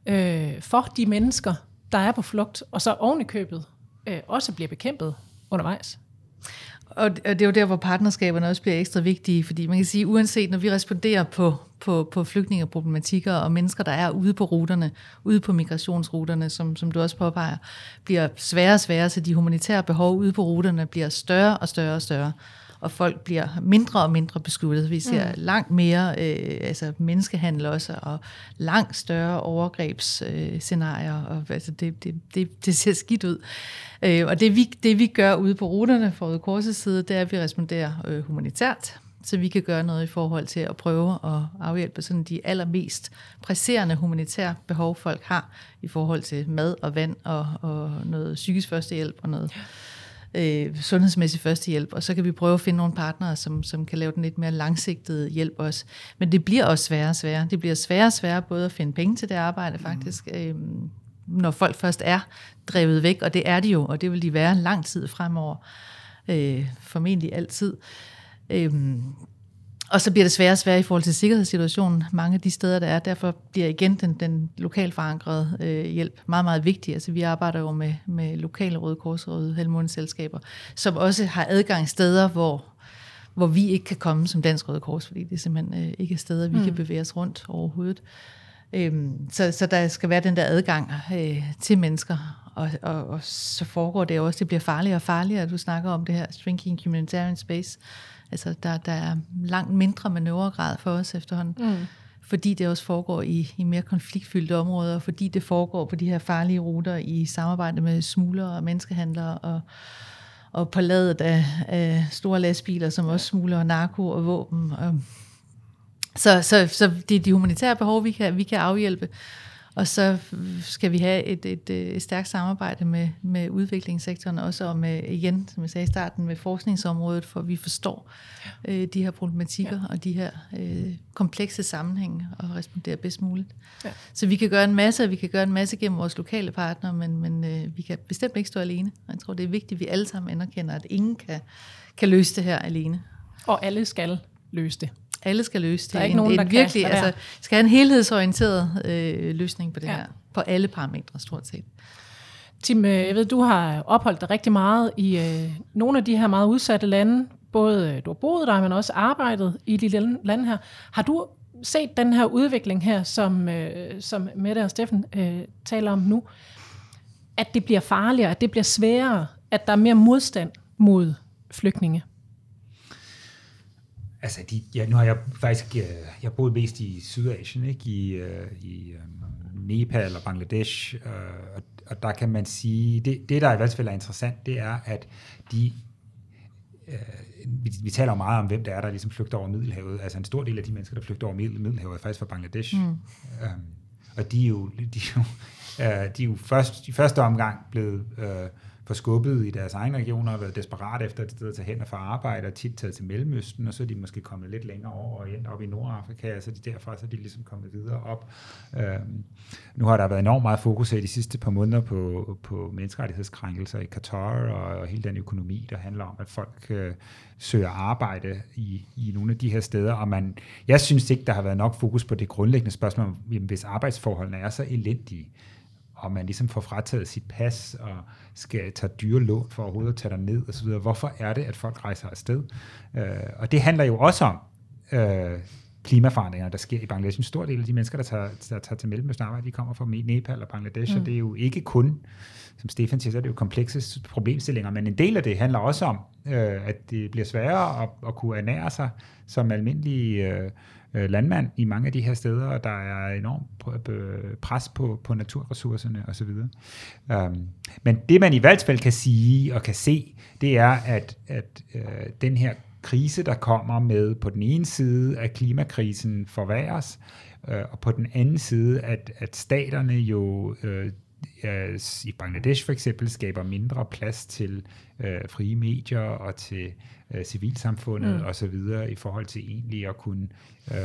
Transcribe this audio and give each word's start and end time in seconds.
øh, 0.06 0.60
for 0.60 0.92
de 0.96 1.06
mennesker, 1.06 1.54
der 1.92 1.98
er 1.98 2.12
på 2.12 2.22
flugt, 2.22 2.62
og 2.70 2.82
så 2.82 2.92
oven 2.92 3.20
i 3.20 3.24
købet 3.24 3.64
øh, 4.06 4.20
også 4.28 4.52
bliver 4.52 4.68
bekæmpet 4.68 5.14
undervejs? 5.50 5.98
Og 6.96 7.16
det 7.16 7.42
er 7.42 7.46
jo 7.46 7.52
der, 7.52 7.64
hvor 7.64 7.76
partnerskaberne 7.76 8.48
også 8.48 8.62
bliver 8.62 8.80
ekstra 8.80 9.00
vigtige, 9.00 9.44
fordi 9.44 9.66
man 9.66 9.76
kan 9.76 9.84
sige, 9.84 10.06
uanset 10.06 10.50
når 10.50 10.58
vi 10.58 10.70
responderer 10.70 11.24
på, 11.24 11.54
på, 11.80 12.08
på 12.12 12.24
flygtningeproblematikker 12.24 13.34
og 13.34 13.52
mennesker, 13.52 13.84
der 13.84 13.92
er 13.92 14.10
ude 14.10 14.34
på 14.34 14.44
ruterne, 14.44 14.90
ude 15.24 15.40
på 15.40 15.52
migrationsruterne, 15.52 16.50
som, 16.50 16.76
som 16.76 16.90
du 16.90 17.00
også 17.00 17.16
påpeger, 17.16 17.56
bliver 18.04 18.28
sværere 18.36 18.74
og 18.74 18.80
sværere, 18.80 19.10
så 19.10 19.20
de 19.20 19.34
humanitære 19.34 19.82
behov 19.82 20.16
ude 20.16 20.32
på 20.32 20.42
ruterne 20.42 20.86
bliver 20.86 21.08
større 21.08 21.58
og 21.58 21.68
større 21.68 21.94
og 21.94 22.02
større 22.02 22.32
og 22.82 22.90
folk 22.90 23.20
bliver 23.20 23.48
mindre 23.60 24.02
og 24.02 24.10
mindre 24.10 24.40
beskyttet. 24.40 24.90
Vi 24.90 25.00
ser 25.00 25.28
mm. 25.28 25.34
langt 25.36 25.70
mere 25.70 26.14
øh, 26.18 26.58
altså 26.60 26.92
menneskehandel 26.98 27.66
også, 27.66 27.94
og 28.02 28.18
langt 28.58 28.96
større 28.96 29.40
overgrebsscenarier, 29.40 31.30
øh, 31.30 31.30
og 31.30 31.44
altså 31.48 31.70
det, 31.70 32.04
det, 32.04 32.14
det, 32.34 32.66
det 32.66 32.76
ser 32.76 32.92
skidt 32.92 33.24
ud. 33.24 33.38
Øh, 34.02 34.26
og 34.26 34.40
det 34.40 34.56
vi, 34.56 34.64
det 34.82 34.98
vi 34.98 35.06
gør 35.06 35.34
ude 35.34 35.54
på 35.54 35.66
ruterne 35.66 36.12
fra 36.12 36.26
Røde 36.26 36.38
Korsets 36.38 36.78
side, 36.78 37.02
det 37.02 37.16
er, 37.16 37.20
at 37.20 37.32
vi 37.32 37.38
responderer 37.38 37.92
øh, 38.04 38.24
humanitært, 38.24 39.00
så 39.24 39.36
vi 39.36 39.48
kan 39.48 39.62
gøre 39.62 39.84
noget 39.84 40.04
i 40.04 40.06
forhold 40.06 40.46
til 40.46 40.60
at 40.60 40.76
prøve 40.76 41.18
at 41.24 41.40
afhjælpe 41.60 42.02
sådan 42.02 42.22
de 42.22 42.40
allermest 42.44 43.12
presserende 43.42 43.94
humanitære 43.94 44.54
behov, 44.66 44.96
folk 44.96 45.22
har 45.24 45.50
i 45.82 45.88
forhold 45.88 46.22
til 46.22 46.48
mad 46.48 46.74
og 46.82 46.94
vand 46.94 47.16
og, 47.24 47.46
og 47.60 47.90
noget 48.04 48.34
psykisk 48.34 48.68
førstehjælp 48.68 49.18
og 49.22 49.28
noget 49.28 49.52
øh, 50.34 50.80
sundhedsmæssig 50.80 51.40
førstehjælp, 51.40 51.92
og 51.92 52.02
så 52.02 52.14
kan 52.14 52.24
vi 52.24 52.32
prøve 52.32 52.54
at 52.54 52.60
finde 52.60 52.76
nogle 52.76 52.92
partnere, 52.92 53.36
som, 53.36 53.62
som 53.62 53.86
kan 53.86 53.98
lave 53.98 54.12
den 54.12 54.22
lidt 54.22 54.38
mere 54.38 54.50
langsigtede 54.50 55.28
hjælp 55.28 55.54
også. 55.58 55.84
Men 56.18 56.32
det 56.32 56.44
bliver 56.44 56.66
også 56.66 56.84
sværere 56.84 57.08
og 57.08 57.16
sværere. 57.16 57.46
Det 57.50 57.60
bliver 57.60 57.74
sværere 57.74 58.06
og 58.06 58.12
sværere 58.12 58.42
både 58.42 58.64
at 58.64 58.72
finde 58.72 58.92
penge 58.92 59.16
til 59.16 59.28
det 59.28 59.34
arbejde 59.34 59.78
faktisk, 59.78 60.26
mm. 60.26 60.38
øh, 60.38 60.54
når 61.26 61.50
folk 61.50 61.74
først 61.74 62.02
er 62.04 62.20
drevet 62.66 63.02
væk, 63.02 63.22
og 63.22 63.34
det 63.34 63.42
er 63.44 63.60
de 63.60 63.68
jo, 63.68 63.84
og 63.84 64.00
det 64.00 64.12
vil 64.12 64.22
de 64.22 64.32
være 64.32 64.54
lang 64.54 64.86
tid 64.86 65.08
fremover. 65.08 65.56
Øh, 66.28 66.66
formentlig 66.80 67.32
altid. 67.32 67.76
Øh, 68.50 68.72
og 69.92 70.00
så 70.00 70.10
bliver 70.10 70.24
det 70.24 70.32
sværere 70.32 70.52
og 70.52 70.58
sværere 70.58 70.80
i 70.80 70.82
forhold 70.82 71.02
til 71.02 71.14
sikkerhedssituationen 71.14 72.04
mange 72.12 72.34
af 72.34 72.40
de 72.40 72.50
steder, 72.50 72.78
der 72.78 72.86
er. 72.86 72.98
Derfor 72.98 73.36
bliver 73.52 73.68
igen 73.68 73.94
den, 73.94 74.14
den 74.14 74.50
lokalt 74.58 74.94
forankrede 74.94 75.56
øh, 75.60 75.84
hjælp 75.84 76.20
meget, 76.26 76.44
meget 76.44 76.64
vigtig. 76.64 76.94
Altså 76.94 77.12
vi 77.12 77.22
arbejder 77.22 77.58
jo 77.60 77.72
med, 77.72 77.94
med 78.06 78.36
lokale 78.36 78.76
Røde 78.76 78.96
Kors 78.96 79.26
og 79.26 79.34
Røde 79.34 79.88
selskaber, 79.88 80.38
som 80.74 80.96
også 80.96 81.24
har 81.24 81.46
adgangssteder, 81.48 82.28
hvor, 82.28 82.64
hvor 83.34 83.46
vi 83.46 83.68
ikke 83.68 83.84
kan 83.84 83.96
komme 83.96 84.28
som 84.28 84.42
Dansk 84.42 84.68
Røde 84.68 84.80
Kors, 84.80 85.06
fordi 85.06 85.24
det 85.24 85.40
simpelthen 85.40 85.84
øh, 85.84 85.94
ikke 85.98 86.14
er 86.14 86.18
steder, 86.18 86.48
vi 86.48 86.58
mm. 86.58 86.64
kan 86.64 86.74
bevæge 86.74 87.00
os 87.00 87.16
rundt 87.16 87.44
overhovedet. 87.48 88.02
Øhm, 88.72 89.30
så, 89.32 89.52
så 89.52 89.66
der 89.66 89.88
skal 89.88 90.08
være 90.08 90.20
den 90.20 90.36
der 90.36 90.44
adgang 90.44 90.92
øh, 91.14 91.42
til 91.60 91.78
mennesker, 91.78 92.42
og, 92.54 92.70
og, 92.82 93.06
og 93.06 93.18
så 93.22 93.64
foregår 93.64 94.04
det 94.04 94.20
også, 94.20 94.38
det 94.38 94.46
bliver 94.46 94.60
farligere 94.60 94.96
og 94.96 95.02
farligere. 95.02 95.46
Du 95.46 95.58
snakker 95.58 95.90
om 95.90 96.04
det 96.04 96.14
her 96.14 96.26
shrinking 96.30 96.80
humanitarian 96.84 97.36
space, 97.36 97.78
Altså, 98.32 98.54
der, 98.62 98.76
der 98.76 98.92
er 98.92 99.16
langt 99.44 99.74
mindre 99.74 100.10
manøvregrad 100.10 100.76
for 100.78 100.90
os 100.90 101.14
efterhånden. 101.14 101.54
Mm. 101.58 101.86
Fordi 102.22 102.54
det 102.54 102.68
også 102.68 102.84
foregår 102.84 103.22
i, 103.22 103.54
i 103.56 103.64
mere 103.64 103.82
konfliktfyldte 103.82 104.56
områder, 104.56 104.94
og 104.94 105.02
fordi 105.02 105.28
det 105.28 105.42
foregår 105.42 105.84
på 105.84 105.96
de 105.96 106.08
her 106.08 106.18
farlige 106.18 106.58
ruter 106.58 106.96
i 106.96 107.26
samarbejde 107.26 107.80
med 107.80 108.02
smuglere 108.02 108.56
og 108.56 108.64
menneskehandlere, 108.64 109.38
og, 109.38 109.60
og 110.52 110.68
på 110.68 110.80
ladet 110.80 111.20
af, 111.20 111.44
af 111.68 112.06
store 112.10 112.40
lastbiler, 112.40 112.90
som 112.90 113.06
også 113.06 113.26
smugler 113.26 113.62
narko 113.62 114.08
og 114.08 114.26
våben. 114.26 114.72
Og, 114.72 114.94
så, 116.16 116.42
så, 116.42 116.66
så 116.66 116.90
det 117.08 117.16
er 117.16 117.20
de 117.20 117.32
humanitære 117.32 117.76
behov, 117.76 118.04
vi 118.04 118.10
kan, 118.10 118.36
vi 118.36 118.42
kan 118.42 118.58
afhjælpe. 118.58 119.08
Og 119.74 119.88
så 119.88 120.18
skal 120.60 120.92
vi 120.92 120.98
have 120.98 121.24
et, 121.24 121.46
et, 121.46 121.70
et 121.70 122.02
stærkt 122.02 122.28
samarbejde 122.28 122.84
med, 122.84 123.08
med 123.22 123.50
udviklingssektoren, 123.50 124.38
også 124.38 124.64
og 124.64 124.76
med, 124.76 125.02
igen, 125.08 125.48
som 125.48 125.62
jeg 125.62 125.70
sagde 125.70 125.84
i 125.84 125.86
starten, 125.86 126.26
med 126.26 126.36
forskningsområdet, 126.36 127.24
for 127.24 127.42
vi 127.42 127.56
forstår 127.56 128.10
øh, 128.64 128.88
de 128.94 129.02
her 129.02 129.10
problematikker 129.10 129.80
ja. 129.80 129.86
og 129.90 130.04
de 130.04 130.12
her 130.12 130.30
øh, 130.58 130.94
komplekse 131.14 131.62
sammenhænge 131.62 132.28
og 132.38 132.50
responderer 132.50 132.96
bedst 132.96 133.22
muligt. 133.22 133.48
Ja. 133.84 133.90
Så 134.14 134.26
vi 134.26 134.36
kan 134.36 134.50
gøre 134.50 134.64
en 134.64 134.74
masse, 134.74 135.04
og 135.04 135.10
vi 135.10 135.16
kan 135.16 135.28
gøre 135.28 135.42
en 135.42 135.52
masse 135.52 135.76
gennem 135.76 135.98
vores 135.98 136.16
lokale 136.16 136.50
partnere, 136.50 136.92
men, 136.92 137.16
men 137.16 137.44
øh, 137.44 137.76
vi 137.76 137.82
kan 137.82 137.98
bestemt 138.08 138.36
ikke 138.36 138.48
stå 138.48 138.60
alene. 138.60 138.92
Jeg 139.08 139.18
tror, 139.18 139.34
det 139.34 139.44
er 139.44 139.48
vigtigt, 139.48 139.72
at 139.72 139.80
vi 139.80 139.86
alle 139.86 140.08
sammen 140.08 140.30
anerkender, 140.30 140.74
at 140.74 140.86
ingen 140.90 141.16
kan, 141.16 141.40
kan 141.96 142.08
løse 142.08 142.36
det 142.36 142.44
her 142.44 142.58
alene. 142.58 143.02
Og 143.46 143.64
alle 143.64 143.84
skal 143.84 144.18
løse 144.50 144.80
det. 144.80 144.90
Alle 145.22 145.44
skal 145.44 145.60
løse 145.60 145.86
det. 145.86 145.92
Der 145.92 145.98
er 145.98 146.04
ikke 146.04 146.12
en, 146.12 146.16
nogen, 146.16 146.38
der 146.38 146.44
virkelig, 146.44 146.84
kan. 146.84 146.92
Altså, 146.92 147.12
skal 147.40 147.56
have 147.56 147.64
en 147.64 147.70
helhedsorienteret 147.70 148.82
øh, 148.84 149.34
løsning 149.34 149.72
på 149.72 149.80
det 149.80 149.86
ja. 149.86 149.92
her. 149.92 150.06
På 150.34 150.40
alle 150.40 150.68
parametre, 150.68 151.20
stort 151.20 151.46
set. 151.46 151.64
Tim, 152.62 152.84
øh, 152.84 153.06
jeg 153.06 153.14
ved, 153.14 153.24
du 153.24 153.40
har 153.40 153.82
opholdt 153.82 154.20
dig 154.20 154.30
rigtig 154.30 154.52
meget 154.52 154.90
i 154.96 155.18
øh, 155.18 155.52
nogle 155.74 155.98
af 155.98 156.04
de 156.04 156.16
her 156.16 156.26
meget 156.26 156.46
udsatte 156.46 156.86
lande. 156.86 157.28
Både 157.52 157.92
øh, 157.92 158.04
du 158.04 158.10
har 158.10 158.14
boet 158.14 158.48
der, 158.48 158.60
men 158.60 158.72
også 158.72 158.92
arbejdet 158.92 159.58
i 159.66 159.76
de 159.76 159.88
lande 160.24 160.46
her. 160.46 160.56
Har 160.92 161.02
du 161.02 161.26
set 161.62 161.96
den 161.96 162.12
her 162.12 162.24
udvikling 162.24 162.84
her, 162.84 163.02
som, 163.02 163.48
øh, 163.48 164.00
som 164.00 164.28
Mette 164.36 164.64
og 164.64 164.70
Steffen 164.70 165.04
øh, 165.16 165.40
taler 165.64 165.92
om 165.92 165.98
nu? 165.98 166.22
At 167.36 167.54
det 167.54 167.64
bliver 167.64 167.80
farligere, 167.80 168.30
at 168.30 168.40
det 168.40 168.50
bliver 168.50 168.64
sværere, 168.64 169.26
at 169.50 169.66
der 169.66 169.72
er 169.72 169.76
mere 169.76 169.94
modstand 169.94 170.50
mod 170.78 171.14
flygtninge? 171.50 172.04
Altså, 174.22 174.40
de, 174.50 174.62
ja, 174.74 174.86
nu 174.86 174.96
har 174.96 175.04
jeg 175.04 175.16
faktisk 175.40 175.76
jeg, 175.76 175.84
jeg 176.22 176.32
boet 176.32 176.52
mest 176.52 176.80
i 176.80 177.00
Sydasien, 177.00 177.64
ikke? 177.64 177.90
i, 177.90 178.22
uh, 178.22 178.28
i 178.60 178.94
um, 178.94 179.60
Nepal 179.62 180.16
og 180.16 180.22
Bangladesh, 180.22 180.94
uh, 181.04 181.56
og, 181.56 181.62
og 181.86 182.02
der 182.02 182.12
kan 182.12 182.28
man 182.28 182.44
sige, 182.44 183.00
det, 183.00 183.28
det 183.28 183.42
der 183.42 183.52
i 183.52 183.56
hvert 183.56 183.74
fald 183.74 183.88
er 183.88 183.92
interessant, 183.92 184.46
det 184.46 184.58
er, 184.58 184.78
at 184.84 185.08
de, 185.52 185.72
uh, 186.88 186.94
vi, 187.64 187.72
vi 187.82 187.90
taler 187.90 188.14
meget 188.14 188.38
om, 188.38 188.46
hvem 188.46 188.64
der 188.64 188.74
er, 188.74 188.80
der 188.80 188.90
ligesom 188.90 189.10
flygter 189.10 189.38
over 189.38 189.48
Middelhavet. 189.48 190.00
Altså 190.02 190.18
en 190.18 190.24
stor 190.24 190.42
del 190.42 190.58
af 190.58 190.64
de 190.64 190.72
mennesker, 190.72 190.94
der 190.94 191.02
flygter 191.02 191.26
over 191.26 191.36
Middelhavet, 191.36 191.94
er 191.94 191.98
faktisk 191.98 192.18
fra 192.18 192.26
Bangladesh. 192.26 192.76
Mm. 192.76 192.86
Um, 192.86 192.98
og 194.16 194.32
de 194.32 194.44
er 194.44 194.48
jo, 194.48 194.70
de 194.94 194.98
er 194.98 195.12
jo, 195.16 195.20
uh, 195.78 196.16
de 196.16 196.22
er 196.22 196.28
jo 196.28 196.36
først, 196.36 196.88
i 196.88 196.92
første 196.92 197.22
omgang 197.22 197.58
blevet 197.70 198.06
uh, 198.18 198.24
forskubbet 198.92 199.46
i 199.46 199.50
deres 199.50 199.74
egne 199.74 199.98
regioner 199.98 200.32
og 200.32 200.40
været 200.40 200.56
desperat 200.56 201.02
efter 201.02 201.22
et 201.22 201.30
sted 201.30 201.48
at 201.48 201.54
tage 201.54 201.66
hen 201.66 201.80
og 201.80 201.88
få 201.88 201.96
arbejde, 201.96 202.46
og 202.46 202.54
tit 202.54 202.74
taget 202.76 202.94
til 202.94 203.04
Mellemøsten, 203.04 203.68
og 203.68 203.74
så 203.74 203.82
er 203.82 203.86
de 203.86 203.94
måske 203.94 204.20
kommet 204.20 204.50
lidt 204.50 204.64
længere 204.64 204.92
over 204.92 205.20
og 205.20 205.30
endt 205.30 205.46
op 205.48 205.62
i 205.62 205.66
Nordafrika, 205.66 206.36
og 206.36 206.42
så 206.42 206.50
er 206.50 206.54
de 206.54 206.70
derfra 206.70 206.96
så 206.96 207.06
er 207.06 207.10
de 207.10 207.16
ligesom 207.16 207.42
kommet 207.42 207.72
videre 207.72 208.02
op. 208.02 208.30
Øhm, 208.76 209.24
nu 209.74 209.86
har 209.86 209.96
der 209.96 210.08
været 210.08 210.20
enormt 210.20 210.42
meget 210.42 210.60
fokus 210.60 210.92
i 210.92 211.00
de 211.00 211.08
sidste 211.08 211.38
par 211.38 211.50
måneder 211.50 211.80
på, 211.80 212.38
på 212.42 212.70
menneskerettighedskrænkelser 212.74 213.78
i 213.78 213.84
Katar 213.84 214.50
og, 214.50 214.80
og 214.80 214.86
hele 214.86 215.02
den 215.02 215.16
økonomi, 215.16 215.66
der 215.70 215.76
handler 215.76 216.04
om, 216.04 216.16
at 216.18 216.28
folk 216.28 216.66
øh, 216.70 216.94
søger 217.38 217.68
arbejde 217.68 218.42
i, 218.56 218.86
i 218.96 219.12
nogle 219.14 219.32
af 219.32 219.38
de 219.38 219.50
her 219.50 219.60
steder, 219.60 219.92
og 219.92 220.08
man, 220.08 220.34
jeg 220.68 220.80
synes 220.80 221.10
ikke, 221.10 221.24
der 221.24 221.32
har 221.32 221.42
været 221.42 221.56
nok 221.56 221.74
fokus 221.74 222.04
på 222.04 222.14
det 222.14 222.28
grundlæggende 222.28 222.70
spørgsmål, 222.70 223.14
jamen, 223.30 223.46
hvis 223.46 223.64
arbejdsforholdene 223.64 224.36
er 224.36 224.50
så 224.50 224.64
elendige, 224.68 225.28
og 226.02 226.12
man 226.12 226.26
ligesom 226.26 226.48
får 226.48 226.60
frataget 226.60 227.08
sit 227.08 227.22
pas 227.28 227.76
og 227.80 227.96
skal 228.34 228.72
tage 228.72 228.92
dyre 229.00 229.20
lån 229.20 229.50
for 229.50 229.62
overhovedet 229.62 229.92
at 229.92 229.96
tage 229.96 230.16
ned 230.16 230.42
og 230.48 230.54
så 230.54 230.64
videre. 230.64 230.80
Hvorfor 230.80 231.12
er 231.18 231.32
det, 231.32 231.42
at 231.42 231.56
folk 231.56 231.84
rejser 231.84 232.08
afsted? 232.08 232.42
Øh, 232.96 233.04
og 233.36 233.52
det 233.52 233.62
handler 233.62 233.84
jo 233.84 233.98
også 233.98 234.24
om 234.24 234.38
øh, 234.92 235.38
klimaforandringer, 235.84 236.48
der 236.48 236.58
sker 236.58 236.80
i 236.80 236.86
Bangladesh. 236.86 237.18
En 237.18 237.24
stor 237.24 237.44
del 237.44 237.60
af 237.60 237.66
de 237.66 237.72
mennesker, 237.72 237.98
der 237.98 238.04
tager, 238.04 238.28
der 238.50 238.58
tager 238.58 238.76
til 238.76 238.88
Mellemøsten 238.88 239.24
arbejde, 239.24 239.46
de 239.46 239.50
kommer 239.50 239.74
fra 239.74 239.86
Nepal 239.88 240.42
og 240.42 240.48
Bangladesh, 240.48 240.94
mm. 240.94 241.00
og 241.00 241.06
det 241.06 241.14
er 241.14 241.18
jo 241.18 241.34
ikke 241.34 241.60
kun, 241.60 242.00
som 242.56 242.68
Stefan 242.68 243.00
siger, 243.00 243.12
så 243.12 243.18
er 243.18 243.22
det 243.22 243.28
jo 243.28 243.34
komplekse 243.34 244.00
problemstillinger, 244.00 244.70
men 244.70 244.86
en 244.86 244.94
del 244.94 245.16
af 245.16 245.22
det 245.22 245.38
handler 245.38 245.58
også 245.58 245.84
om, 245.84 245.98
øh, 246.26 246.68
at 246.68 246.90
det 246.90 247.10
bliver 247.10 247.24
sværere 247.24 247.82
at, 247.82 247.88
at 248.06 248.14
kunne 248.14 248.38
ernære 248.38 248.70
sig 248.70 248.90
som 249.26 249.52
almindelige 249.52 250.28
øh, 250.28 250.50
øh, 250.94 251.10
landmand 251.10 251.50
i 251.56 251.64
mange 251.64 251.86
af 251.86 251.92
de 251.92 252.00
her 252.00 252.14
steder, 252.14 252.46
og 252.46 252.64
der 252.64 252.80
er 252.80 253.14
enormt 253.14 253.44
pres 254.40 254.68
på, 254.68 255.00
på 255.04 255.14
naturressourcerne 255.14 256.04
osv. 256.08 256.28
Um, 257.16 257.48
men 257.82 257.98
det 258.08 258.20
man 258.20 258.32
i 258.32 258.38
hvert 258.38 258.64
fald 258.66 258.78
kan 258.78 258.92
sige 258.92 259.54
og 259.54 259.62
kan 259.62 259.74
se, 259.74 260.14
det 260.40 260.58
er, 260.58 260.70
at, 260.70 261.18
at 261.28 261.62
øh, 261.74 261.82
den 262.20 262.36
her 262.36 262.54
krise, 262.82 263.22
der 263.22 263.34
kommer 263.34 263.78
med 263.78 264.14
på 264.14 264.30
den 264.30 264.42
ene 264.42 264.66
side, 264.66 265.18
at 265.18 265.32
klimakrisen 265.32 266.26
forværres, 266.26 266.98
øh, 267.48 267.62
og 267.70 267.80
på 267.80 267.92
den 267.92 268.06
anden 268.14 268.38
side, 268.38 268.80
at, 268.80 269.12
at 269.18 269.36
staterne 269.36 269.94
jo 269.94 270.54
øh, 270.62 270.92
i 272.04 272.12
Bangladesh 272.18 272.64
for 272.64 272.72
eksempel 272.72 273.10
skaber 273.10 273.42
mindre 273.42 273.84
plads 273.84 274.26
til 274.26 274.64
øh, 275.00 275.20
frie 275.28 275.56
medier 275.56 276.00
og 276.00 276.36
til 276.36 276.72
øh, 277.14 277.24
civilsamfundet 277.24 278.20
mm. 278.20 278.26
og 278.26 278.34
så 278.34 278.46
videre 278.46 278.92
i 278.92 278.94
forhold 278.94 279.26
til 279.26 279.50
egentlig 279.50 279.88
at 279.88 279.96
kunne 279.96 280.28
øh, 280.70 280.76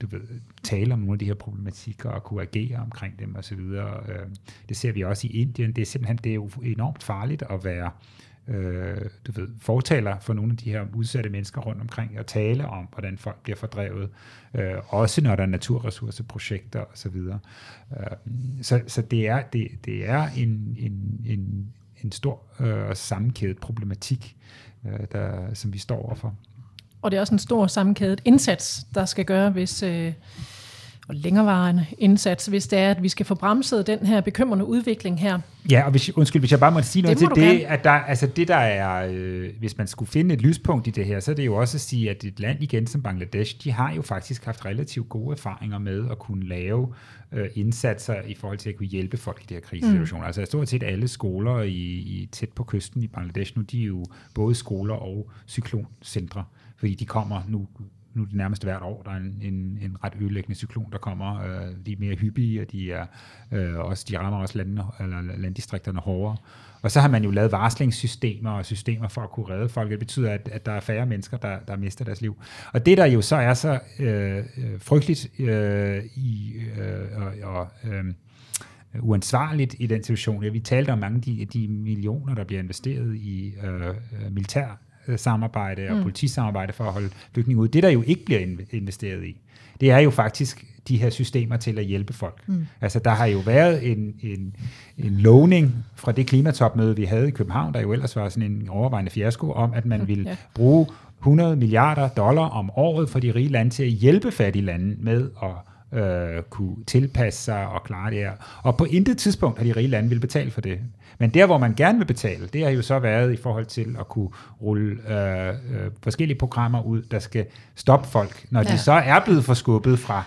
du 0.00 0.06
ved, 0.06 0.20
tale 0.62 0.92
om 0.92 0.98
nogle 0.98 1.12
af 1.12 1.18
de 1.18 1.24
her 1.24 1.34
problematikker 1.34 2.10
og 2.10 2.24
kunne 2.24 2.42
agere 2.42 2.78
omkring 2.78 3.18
dem 3.18 3.34
og 3.34 3.44
så 3.44 3.54
videre. 3.54 4.02
Øh, 4.08 4.26
det 4.68 4.76
ser 4.76 4.92
vi 4.92 5.02
også 5.02 5.26
i 5.26 5.30
Indien. 5.30 5.72
Det 5.72 5.82
er 5.82 5.86
simpelthen 5.86 6.16
det 6.16 6.30
er 6.30 6.34
jo 6.34 6.50
enormt 6.62 7.02
farligt 7.02 7.42
at 7.50 7.64
være 7.64 7.86
øh, 7.86 8.23
øh, 8.48 9.00
du 9.26 9.32
ved, 9.32 9.48
fortaler 9.60 10.18
for 10.20 10.34
nogle 10.34 10.52
af 10.52 10.56
de 10.56 10.70
her 10.70 10.84
udsatte 10.94 11.30
mennesker 11.30 11.60
rundt 11.60 11.80
omkring 11.80 12.18
og 12.18 12.26
tale 12.26 12.66
om, 12.66 12.88
hvordan 12.92 13.18
folk 13.18 13.42
bliver 13.42 13.56
fordrevet, 13.56 14.10
øh, 14.54 14.74
også 14.88 15.20
når 15.20 15.36
der 15.36 15.42
er 15.42 15.46
naturressourceprojekter 15.46 16.80
osv. 16.80 16.94
Så, 16.94 17.08
videre. 17.08 17.38
øh, 18.00 18.06
så, 18.62 18.80
så 18.86 19.02
det 19.02 19.28
er, 19.28 19.42
det, 19.42 19.68
det 19.84 20.08
er 20.08 20.28
en, 20.36 20.76
en, 20.78 21.20
en, 21.26 21.72
en 22.04 22.12
stor 22.12 22.42
øh, 22.60 22.96
sammenkædet 22.96 23.58
problematik, 23.58 24.36
øh, 24.86 25.06
der, 25.12 25.54
som 25.54 25.72
vi 25.72 25.78
står 25.78 26.06
overfor. 26.06 26.34
Og 27.02 27.10
det 27.10 27.16
er 27.16 27.20
også 27.20 27.34
en 27.34 27.38
stor 27.38 27.66
sammenkædet 27.66 28.20
indsats, 28.24 28.86
der 28.94 29.04
skal 29.04 29.24
gøre, 29.24 29.50
hvis... 29.50 29.82
Øh 29.82 30.12
og 31.08 31.14
længerevarende 31.14 31.86
indsats, 31.98 32.46
hvis 32.46 32.66
det 32.66 32.78
er, 32.78 32.90
at 32.90 33.02
vi 33.02 33.08
skal 33.08 33.26
få 33.26 33.34
bremset 33.34 33.86
den 33.86 34.06
her 34.06 34.20
bekymrende 34.20 34.64
udvikling 34.64 35.20
her. 35.20 35.38
Ja, 35.70 35.84
og 35.84 35.90
hvis, 35.90 36.16
undskyld, 36.16 36.42
hvis 36.42 36.50
jeg 36.50 36.60
bare 36.60 36.72
må 36.72 36.82
sige 36.82 37.02
noget 37.02 37.18
det 37.18 37.28
til 37.34 37.42
det, 37.42 37.58
gerne. 37.58 37.66
at 37.66 37.84
der, 37.84 37.90
altså 37.90 38.26
det 38.26 38.48
der 38.48 38.56
er, 38.56 39.08
øh, 39.12 39.50
hvis 39.58 39.78
man 39.78 39.86
skulle 39.86 40.10
finde 40.10 40.34
et 40.34 40.42
lyspunkt 40.42 40.86
i 40.86 40.90
det 40.90 41.06
her, 41.06 41.20
så 41.20 41.30
er 41.30 41.34
det 41.34 41.46
jo 41.46 41.54
også 41.54 41.76
at 41.76 41.80
sige, 41.80 42.10
at 42.10 42.24
et 42.24 42.40
land 42.40 42.62
igen 42.62 42.86
som 42.86 43.02
Bangladesh, 43.02 43.64
de 43.64 43.72
har 43.72 43.92
jo 43.92 44.02
faktisk 44.02 44.44
haft 44.44 44.64
relativt 44.64 45.08
gode 45.08 45.32
erfaringer 45.32 45.78
med 45.78 46.10
at 46.10 46.18
kunne 46.18 46.46
lave 46.48 46.88
øh, 47.32 47.48
indsatser 47.54 48.22
i 48.22 48.34
forhold 48.34 48.58
til 48.58 48.70
at 48.70 48.76
kunne 48.76 48.86
hjælpe 48.86 49.16
folk 49.16 49.42
i 49.42 49.46
de 49.48 49.54
her 49.54 49.60
krisesituationer. 49.60 50.22
Mm. 50.22 50.26
Altså 50.26 50.44
stort 50.44 50.68
set 50.68 50.82
alle 50.82 51.08
skoler 51.08 51.62
i, 51.62 51.70
i, 51.70 52.28
tæt 52.32 52.48
på 52.48 52.64
kysten 52.64 53.02
i 53.02 53.06
Bangladesh 53.06 53.56
nu, 53.56 53.62
de 53.62 53.82
er 53.82 53.86
jo 53.86 54.04
både 54.34 54.54
skoler 54.54 54.94
og 54.94 55.30
cykloncentre, 55.48 56.44
fordi 56.76 56.94
de 56.94 57.04
kommer 57.04 57.42
nu 57.48 57.68
nu 58.14 58.22
er 58.22 58.26
det 58.26 58.34
nærmest 58.34 58.64
hvert 58.64 58.82
år, 58.82 59.02
der 59.02 59.10
er 59.10 59.16
en, 59.16 59.38
en, 59.42 59.78
en 59.82 59.96
ret 60.04 60.12
ødelæggende 60.20 60.56
cyklon, 60.56 60.92
der 60.92 60.98
kommer. 60.98 61.40
Øh, 61.40 61.72
de 61.86 61.92
er 61.92 61.96
mere 61.98 62.14
hyppige, 62.14 62.62
og 62.62 62.72
de, 62.72 62.92
er, 62.92 63.06
øh, 63.52 63.78
også, 63.78 64.06
de 64.08 64.18
rammer 64.18 64.38
også 64.38 64.58
landene, 64.58 64.82
eller 65.00 65.20
landdistrikterne 65.20 66.00
hårdere. 66.00 66.36
Og 66.82 66.90
så 66.90 67.00
har 67.00 67.08
man 67.08 67.24
jo 67.24 67.30
lavet 67.30 67.52
varslingssystemer 67.52 68.50
og 68.50 68.64
systemer 68.64 69.08
for 69.08 69.20
at 69.20 69.30
kunne 69.30 69.48
redde 69.48 69.68
folk. 69.68 69.90
Det 69.90 69.98
betyder, 69.98 70.32
at, 70.32 70.48
at 70.52 70.66
der 70.66 70.72
er 70.72 70.80
færre 70.80 71.06
mennesker, 71.06 71.36
der, 71.36 71.58
der 71.68 71.76
mister 71.76 72.04
deres 72.04 72.20
liv. 72.20 72.36
Og 72.72 72.86
det, 72.86 72.98
der 72.98 73.04
jo 73.04 73.22
så 73.22 73.36
er 73.36 73.54
så 73.54 73.80
øh, 73.98 74.36
øh 74.38 74.44
frygteligt 74.78 75.40
øh, 75.40 76.04
i, 76.16 76.54
øh, 76.78 77.22
og, 77.22 77.32
og 77.42 77.68
øh, 77.84 78.04
uansvarligt 79.00 79.76
i 79.78 79.86
den 79.86 80.02
situation. 80.02 80.44
Ja, 80.44 80.48
vi 80.48 80.60
talte 80.60 80.90
om 80.90 80.98
mange 80.98 81.16
af 81.16 81.22
de, 81.22 81.44
de 81.44 81.68
millioner, 81.68 82.34
der 82.34 82.44
bliver 82.44 82.62
investeret 82.62 83.16
i 83.16 83.54
øh, 83.64 83.86
øh 83.86 83.94
militær 84.30 84.78
samarbejde 85.16 85.88
og 85.90 85.96
mm. 85.96 86.02
politisamarbejde 86.02 86.72
for 86.72 86.84
at 86.84 86.92
holde 86.92 87.10
flygtninge 87.32 87.62
ud. 87.62 87.68
Det, 87.68 87.82
der 87.82 87.88
jo 87.88 88.02
ikke 88.06 88.24
bliver 88.24 88.40
investeret 88.70 89.24
i, 89.24 89.36
det 89.80 89.90
er 89.90 89.98
jo 89.98 90.10
faktisk 90.10 90.66
de 90.88 90.96
her 90.96 91.10
systemer 91.10 91.56
til 91.56 91.78
at 91.78 91.84
hjælpe 91.84 92.12
folk. 92.12 92.42
Mm. 92.46 92.66
Altså, 92.80 92.98
der 92.98 93.10
har 93.10 93.26
jo 93.26 93.38
været 93.38 93.90
en, 93.90 94.14
en, 94.22 94.56
en 94.98 95.12
lovning 95.12 95.74
fra 95.94 96.12
det 96.12 96.26
klimatopmøde, 96.26 96.96
vi 96.96 97.04
havde 97.04 97.28
i 97.28 97.30
København, 97.30 97.74
der 97.74 97.80
jo 97.80 97.92
ellers 97.92 98.16
var 98.16 98.28
sådan 98.28 98.50
en 98.50 98.68
overvejende 98.68 99.10
fiasko, 99.10 99.52
om 99.52 99.72
at 99.74 99.86
man 99.86 100.08
ville 100.08 100.28
ja. 100.28 100.36
bruge 100.54 100.86
100 101.18 101.56
milliarder 101.56 102.08
dollar 102.08 102.42
om 102.42 102.70
året 102.76 103.08
for 103.08 103.18
de 103.18 103.34
rige 103.34 103.48
lande 103.48 103.70
til 103.70 103.82
at 103.82 103.88
hjælpe 103.88 104.30
fattige 104.30 104.64
lande 104.64 104.96
med 104.98 105.30
at 105.42 105.50
øh, 105.92 106.42
kunne 106.50 106.76
tilpasse 106.86 107.42
sig 107.42 107.68
og 107.68 107.82
klare 107.82 108.10
det 108.10 108.18
her. 108.18 108.32
Og 108.62 108.76
på 108.76 108.84
intet 108.84 109.18
tidspunkt 109.18 109.58
har 109.58 109.64
de 109.64 109.72
rige 109.72 109.88
lande 109.88 110.08
vil 110.08 110.20
betale 110.20 110.50
for 110.50 110.60
det. 110.60 110.78
Men 111.18 111.30
der, 111.30 111.46
hvor 111.46 111.58
man 111.58 111.74
gerne 111.74 111.98
vil 111.98 112.04
betale, 112.04 112.46
det 112.46 112.64
har 112.64 112.70
jo 112.70 112.82
så 112.82 112.98
været 112.98 113.32
i 113.32 113.36
forhold 113.36 113.66
til 113.66 113.96
at 114.00 114.08
kunne 114.08 114.28
rulle 114.62 115.12
øh, 115.12 115.48
øh, 115.48 115.90
forskellige 116.02 116.38
programmer 116.38 116.82
ud, 116.82 117.02
der 117.02 117.18
skal 117.18 117.46
stoppe 117.74 118.08
folk, 118.08 118.46
når 118.50 118.60
ja. 118.60 118.72
de 118.72 118.78
så 118.78 118.92
er 118.92 119.20
blevet 119.24 119.44
forskubbet 119.44 119.98
fra 119.98 120.24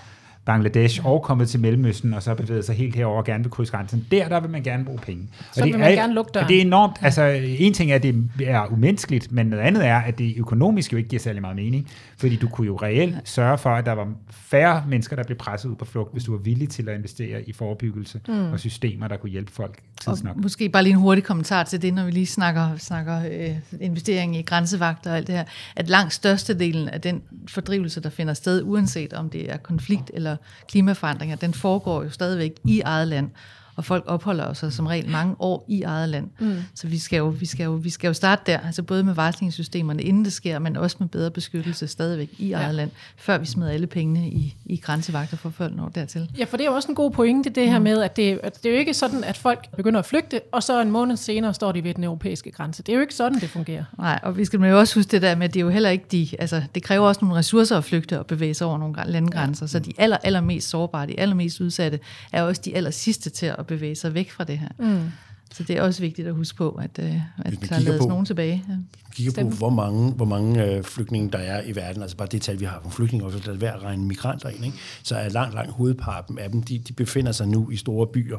Bangladesh 0.48 1.06
og 1.06 1.22
kommet 1.22 1.50
til 1.50 1.60
Mellemøsten, 1.60 2.14
og 2.14 2.24
så 2.24 2.36
bevæget 2.36 2.66
sig 2.66 2.76
helt 2.76 2.96
herover 2.96 3.18
og 3.18 3.26
gerne 3.26 3.44
vil 3.44 3.52
krydse 3.52 3.72
grænsen. 3.72 4.08
Der, 4.12 4.30
der 4.30 4.40
vil 4.40 4.50
man 4.50 4.64
gerne 4.64 4.86
bruge 4.86 5.00
penge. 5.00 5.28
Så 5.54 5.62
og 5.62 5.66
det 5.66 5.74
vil 5.74 5.80
man 5.80 5.92
er, 5.92 5.96
gerne 5.96 6.14
lukke 6.14 6.32
døren. 6.34 6.48
det 6.48 6.58
er 6.58 6.62
enormt, 6.62 6.96
altså 7.02 7.24
en 7.60 7.74
ting 7.74 7.92
er, 7.92 7.96
at 7.96 8.04
det 8.04 8.30
er 8.40 8.72
umenneskeligt, 8.72 9.32
men 9.32 9.48
noget 9.48 9.64
andet 9.64 9.86
er, 9.86 9.98
at 9.98 10.18
det 10.18 10.34
økonomisk 10.38 10.94
jo 10.94 10.98
ikke 10.98 11.10
giver 11.10 11.20
særlig 11.20 11.42
meget 11.42 11.56
mening, 11.56 11.88
fordi 12.18 12.36
du 12.36 12.48
kunne 12.48 12.68
jo 12.68 12.76
reelt 12.76 13.16
sørge 13.24 13.58
for, 13.58 13.70
at 13.70 13.86
der 13.86 13.92
var 13.92 14.08
færre 14.32 14.84
mennesker, 14.88 15.16
der 15.16 15.24
blev 15.24 15.38
presset 15.38 15.70
ud 15.70 15.76
på 15.76 15.86
flugt, 15.86 16.14
hvis 16.14 16.24
du 16.24 16.32
var 16.32 16.40
villig 16.40 16.70
til 16.70 16.90
at 16.90 16.96
investere 16.96 17.50
i 17.50 17.54
forebyggelse 17.54 18.22
mm. 18.28 18.52
og 18.52 18.60
systemer, 18.60 19.08
der 19.08 19.18
kunne 19.18 19.30
hjælpe 19.30 19.52
folk 19.52 19.80
tidsnok. 20.02 20.36
Og 20.36 20.42
måske 20.42 20.70
bare 20.70 20.84
lige 20.84 20.94
en 20.94 21.00
hurtig 21.00 21.24
kommentar 21.24 21.64
til 21.64 21.82
det, 21.82 21.94
når 21.94 22.06
vi 22.06 22.12
lige 22.12 22.26
snakker, 22.26 22.78
snakker 22.78 23.22
øh, 23.32 23.56
investering 23.82 24.38
i 24.38 24.42
grænsevagter 24.42 25.12
og 25.12 25.18
alt 25.18 25.28
det 25.28 25.36
her, 25.36 25.44
at 25.76 25.90
langt 25.90 26.14
størstedelen 26.14 26.90
af 26.90 27.02
den 27.02 27.22
fordrivelse, 27.48 28.02
der 28.02 28.10
finder 28.10 28.34
sted, 28.34 28.64
uanset 28.64 29.14
om 29.14 29.30
det 29.30 29.52
er 29.52 29.58
konflikt 29.58 30.12
eller 30.14 30.37
klimaforandringer, 30.68 31.36
den 31.36 31.54
foregår 31.54 32.04
jo 32.04 32.10
stadigvæk 32.10 32.52
i 32.66 32.82
eget 32.82 33.08
land 33.08 33.32
og 33.78 33.86
folk 33.86 34.04
opholder 34.08 34.54
sig 34.54 34.74
som 34.74 34.86
regel 34.86 35.10
mange 35.10 35.36
år 35.40 35.66
i 35.68 35.82
eget 35.82 36.10
land. 36.10 36.30
Mm. 36.40 36.58
Så 36.76 36.88
vi 36.88 36.98
skal, 36.98 37.18
jo, 37.18 37.28
vi, 37.28 37.46
skal 37.46 37.64
jo, 37.64 37.72
vi 37.72 37.90
skal 37.90 38.08
jo 38.08 38.14
starte 38.14 38.42
der, 38.46 38.60
altså 38.60 38.84
både 38.84 39.04
med 39.04 39.14
varslingssystemerne, 39.14 40.04
inden 40.04 40.26
det 40.26 40.34
sker, 40.34 40.60
men 40.60 40.78
også 40.78 40.98
med 41.00 41.08
bedre 41.08 41.32
beskyttelse 41.32 41.88
stadigvæk 41.88 42.30
i 42.38 42.52
eget 42.52 42.68
ja. 42.68 42.72
land, 42.72 42.92
før 43.18 43.38
vi 43.38 43.46
smider 43.46 43.72
alle 43.72 43.88
pengene 43.88 44.30
i, 44.30 44.56
i 44.66 44.78
grænsevagter 44.78 45.38
for 45.38 45.50
folk 45.50 45.76
når 45.76 45.90
dertil. 45.90 46.30
Ja, 46.38 46.44
for 46.44 46.58
det 46.58 46.64
er 46.64 46.70
jo 46.70 46.76
også 46.76 46.90
en 46.90 46.96
god 46.96 47.12
pointe, 47.12 47.50
det 47.50 47.70
her 47.70 47.78
mm. 47.78 47.84
med, 47.84 48.02
at 48.02 48.16
det, 48.16 48.40
at 48.44 48.64
det 48.64 48.70
er 48.70 48.74
jo 48.74 48.80
ikke 48.80 48.94
sådan, 48.94 49.24
at 49.24 49.38
folk 49.38 49.76
begynder 49.76 50.00
at 50.00 50.06
flygte, 50.06 50.42
og 50.52 50.64
så 50.64 50.82
en 50.82 50.92
måned 50.92 51.18
senere 51.18 51.54
står 51.54 51.72
de 51.72 51.84
ved 51.84 51.94
den 51.94 52.04
europæiske 52.04 52.52
grænse. 52.52 52.84
Det 52.84 52.92
er 52.92 52.96
jo 52.96 53.02
ikke 53.02 53.16
sådan, 53.16 53.40
det 53.40 53.50
fungerer. 53.50 53.84
Nej, 53.98 54.20
og 54.24 54.38
vi 54.38 54.46
skal 54.46 54.60
jo 54.60 54.80
også 54.80 55.00
huske 55.00 55.12
det 55.12 55.22
der 55.22 55.36
med, 55.36 55.44
at 55.44 55.54
det 55.54 55.60
er 55.60 55.64
jo 55.64 55.70
heller 55.70 55.90
ikke 55.90 56.06
de, 56.12 56.28
altså 56.40 56.64
det 56.76 56.84
kræver 56.84 57.08
også 57.08 57.26
nogle 57.26 57.38
ressourcer 57.38 57.78
at 57.78 57.84
flygte 57.84 58.20
og 58.20 58.26
bevæge 58.26 58.54
sig 58.54 58.68
over 58.68 58.78
nogle 58.78 58.96
landegrænser, 59.06 59.64
ja. 59.64 59.68
så 59.68 59.80
de 59.80 59.94
aller, 59.98 60.18
allermest 60.24 60.70
sårbare, 60.70 61.08
de 61.08 61.20
allermest 61.20 61.62
udsatte, 61.62 62.00
er 62.32 62.44
også 62.44 62.62
de 62.66 62.76
aller 62.76 62.92
sidste 62.92 63.30
til 63.30 63.46
at 63.46 63.67
bevæge 63.68 63.96
sig 63.96 64.14
væk 64.14 64.32
fra 64.32 64.44
det 64.44 64.58
her. 64.60 64.70
Mm. 64.80 65.12
Så 65.52 65.64
det 65.64 65.78
er 65.78 65.82
også 65.82 66.02
vigtigt 66.02 66.28
at 66.28 66.34
huske 66.34 66.58
på, 66.58 66.70
at, 66.70 67.00
øh, 67.00 67.16
at 67.46 67.54
der 67.70 67.80
lades 67.80 68.06
nogen 68.06 68.26
tilbage. 68.26 68.64
Ja. 68.70 68.74
kigger 69.12 69.44
på, 69.44 69.50
hvor 69.50 69.70
mange, 69.70 70.12
hvor 70.12 70.26
mange 70.26 70.66
øh, 70.66 70.84
flygtninge 70.84 71.32
der 71.32 71.38
er 71.38 71.62
i 71.66 71.76
verden, 71.76 72.02
altså 72.02 72.18
bare 72.18 72.28
det 72.32 72.42
tal, 72.42 72.60
vi 72.60 72.66
har 72.66 72.80
på 72.84 72.90
flygtninge, 72.90 73.26
og 73.26 73.32
så 73.32 73.52
er 73.52 73.56
værd 73.56 73.76
at 73.76 73.84
regne 73.84 74.06
migranter 74.06 74.50
ind, 74.50 74.66
ikke? 74.66 74.78
så 75.04 75.16
er 75.16 75.30
langt, 75.30 75.56
langt 75.56 75.72
hovedparten 75.72 76.40
af 76.40 76.50
dem, 76.50 76.64
de, 76.64 76.80
de 76.80 76.94
befinder 76.94 77.32
sig 77.32 77.48
nu 77.48 77.70
i 77.70 77.76
store 77.76 78.08
byer 78.08 78.38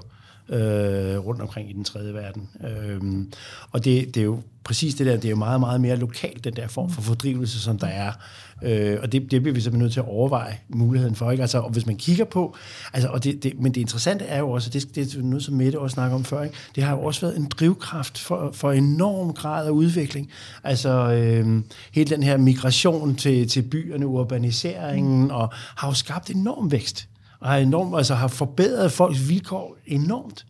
øh, 0.49 1.19
rundt 1.19 1.41
omkring 1.43 1.71
i 1.71 1.73
den 1.73 1.85
tredje 1.85 2.15
verden. 2.15 2.49
Øh, 2.65 3.27
og 3.73 3.85
det, 3.85 4.15
det 4.15 4.21
er 4.21 4.25
jo 4.25 4.41
præcis 4.65 4.95
det 4.95 5.07
der, 5.07 5.17
det 5.17 5.25
er 5.25 5.31
jo 5.31 5.37
meget, 5.37 5.61
meget 5.61 5.81
mere 5.81 5.97
lokalt, 5.97 6.45
den 6.45 6.57
der 6.57 6.69
form 6.69 6.91
for 6.91 7.03
fordrivelse, 7.03 7.61
som 7.61 7.79
der 7.79 7.87
er. 7.87 8.13
Øh, 8.63 8.99
og 9.03 9.13
det, 9.13 9.31
det 9.31 9.43
bliver 9.43 9.55
vi 9.55 9.61
simpelthen 9.61 9.83
nødt 9.83 9.93
til 9.93 10.01
at 10.01 10.09
overveje 10.09 10.59
muligheden 10.69 11.15
for. 11.15 11.31
Ikke? 11.31 11.43
Altså, 11.43 11.59
og 11.59 11.71
hvis 11.71 11.87
man 11.87 11.97
kigger 11.97 12.25
på, 12.25 12.57
altså, 12.93 13.09
og 13.09 13.25
det, 13.25 13.43
det, 13.43 13.61
men 13.61 13.75
det 13.75 13.81
interessante 13.81 14.25
er 14.25 14.39
jo 14.39 14.51
også, 14.51 14.71
det, 14.71 14.95
det 14.95 15.15
er 15.15 15.23
noget, 15.23 15.45
som 15.45 15.55
Mette 15.55 15.79
også 15.79 15.95
snakker 15.95 16.17
om 16.17 16.25
før, 16.25 16.43
ikke? 16.43 16.57
det 16.75 16.83
har 16.83 16.97
jo 16.97 17.03
også 17.03 17.21
været 17.21 17.37
en 17.37 17.47
drivkraft 17.47 18.19
for, 18.19 18.51
for 18.53 18.73
enorm 18.73 19.33
grad 19.33 19.67
af 19.67 19.71
udvikling. 19.71 20.31
Altså 20.65 21.13
øh, 21.13 21.63
hele 21.93 22.11
den 22.11 22.23
her 22.23 22.37
migration 22.37 23.15
til, 23.15 23.49
til 23.49 23.63
byerne, 23.63 24.07
urbaniseringen, 24.07 25.31
og 25.31 25.53
har 25.53 25.89
jo 25.89 25.95
skabt 25.95 26.31
enorm 26.31 26.73
vækst 26.73 27.09
og 27.41 27.49
har, 27.49 27.57
enormt, 27.57 27.97
altså 27.97 28.15
har 28.15 28.29
forbedret 28.29 28.93
folks 28.93 29.29
vilkår 29.29 29.77
enormt. 29.87 30.45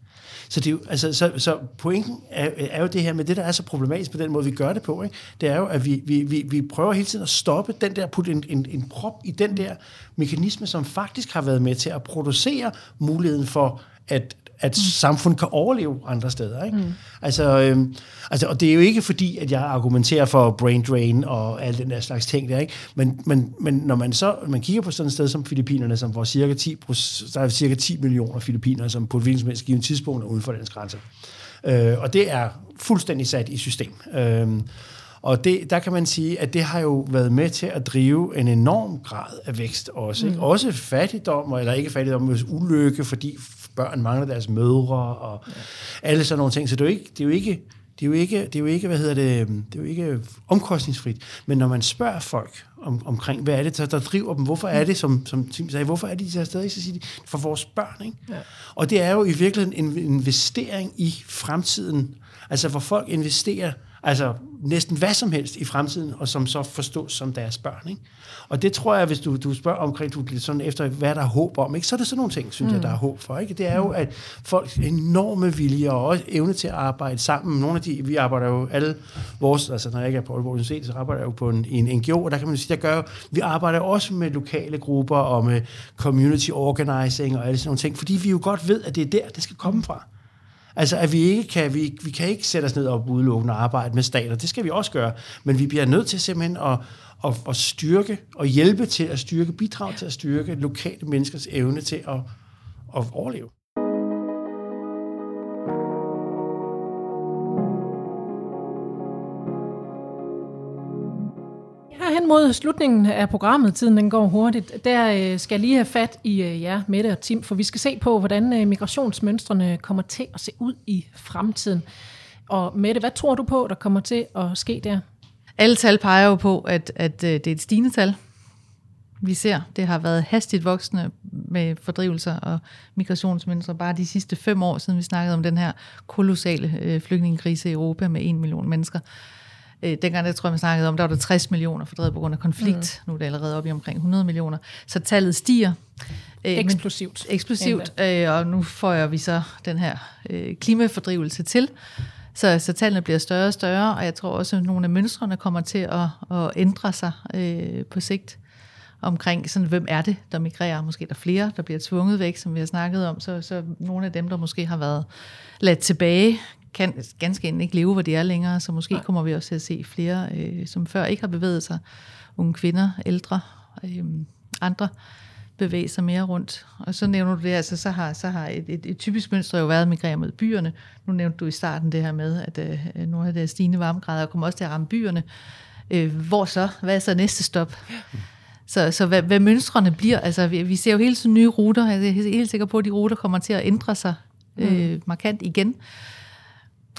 Så, 0.49 0.61
det 0.61 0.67
er 0.67 0.71
jo, 0.71 0.81
altså, 0.89 1.13
så, 1.13 1.33
så 1.37 1.59
pointen 1.79 2.21
er, 2.31 2.51
er 2.57 2.81
jo 2.83 2.87
det 2.87 3.03
her 3.03 3.13
med 3.13 3.25
det, 3.25 3.37
der 3.37 3.43
er 3.43 3.53
så 3.53 3.63
problematisk 3.63 4.11
på 4.11 4.19
den 4.19 4.33
måde, 4.33 4.45
vi 4.45 4.51
gør 4.51 4.73
det 4.73 4.83
på. 4.83 5.03
Ikke? 5.03 5.15
Det 5.41 5.49
er 5.49 5.57
jo, 5.57 5.67
at 5.67 5.85
vi, 5.85 6.03
vi, 6.05 6.23
vi, 6.23 6.45
vi 6.49 6.63
prøver 6.63 6.93
hele 6.93 7.07
tiden 7.07 7.23
at 7.23 7.29
stoppe 7.29 7.75
den 7.81 7.97
der, 7.97 8.07
putte 8.07 8.33
en, 8.33 8.45
en, 8.49 8.67
en 8.71 8.89
prop 8.89 9.21
i 9.25 9.31
den 9.31 9.57
der 9.57 9.75
mekanisme, 10.17 10.67
som 10.67 10.85
faktisk 10.85 11.33
har 11.33 11.43
været 11.43 11.63
med 11.63 11.75
til 11.75 11.91
at 11.91 12.03
producere 12.03 12.73
muligheden 12.99 13.47
for, 13.47 13.81
at 14.09 14.37
at 14.61 14.71
mm. 14.71 14.75
samfund 14.75 15.37
kan 15.37 15.49
overleve 15.51 16.01
andre 16.07 16.31
steder. 16.31 16.65
Ikke? 16.65 16.77
Mm. 16.77 16.93
Altså, 17.23 17.59
øhm, 17.61 17.95
altså, 18.31 18.47
og 18.47 18.61
det 18.61 18.71
er 18.71 18.75
jo 18.75 18.81
ikke 18.81 19.03
fordi, 19.03 19.37
at 19.37 19.51
jeg 19.51 19.61
argumenterer 19.61 20.25
for 20.25 20.51
brain 20.51 20.83
drain 20.83 21.25
og 21.25 21.65
alle 21.65 21.79
den 21.79 21.91
der 21.91 22.01
slags 22.01 22.27
ting 22.27 22.49
der, 22.49 22.59
ikke? 22.59 22.73
Men, 22.95 23.21
men, 23.27 23.55
men 23.61 23.75
når 23.75 23.95
man 23.95 24.13
så 24.13 24.37
man 24.47 24.61
kigger 24.61 24.83
på 24.83 24.91
sådan 24.91 25.07
et 25.07 25.13
sted 25.13 25.29
som 25.29 25.45
Filippinerne, 25.45 25.97
som 25.97 26.11
hvor 26.11 26.25
cirka 26.25 26.55
10, 26.55 26.77
der 27.35 27.41
er 27.41 27.49
cirka 27.49 27.75
10 27.75 27.97
millioner 27.97 28.41
filippinere, 28.41 28.91
som 28.91 29.07
på 29.07 29.17
et 29.17 29.23
hvilket 29.23 29.41
som 29.41 29.49
helst 29.49 29.65
givet 29.65 29.85
tidspunkt 29.85 30.25
er 30.25 30.29
uden 30.29 30.43
for 30.43 30.53
dens 30.53 30.71
grænser. 30.71 30.99
Øh, 31.65 31.99
og 31.99 32.13
det 32.13 32.31
er 32.31 32.49
fuldstændig 32.81 33.27
sat 33.27 33.49
i 33.49 33.57
system. 33.57 33.93
Øh, 34.15 34.49
og 35.23 35.45
det, 35.45 35.71
der 35.71 35.79
kan 35.79 35.93
man 35.93 36.07
sige, 36.07 36.41
at 36.41 36.55
det 36.55 36.63
har 36.63 36.81
jo 36.81 37.07
været 37.11 37.33
med 37.33 37.51
til 37.51 37.67
at 37.67 37.87
drive 37.87 38.39
en 38.39 38.49
enorm 38.49 38.99
grad 38.99 39.31
af 39.45 39.59
vækst 39.59 39.91
også. 39.95 40.27
Mm. 40.27 40.33
Ikke? 40.33 40.43
Også 40.43 40.73
fattigdom, 40.73 41.53
eller 41.53 41.73
ikke 41.73 41.91
fattigdom, 41.91 42.23
men 42.23 42.39
ulykke, 42.49 43.05
fordi 43.05 43.37
børn 43.79 44.03
mangler 44.03 44.27
deres 44.27 44.49
mødre, 44.49 45.17
og 45.17 45.45
ja. 45.47 45.53
alle 46.03 46.25
sådan 46.25 46.39
nogle 46.39 46.53
ting. 46.53 46.69
Så 46.69 46.77
det 46.77 46.85
er 46.85 46.89
jo 46.89 46.91
ikke, 46.91 47.11
det 47.11 47.21
er 47.21 47.25
jo 47.25 47.31
ikke, 47.31 47.61
det 47.99 48.05
er 48.05 48.07
jo 48.07 48.13
ikke, 48.13 48.45
det 48.45 48.57
er 48.57 48.61
jo 48.61 48.67
ikke, 48.67 48.89
hvad 48.89 48.99
hedder 48.99 49.15
det, 49.15 49.49
det 49.49 49.79
er 49.79 49.83
jo 49.83 49.85
ikke 49.85 50.21
omkostningsfrit. 50.49 51.17
Men 51.47 51.59
når 51.59 51.69
man 51.69 51.83
spørger 51.83 52.21
folk 52.21 52.65
om, 52.83 53.07
omkring, 53.07 53.43
hvad 53.43 53.55
er 53.55 53.63
det, 53.63 53.79
der, 53.79 53.87
der 53.87 53.99
driver 53.99 54.35
dem, 54.35 54.45
hvorfor 54.45 54.69
er 54.69 54.85
det, 54.85 54.97
som, 54.97 55.27
som 55.27 55.49
Tim 55.49 55.71
sagde, 55.71 55.85
hvorfor 55.85 56.07
er 56.07 56.15
de 56.15 56.31
tager 56.31 56.41
afsted, 56.41 56.69
så 56.69 56.83
siger 56.83 56.99
de, 56.99 57.07
for 57.27 57.39
vores 57.39 57.65
børn, 57.65 58.05
ikke? 58.05 58.17
Ja. 58.29 58.35
Og 58.75 58.91
det 58.91 59.01
er 59.01 59.11
jo 59.13 59.25
i 59.25 59.33
virkeligheden 59.33 59.87
en 59.87 59.99
investering 59.99 60.93
i 60.97 61.23
fremtiden, 61.27 62.15
altså 62.51 62.69
hvor 62.69 62.81
folk 62.81 63.09
investerer 63.09 63.73
Altså 64.03 64.35
næsten 64.63 64.97
hvad 64.97 65.15
som 65.15 65.33
helst 65.33 65.57
i 65.57 65.65
fremtiden, 65.65 66.15
og 66.19 66.29
som 66.29 66.47
så 66.47 66.63
forstås 66.63 67.13
som 67.13 67.33
deres 67.33 67.59
børn. 67.59 67.89
Ikke? 67.89 68.01
Og 68.49 68.63
det 68.63 68.73
tror 68.73 68.95
jeg, 68.95 69.07
hvis 69.07 69.21
du, 69.21 69.37
du 69.37 69.55
spørger 69.55 69.79
omkring, 69.79 70.15
du 70.15 70.25
lidt 70.31 70.43
sådan 70.43 70.61
efter, 70.61 70.89
hvad 70.89 71.15
der 71.15 71.21
er 71.21 71.27
håb 71.27 71.59
om, 71.59 71.75
ikke? 71.75 71.87
så 71.87 71.97
er 71.97 71.99
det 71.99 72.07
sådan 72.07 72.17
nogle 72.17 72.33
ting, 72.33 72.53
synes 72.53 72.71
mm. 72.71 72.75
jeg, 72.75 72.83
der 72.83 72.89
er 72.89 72.97
håb 72.97 73.21
for. 73.21 73.39
Ikke? 73.39 73.55
Det 73.55 73.67
er 73.67 73.77
jo, 73.77 73.89
at 73.89 74.13
folks 74.45 74.77
enorme 74.77 75.57
vilje 75.57 75.91
og 75.91 76.07
også 76.07 76.25
evne 76.29 76.53
til 76.53 76.69
at 76.69 76.75
arbejde 76.75 77.19
sammen. 77.19 77.61
Nogle 77.61 77.77
af 77.77 77.83
de, 77.83 78.01
vi 78.05 78.17
arbejder 78.17 78.49
jo 78.49 78.69
alle 78.73 78.97
vores, 79.41 79.71
altså 79.71 79.91
når 79.91 79.99
jeg 79.99 80.09
ikke 80.09 80.17
er 80.17 80.23
på 80.23 80.35
Aalborg 80.35 80.53
Universitet, 80.53 80.87
så 80.87 80.93
arbejder 80.93 81.21
jeg 81.21 81.27
jo 81.27 81.33
på 81.33 81.49
en, 81.49 81.67
en 81.69 81.99
NGO, 81.99 82.25
og 82.25 82.31
der 82.31 82.39
kan 82.39 82.49
man 82.49 82.57
sige, 82.57 82.77
der 82.77 82.81
gør, 82.81 83.03
vi 83.31 83.41
arbejder 83.41 83.81
også 83.81 84.15
med 84.15 84.31
lokale 84.31 84.79
grupper 84.79 85.17
og 85.17 85.45
med 85.45 85.61
community 85.97 86.51
organizing 86.51 87.39
og 87.39 87.47
alle 87.47 87.59
sådan 87.59 87.69
nogle 87.69 87.79
ting, 87.79 87.99
fordi 87.99 88.15
vi 88.15 88.31
jo 88.31 88.41
godt 88.43 88.69
ved, 88.69 88.83
at 88.85 88.95
det 88.95 89.03
er 89.03 89.11
der, 89.11 89.29
det 89.35 89.43
skal 89.43 89.57
komme 89.57 89.83
fra. 89.83 90.05
Altså, 90.79 90.97
at 90.97 91.13
vi 91.13 91.19
ikke 91.19 91.49
kan, 91.49 91.75
vi, 91.75 91.99
vi 92.05 92.11
kan 92.11 92.29
ikke 92.29 92.47
sætte 92.47 92.67
os 92.67 92.77
ned 92.77 92.87
og 92.87 93.05
udelukkende 93.09 93.55
arbejde 93.55 93.95
med 93.95 94.03
stater. 94.03 94.37
Det 94.37 94.49
skal 94.49 94.65
vi 94.65 94.71
også 94.71 94.91
gøre. 94.91 95.13
Men 95.45 95.59
vi 95.59 95.67
bliver 95.67 95.85
nødt 95.85 96.07
til 96.07 96.21
simpelthen 96.21 96.57
at, 96.57 96.79
at, 97.25 97.35
at 97.49 97.57
styrke 97.57 98.19
og 98.37 98.47
hjælpe 98.47 98.87
til 98.87 99.05
at 99.05 99.19
styrke, 99.19 99.53
bidrage 99.53 99.95
til 99.97 100.07
at 100.07 100.13
styrke 100.13 100.55
lokale 100.55 101.07
menneskers 101.07 101.47
evne 101.51 101.81
til 101.81 101.97
at, 101.97 102.21
at 102.97 103.05
overleve. 103.13 103.49
Mod 112.29 112.53
slutningen 112.53 113.07
af 113.07 113.29
programmet, 113.29 113.75
tiden 113.75 113.97
den 113.97 114.11
går 114.11 114.27
hurtigt, 114.27 114.85
der 114.85 115.33
øh, 115.33 115.39
skal 115.39 115.55
jeg 115.55 115.61
lige 115.61 115.75
have 115.75 115.85
fat 115.85 116.19
i 116.25 116.43
øh, 116.43 116.63
jer, 116.63 116.83
Mette 116.87 117.11
og 117.11 117.21
Tim, 117.21 117.43
for 117.43 117.55
vi 117.55 117.63
skal 117.63 117.81
se 117.81 117.99
på, 118.01 118.19
hvordan 118.19 118.53
øh, 118.53 118.69
migrationsmønstrene 118.69 119.79
kommer 119.83 120.03
til 120.03 120.27
at 120.35 120.41
se 120.41 120.53
ud 120.59 120.75
i 120.87 121.07
fremtiden. 121.15 121.83
Og 122.49 122.79
Mette, 122.79 122.99
hvad 122.99 123.11
tror 123.11 123.35
du 123.35 123.43
på, 123.43 123.67
der 123.69 123.75
kommer 123.75 124.01
til 124.01 124.27
at 124.37 124.45
ske 124.55 124.81
der? 124.85 125.01
Alle 125.59 125.77
tal 125.77 125.99
peger 125.99 126.27
jo 126.27 126.35
på, 126.35 126.61
at, 126.61 126.93
at 126.97 127.25
øh, 127.25 127.31
det 127.31 127.47
er 127.47 127.53
et 127.53 127.63
stigende 127.63 127.91
tal. 127.91 128.15
vi 129.23 129.35
ser. 129.35 129.61
Det 129.77 129.87
har 129.87 129.99
været 129.99 130.23
hastigt 130.23 130.65
voksende 130.65 131.11
med 131.33 131.77
fordrivelser 131.83 132.37
og 132.41 132.59
migrationsmønstre 132.95 133.75
bare 133.75 133.95
de 133.97 134.07
sidste 134.07 134.37
fem 134.37 134.63
år, 134.63 134.79
siden 134.79 134.97
vi 134.99 135.03
snakkede 135.03 135.35
om 135.35 135.43
den 135.43 135.59
her 135.59 135.73
kolossale 136.07 136.79
øh, 136.83 137.01
flygtningekrise 137.01 137.69
i 137.69 137.73
Europa 137.73 138.09
med 138.09 138.21
en 138.25 138.41
million 138.41 138.69
mennesker. 138.69 138.99
Øh, 138.99 139.38
dengang, 139.83 140.27
der 140.27 140.33
tror 140.33 140.49
jeg, 140.49 140.53
man 140.53 140.59
snakkede 140.59 140.89
om, 140.89 140.97
der 140.97 141.05
var 141.05 141.09
der 141.09 141.17
60 141.17 141.51
millioner 141.51 141.85
fordrevet 141.85 142.13
på 142.13 142.21
grund 142.21 142.35
af 142.35 142.41
konflikt. 142.41 143.03
Mm. 143.07 143.11
Nu 143.11 143.15
er 143.15 143.19
det 143.19 143.25
allerede 143.25 143.57
oppe 143.57 143.69
i 143.69 143.73
omkring 143.73 143.97
100 143.97 144.25
millioner. 144.25 144.59
Så 144.87 145.01
tallet 145.01 145.37
stiger. 145.37 145.73
Øh, 146.45 146.53
eksplosivt. 146.59 147.25
Men, 147.29 147.35
eksplosivt. 147.35 147.93
Øh, 148.01 148.31
og 148.31 148.47
nu 148.47 148.63
får 148.63 149.07
vi 149.07 149.19
så 149.19 149.43
den 149.65 149.79
her 149.79 149.97
øh, 150.31 150.57
klimafordrivelse 150.57 151.43
til. 151.43 151.69
Så, 152.35 152.59
så 152.59 152.73
tallene 152.73 153.03
bliver 153.03 153.19
større 153.19 153.47
og 153.47 153.53
større, 153.53 153.95
og 153.95 154.05
jeg 154.05 154.15
tror 154.15 154.31
også, 154.31 154.57
at 154.57 154.63
nogle 154.63 154.85
af 154.85 154.91
mønstrene 154.91 155.37
kommer 155.37 155.61
til 155.61 155.79
at, 155.79 156.37
at 156.39 156.51
ændre 156.57 156.93
sig 156.93 157.13
øh, 157.35 157.85
på 157.85 158.01
sigt 158.01 158.39
omkring, 159.03 159.51
sådan, 159.51 159.69
hvem 159.69 159.87
er 159.89 160.03
det, 160.03 160.17
der 160.33 160.39
migrerer. 160.39 160.83
Måske 160.83 161.03
er 161.03 161.07
der 161.07 161.15
flere, 161.15 161.53
der 161.57 161.63
bliver 161.63 161.81
tvunget 161.83 162.19
væk, 162.19 162.37
som 162.37 162.55
vi 162.55 162.59
har 162.59 162.67
snakket 162.67 163.07
om. 163.07 163.21
Så, 163.21 163.43
så 163.43 163.63
nogle 163.79 164.07
af 164.07 164.13
dem, 164.13 164.29
der 164.29 164.37
måske 164.37 164.67
har 164.67 164.77
været 164.77 165.05
ladt 165.61 165.79
tilbage, 165.79 166.41
kan 166.75 166.95
ganske 167.19 167.49
enkelt 167.49 167.63
ikke 167.63 167.75
leve, 167.75 167.93
hvor 167.93 168.03
de 168.03 168.15
er 168.15 168.23
længere. 168.23 168.61
Så 168.61 168.73
måske 168.73 168.95
ja. 168.95 169.03
kommer 169.03 169.23
vi 169.23 169.35
også 169.35 169.49
til 169.49 169.55
at 169.55 169.63
se 169.63 169.85
flere, 169.85 170.29
øh, 170.35 170.67
som 170.67 170.87
før 170.87 171.05
ikke 171.05 171.23
har 171.23 171.29
bevæget 171.29 171.63
sig. 171.63 171.79
Unge 172.37 172.55
kvinder, 172.55 172.91
ældre, 173.07 173.41
øh, 173.85 174.05
andre 174.61 174.89
bevæge 175.59 175.89
sig 175.89 176.05
mere 176.05 176.23
rundt. 176.23 176.67
Og 176.79 176.95
så 176.95 177.07
nævner 177.07 177.35
du 177.35 177.43
det, 177.43 177.49
altså 177.49 177.77
så 177.77 177.91
har, 177.91 178.13
så 178.13 178.29
har 178.29 178.49
et, 178.49 178.65
et, 178.69 178.87
et 178.87 178.99
typisk 178.99 179.33
mønster 179.33 179.59
jo 179.59 179.67
været 179.67 179.83
at 179.83 179.89
migrere 179.89 180.17
mod 180.17 180.33
byerne. 180.33 180.73
Nu 181.07 181.13
nævnte 181.13 181.37
du 181.37 181.47
i 181.47 181.51
starten 181.51 181.93
det 181.93 182.03
her 182.03 182.13
med, 182.13 182.43
at 182.43 182.59
øh, 182.59 183.07
nogle 183.07 183.29
af 183.29 183.35
de 183.35 183.47
stigende 183.47 183.79
varmegrader 183.79 184.27
kommer 184.27 184.47
også 184.47 184.57
til 184.57 184.65
at 184.65 184.71
ramme 184.71 184.87
byerne. 184.87 185.23
Øh, 185.91 186.17
hvor 186.17 186.45
så? 186.45 186.69
Hvad 186.83 186.95
er 186.95 186.99
så 186.99 187.15
næste 187.15 187.45
stop? 187.45 187.77
Så, 188.67 188.91
så 188.91 189.07
hvad, 189.07 189.23
hvad 189.23 189.41
mønstrene 189.41 189.91
bliver, 189.91 190.21
altså 190.21 190.47
vi, 190.47 190.63
vi 190.63 190.77
ser 190.77 190.93
jo 190.93 190.99
hele 190.99 191.15
tiden 191.15 191.35
nye 191.35 191.49
ruter, 191.49 191.91
jeg 191.91 192.09
er 192.09 192.13
helt 192.13 192.51
sikker 192.51 192.67
på, 192.67 192.79
at 192.79 192.85
de 192.85 192.91
ruter 192.91 193.17
kommer 193.17 193.39
til 193.39 193.53
at 193.53 193.67
ændre 193.67 193.95
sig 193.95 194.15
øh, 194.57 194.93
mm. 194.93 195.03
markant 195.07 195.43
igen 195.43 195.75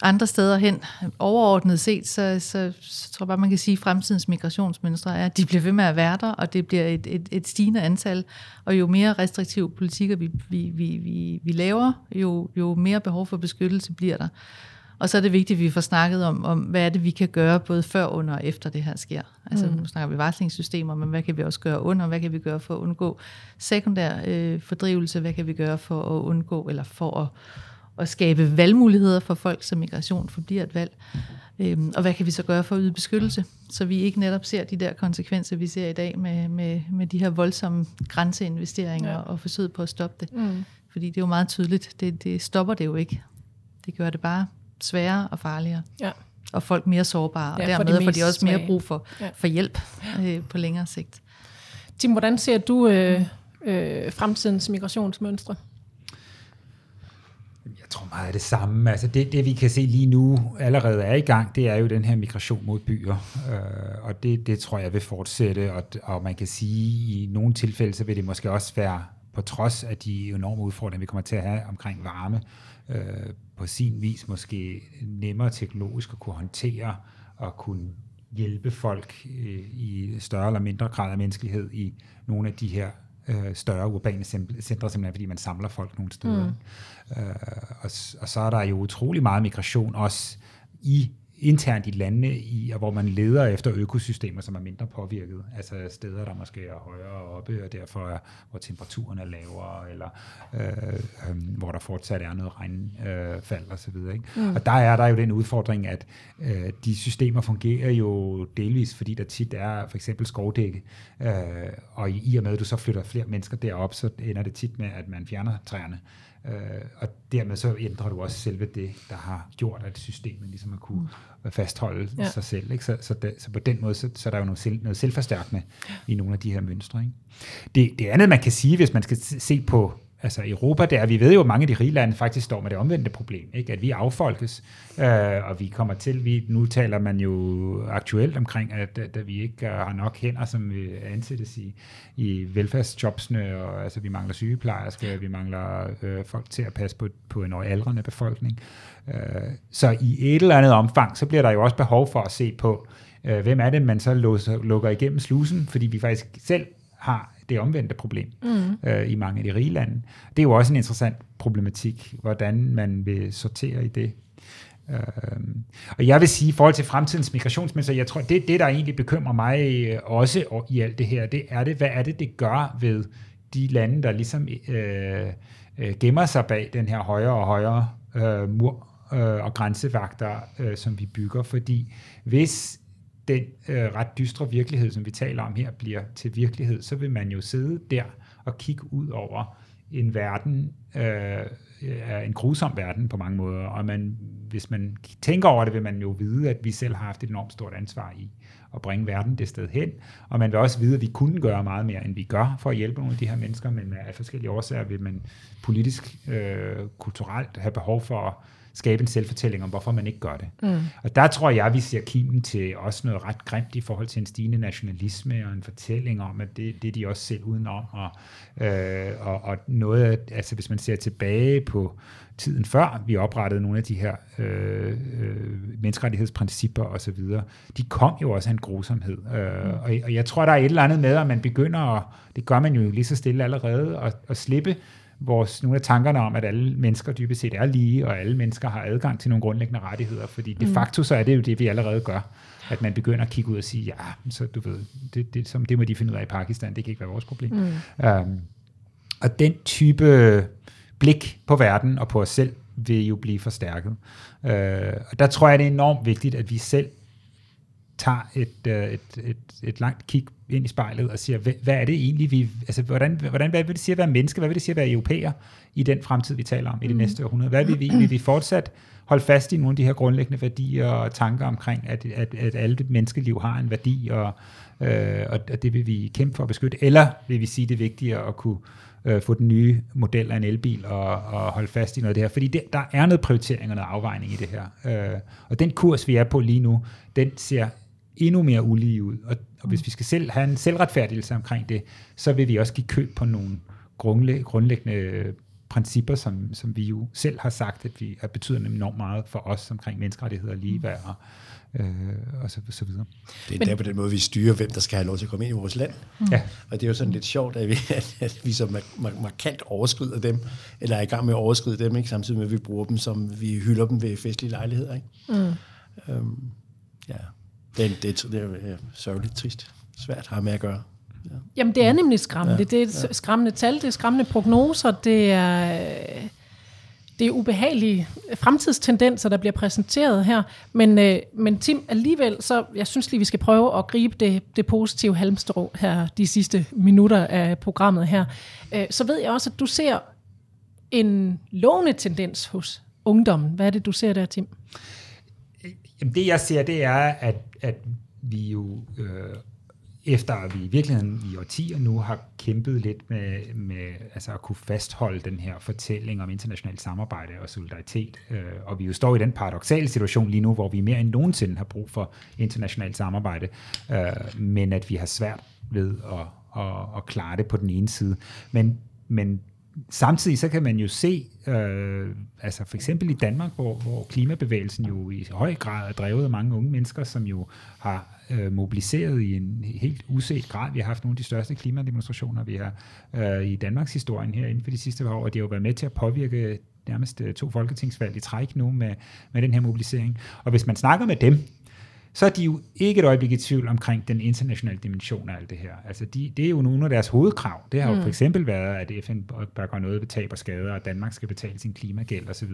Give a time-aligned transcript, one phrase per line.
[0.02, 0.82] andre steder hen.
[1.20, 5.26] Overordnet set, så, så, så tror jeg bare, man kan sige, at fremtidens migrationsmønstre er,
[5.26, 7.82] at de bliver ved med at være der, og det bliver et, et, et stigende
[7.82, 8.24] antal.
[8.66, 13.26] Og jo mere restriktive politikker vi, vi, vi, vi, vi laver, jo, jo mere behov
[13.26, 14.28] for beskyttelse bliver der.
[15.00, 17.12] Og så er det vigtigt, at vi får snakket om, om, hvad er det, vi
[17.12, 19.22] kan gøre både før, under og efter det her sker.
[19.52, 19.74] Altså mm.
[19.74, 22.08] nu snakker vi varslingssystemer, men hvad kan vi også gøre under?
[22.08, 23.20] Hvad kan vi gøre for at undgå
[23.58, 25.20] sekundær øh, fordrivelse?
[25.20, 27.28] Hvad kan vi gøre for at undgå, eller for at
[28.00, 30.92] at skabe valgmuligheder for folk, så migration forbliver et valg.
[31.60, 34.46] Øhm, og hvad kan vi så gøre for at yde beskyttelse, så vi ikke netop
[34.46, 39.12] ser de der konsekvenser, vi ser i dag med, med, med de her voldsomme grænseinvesteringer
[39.12, 39.20] ja.
[39.20, 40.34] og forsøget på at stoppe det.
[40.34, 40.66] Mm.
[40.92, 43.22] Fordi det er jo meget tydeligt, det, det stopper det jo ikke.
[43.86, 44.46] Det gør det bare
[44.82, 45.82] sværere og farligere.
[46.02, 46.12] Ja.
[46.54, 49.30] Og folk mere sårbare, og ja, dermed får de også mere brug for, ja.
[49.36, 49.80] for hjælp
[50.20, 51.22] øh, på længere sigt.
[52.00, 53.22] Tim, hvordan ser du øh,
[53.66, 55.56] øh, fremtidens migrationsmønstre?
[57.80, 58.92] Jeg tror meget af det samme.
[58.92, 61.88] Altså det, det, vi kan se lige nu allerede er i gang, det er jo
[61.88, 63.16] den her migration mod byer.
[63.52, 65.74] Øh, og det, det tror jeg vil fortsætte.
[65.74, 69.04] Og, og man kan sige, at i nogle tilfælde, så vil det måske også være
[69.34, 72.42] på trods af de enorme udfordringer, vi kommer til at have omkring varme,
[72.90, 76.96] øh, på sin vis måske nemmere teknologisk at kunne håndtere
[77.38, 77.90] og kunne
[78.32, 81.94] hjælpe folk øh, i større eller mindre grad af menneskelighed i
[82.28, 82.90] nogle af de her
[83.30, 86.46] øh, større urbane centre, simpelthen fordi man samler folk nogle steder.
[86.46, 87.22] Mm.
[87.22, 87.36] Øh,
[87.82, 90.38] og, og så er der jo utrolig meget migration også
[90.82, 91.12] i
[91.42, 95.44] internt i landene, i, og hvor man leder efter økosystemer, som er mindre påvirket.
[95.58, 98.18] Altså steder, der måske er højere oppe, og derfor er,
[98.50, 100.10] hvor temperaturen er lavere, eller
[100.54, 100.94] øh,
[101.30, 103.96] øh, hvor der fortsat er noget regnfald øh, osv.
[103.96, 104.24] Ikke?
[104.36, 104.56] Mm.
[104.56, 106.08] Og der er der jo den udfordring, at
[106.42, 110.84] øh, de systemer fungerer jo delvis, fordi der tit er for eksempel skovdække,
[111.20, 111.30] øh,
[111.94, 114.54] og i, i og med, at du så flytter flere mennesker derop, så ender det
[114.54, 116.00] tit med, at man fjerner træerne.
[116.46, 116.54] Øh,
[116.98, 120.80] og dermed så ændrer du også selve det, der har gjort, at systemet ligesom har
[120.80, 121.10] kunne
[121.44, 121.52] mm.
[121.52, 122.30] fastholde ja.
[122.30, 122.72] sig selv.
[122.72, 122.86] Ikke?
[122.86, 124.98] Så, så, det, så på den måde, så, så er der jo noget, selv, noget
[124.98, 125.62] selvforstærkende
[126.08, 127.00] i nogle af de her mønstre.
[127.00, 127.14] Ikke?
[127.76, 131.20] Det, det andet, man kan sige, hvis man skal se på altså Europa der, vi
[131.20, 133.74] ved jo, at mange af de rige lande faktisk står med det omvendte problem, ikke?
[133.74, 134.64] at vi affolkes,
[135.00, 139.28] øh, og vi kommer til, vi, nu taler man jo aktuelt omkring, at, at, at
[139.28, 141.76] vi ikke øh, har nok hænder, som vi ansættes i,
[142.16, 147.08] i velfærdsjobsene, og altså vi mangler sygeplejersker, vi mangler øh, folk til at passe på,
[147.30, 148.60] på en aldrende befolkning.
[149.08, 149.14] Øh,
[149.72, 152.52] så i et eller andet omfang, så bliver der jo også behov for at se
[152.58, 152.88] på,
[153.24, 156.66] øh, hvem er det, man så låser, lukker igennem slusen, fordi vi faktisk selv
[156.98, 158.90] har det omvendte problem mm.
[158.90, 160.02] øh, i mange af de rige lande.
[160.30, 164.14] Det er jo også en interessant problematik, hvordan man vil sortere i det.
[164.90, 165.00] Øh,
[165.98, 168.96] og jeg vil sige, i forhold til fremtidens migrationsmønster, jeg tror, det, det der egentlig
[168.96, 172.38] bekymrer mig øh, også i alt det her, det er det, hvad er det, det
[172.38, 173.04] gør ved
[173.54, 175.28] de lande, der ligesom øh,
[175.78, 180.78] øh, gemmer sig bag den her højere og højere øh, mur øh, og grænsevagter, øh,
[180.78, 181.44] som vi bygger.
[181.44, 181.94] Fordi
[182.24, 182.79] hvis
[183.30, 187.12] den øh, ret dystre virkelighed, som vi taler om her, bliver til virkelighed, så vil
[187.12, 188.04] man jo sidde der
[188.46, 189.58] og kigge ud over
[189.92, 191.46] en verden, øh,
[192.26, 194.18] en grusom verden på mange måder, og man,
[194.50, 197.30] hvis man tænker over det, vil man jo vide, at vi selv har haft et
[197.30, 198.30] enormt stort ansvar i
[198.76, 199.90] at bringe verden det sted hen,
[200.30, 202.70] og man vil også vide, at vi kunne gøre meget mere, end vi gør for
[202.70, 205.22] at hjælpe nogle af de her mennesker, men af forskellige årsager vil man
[205.64, 208.34] politisk, øh, kulturelt have behov for at
[208.74, 210.48] skabe en selvfortælling om, hvorfor man ikke gør det.
[210.64, 210.80] Mm.
[211.04, 214.20] Og der tror jeg, vi ser kimen til også noget ret grimt i forhold til
[214.20, 217.84] en stigende nationalisme og en fortælling om, at det, det er de også selv udenom.
[217.92, 218.10] Og,
[218.68, 222.00] øh, og, og noget, altså hvis man ser tilbage på
[222.40, 227.18] tiden før vi oprettede nogle af de her øh, øh, menneskerettighedsprincipper osv.,
[227.78, 229.18] de kom jo også af en grusomhed.
[229.36, 229.72] Øh, mm.
[229.72, 232.04] og, og jeg tror, der er et eller andet med, at man begynder, at,
[232.36, 234.76] det gør man jo lige så stille allerede, at, at slippe
[235.20, 238.70] vores, nogle af tankerne om, at alle mennesker dybest set er lige, og alle mennesker
[238.70, 240.74] har adgang til nogle grundlæggende rettigheder, fordi de mm.
[240.74, 242.22] facto så er det jo det, vi allerede gør
[242.70, 244.80] at man begynder at kigge ud og sige, ja, så du ved,
[245.14, 247.10] det, det, som, det må de finde ud af i Pakistan, det kan ikke være
[247.10, 247.52] vores problem.
[247.52, 248.08] Mm.
[248.08, 248.42] Um,
[249.22, 250.48] og den type
[251.00, 253.96] blik på verden og på os selv vil jo blive forstærket.
[254.44, 254.50] Uh,
[255.12, 256.90] og der tror jeg, det er enormt vigtigt, at vi selv
[258.00, 261.76] tager et, uh, et, et, et langt kig ind i spejlet og siger, hvad, hvad
[261.76, 264.50] er det egentlig, vi, altså hvordan, hvordan, hvad vil det sige at være menneske, hvad
[264.50, 265.32] vil det sige at være europæer
[265.76, 267.02] i den fremtid, vi taler om i det mm.
[267.02, 267.50] næste århundrede?
[267.50, 268.72] Hvad vil vi, vil vi fortsat
[269.06, 272.56] holde fast i nogle af de her grundlæggende værdier og tanker omkring, at, at, at
[272.56, 274.32] alle menneskeliv har en værdi, og,
[274.88, 277.78] øh, og det vil vi kæmpe for at beskytte, eller vil vi sige, det er
[277.78, 278.58] vigtigere at kunne
[279.06, 282.14] øh, få den nye model af en elbil og, og holde fast i noget af
[282.14, 282.30] det her.
[282.30, 284.64] Fordi det, der er noget prioritering og noget afvejning i det her.
[284.86, 285.20] Øh,
[285.50, 286.82] og den kurs, vi er på lige nu,
[287.16, 287.68] den ser
[288.20, 289.18] endnu mere ulige ud.
[289.26, 291.84] Og, og hvis vi skal selv have en selvretfærdigelse omkring det,
[292.16, 293.60] så vil vi også give køb på nogle
[294.44, 295.34] grundlæggende
[295.70, 299.48] principper, som, som vi jo selv har sagt, at vi er betyder enormt meget for
[299.48, 301.14] os omkring menneskerettigheder og ligeværd og,
[301.80, 301.88] øh,
[302.42, 303.06] og så, så videre.
[303.50, 305.26] Det er Men, der på den måde, vi styrer, hvem der skal have lov til
[305.26, 305.94] at komme ind i vores land.
[306.20, 306.28] Mm.
[306.32, 306.42] Ja.
[306.72, 309.62] Og det er jo sådan lidt sjovt, at vi, at, at vi så mark- markant
[309.66, 310.40] overskrider dem,
[310.82, 312.10] eller er i gang med at overskride dem, ikke?
[312.10, 314.96] samtidig med, at vi bruger dem, som vi hylder dem ved festlige lejligheder.
[314.96, 315.08] Ikke?
[315.30, 316.14] Mm.
[316.14, 316.52] Øhm,
[317.10, 317.16] ja,
[317.80, 319.72] det er, det, det er sørgeligt trist.
[319.98, 320.84] Svært have med at gøre.
[321.26, 321.36] Ja.
[321.56, 322.58] Jamen, det er nemlig skræmmende.
[322.60, 323.14] Ja, det er ja.
[323.14, 325.80] skræmmende tal, det er skræmmende prognoser, det er,
[327.20, 330.44] det er ubehagelige fremtidstendenser, der bliver præsenteret her.
[330.74, 334.56] Men, øh, men Tim, alligevel, så jeg synes lige, vi skal prøve at gribe det,
[334.56, 338.26] det positive halmstrå her de sidste minutter af programmet her.
[338.74, 340.00] Øh, så ved jeg også, at du ser
[340.92, 343.50] en lovende tendens hos ungdommen.
[343.50, 344.48] Hvad er det, du ser der, Tim?
[346.02, 347.76] Jamen, det jeg ser, det er, at, at
[348.22, 349.36] vi jo øh,
[350.06, 354.42] efter at vi i virkeligheden i årtier nu har kæmpet lidt med, med altså at
[354.42, 358.18] kunne fastholde den her fortælling om internationalt samarbejde og solidaritet.
[358.30, 361.10] Øh, og vi jo står i den paradoxale situation lige nu, hvor vi mere end
[361.10, 363.48] nogensinde har brug for internationalt samarbejde,
[363.92, 365.40] øh, men at vi har svært
[365.72, 368.16] ved at, at, at klare det på den ene side.
[368.52, 369.42] Men, men
[369.90, 372.08] samtidig så kan man jo se, øh,
[372.42, 376.30] altså for eksempel i Danmark, hvor, hvor klimabevægelsen jo i høj grad er drevet af
[376.30, 377.48] mange unge mennesker, som jo
[377.80, 380.72] har øh, mobiliseret i en helt uset grad.
[380.74, 382.74] Vi har haft nogle af de største klimademonstrationer, vi har
[383.16, 385.50] øh, i Danmarks historien her inden for de sidste par år, og det har jo
[385.50, 388.96] været med til at påvirke nærmest øh, to folketingsvalg i træk nu med,
[389.34, 390.18] med den her mobilisering.
[390.44, 391.40] Og hvis man snakker med dem,
[392.14, 395.50] så er de jo ikke et øjeblik i tvivl omkring den internationale dimension af alt
[395.50, 395.74] det her.
[395.88, 397.62] Altså de, det er jo nogle af deres hovedkrav.
[397.72, 398.02] Det har jo mm.
[398.02, 399.20] for eksempel været, at FN
[399.56, 402.52] bør gøre noget ved tab og skader, og at Danmark skal betale sin klimagæld osv.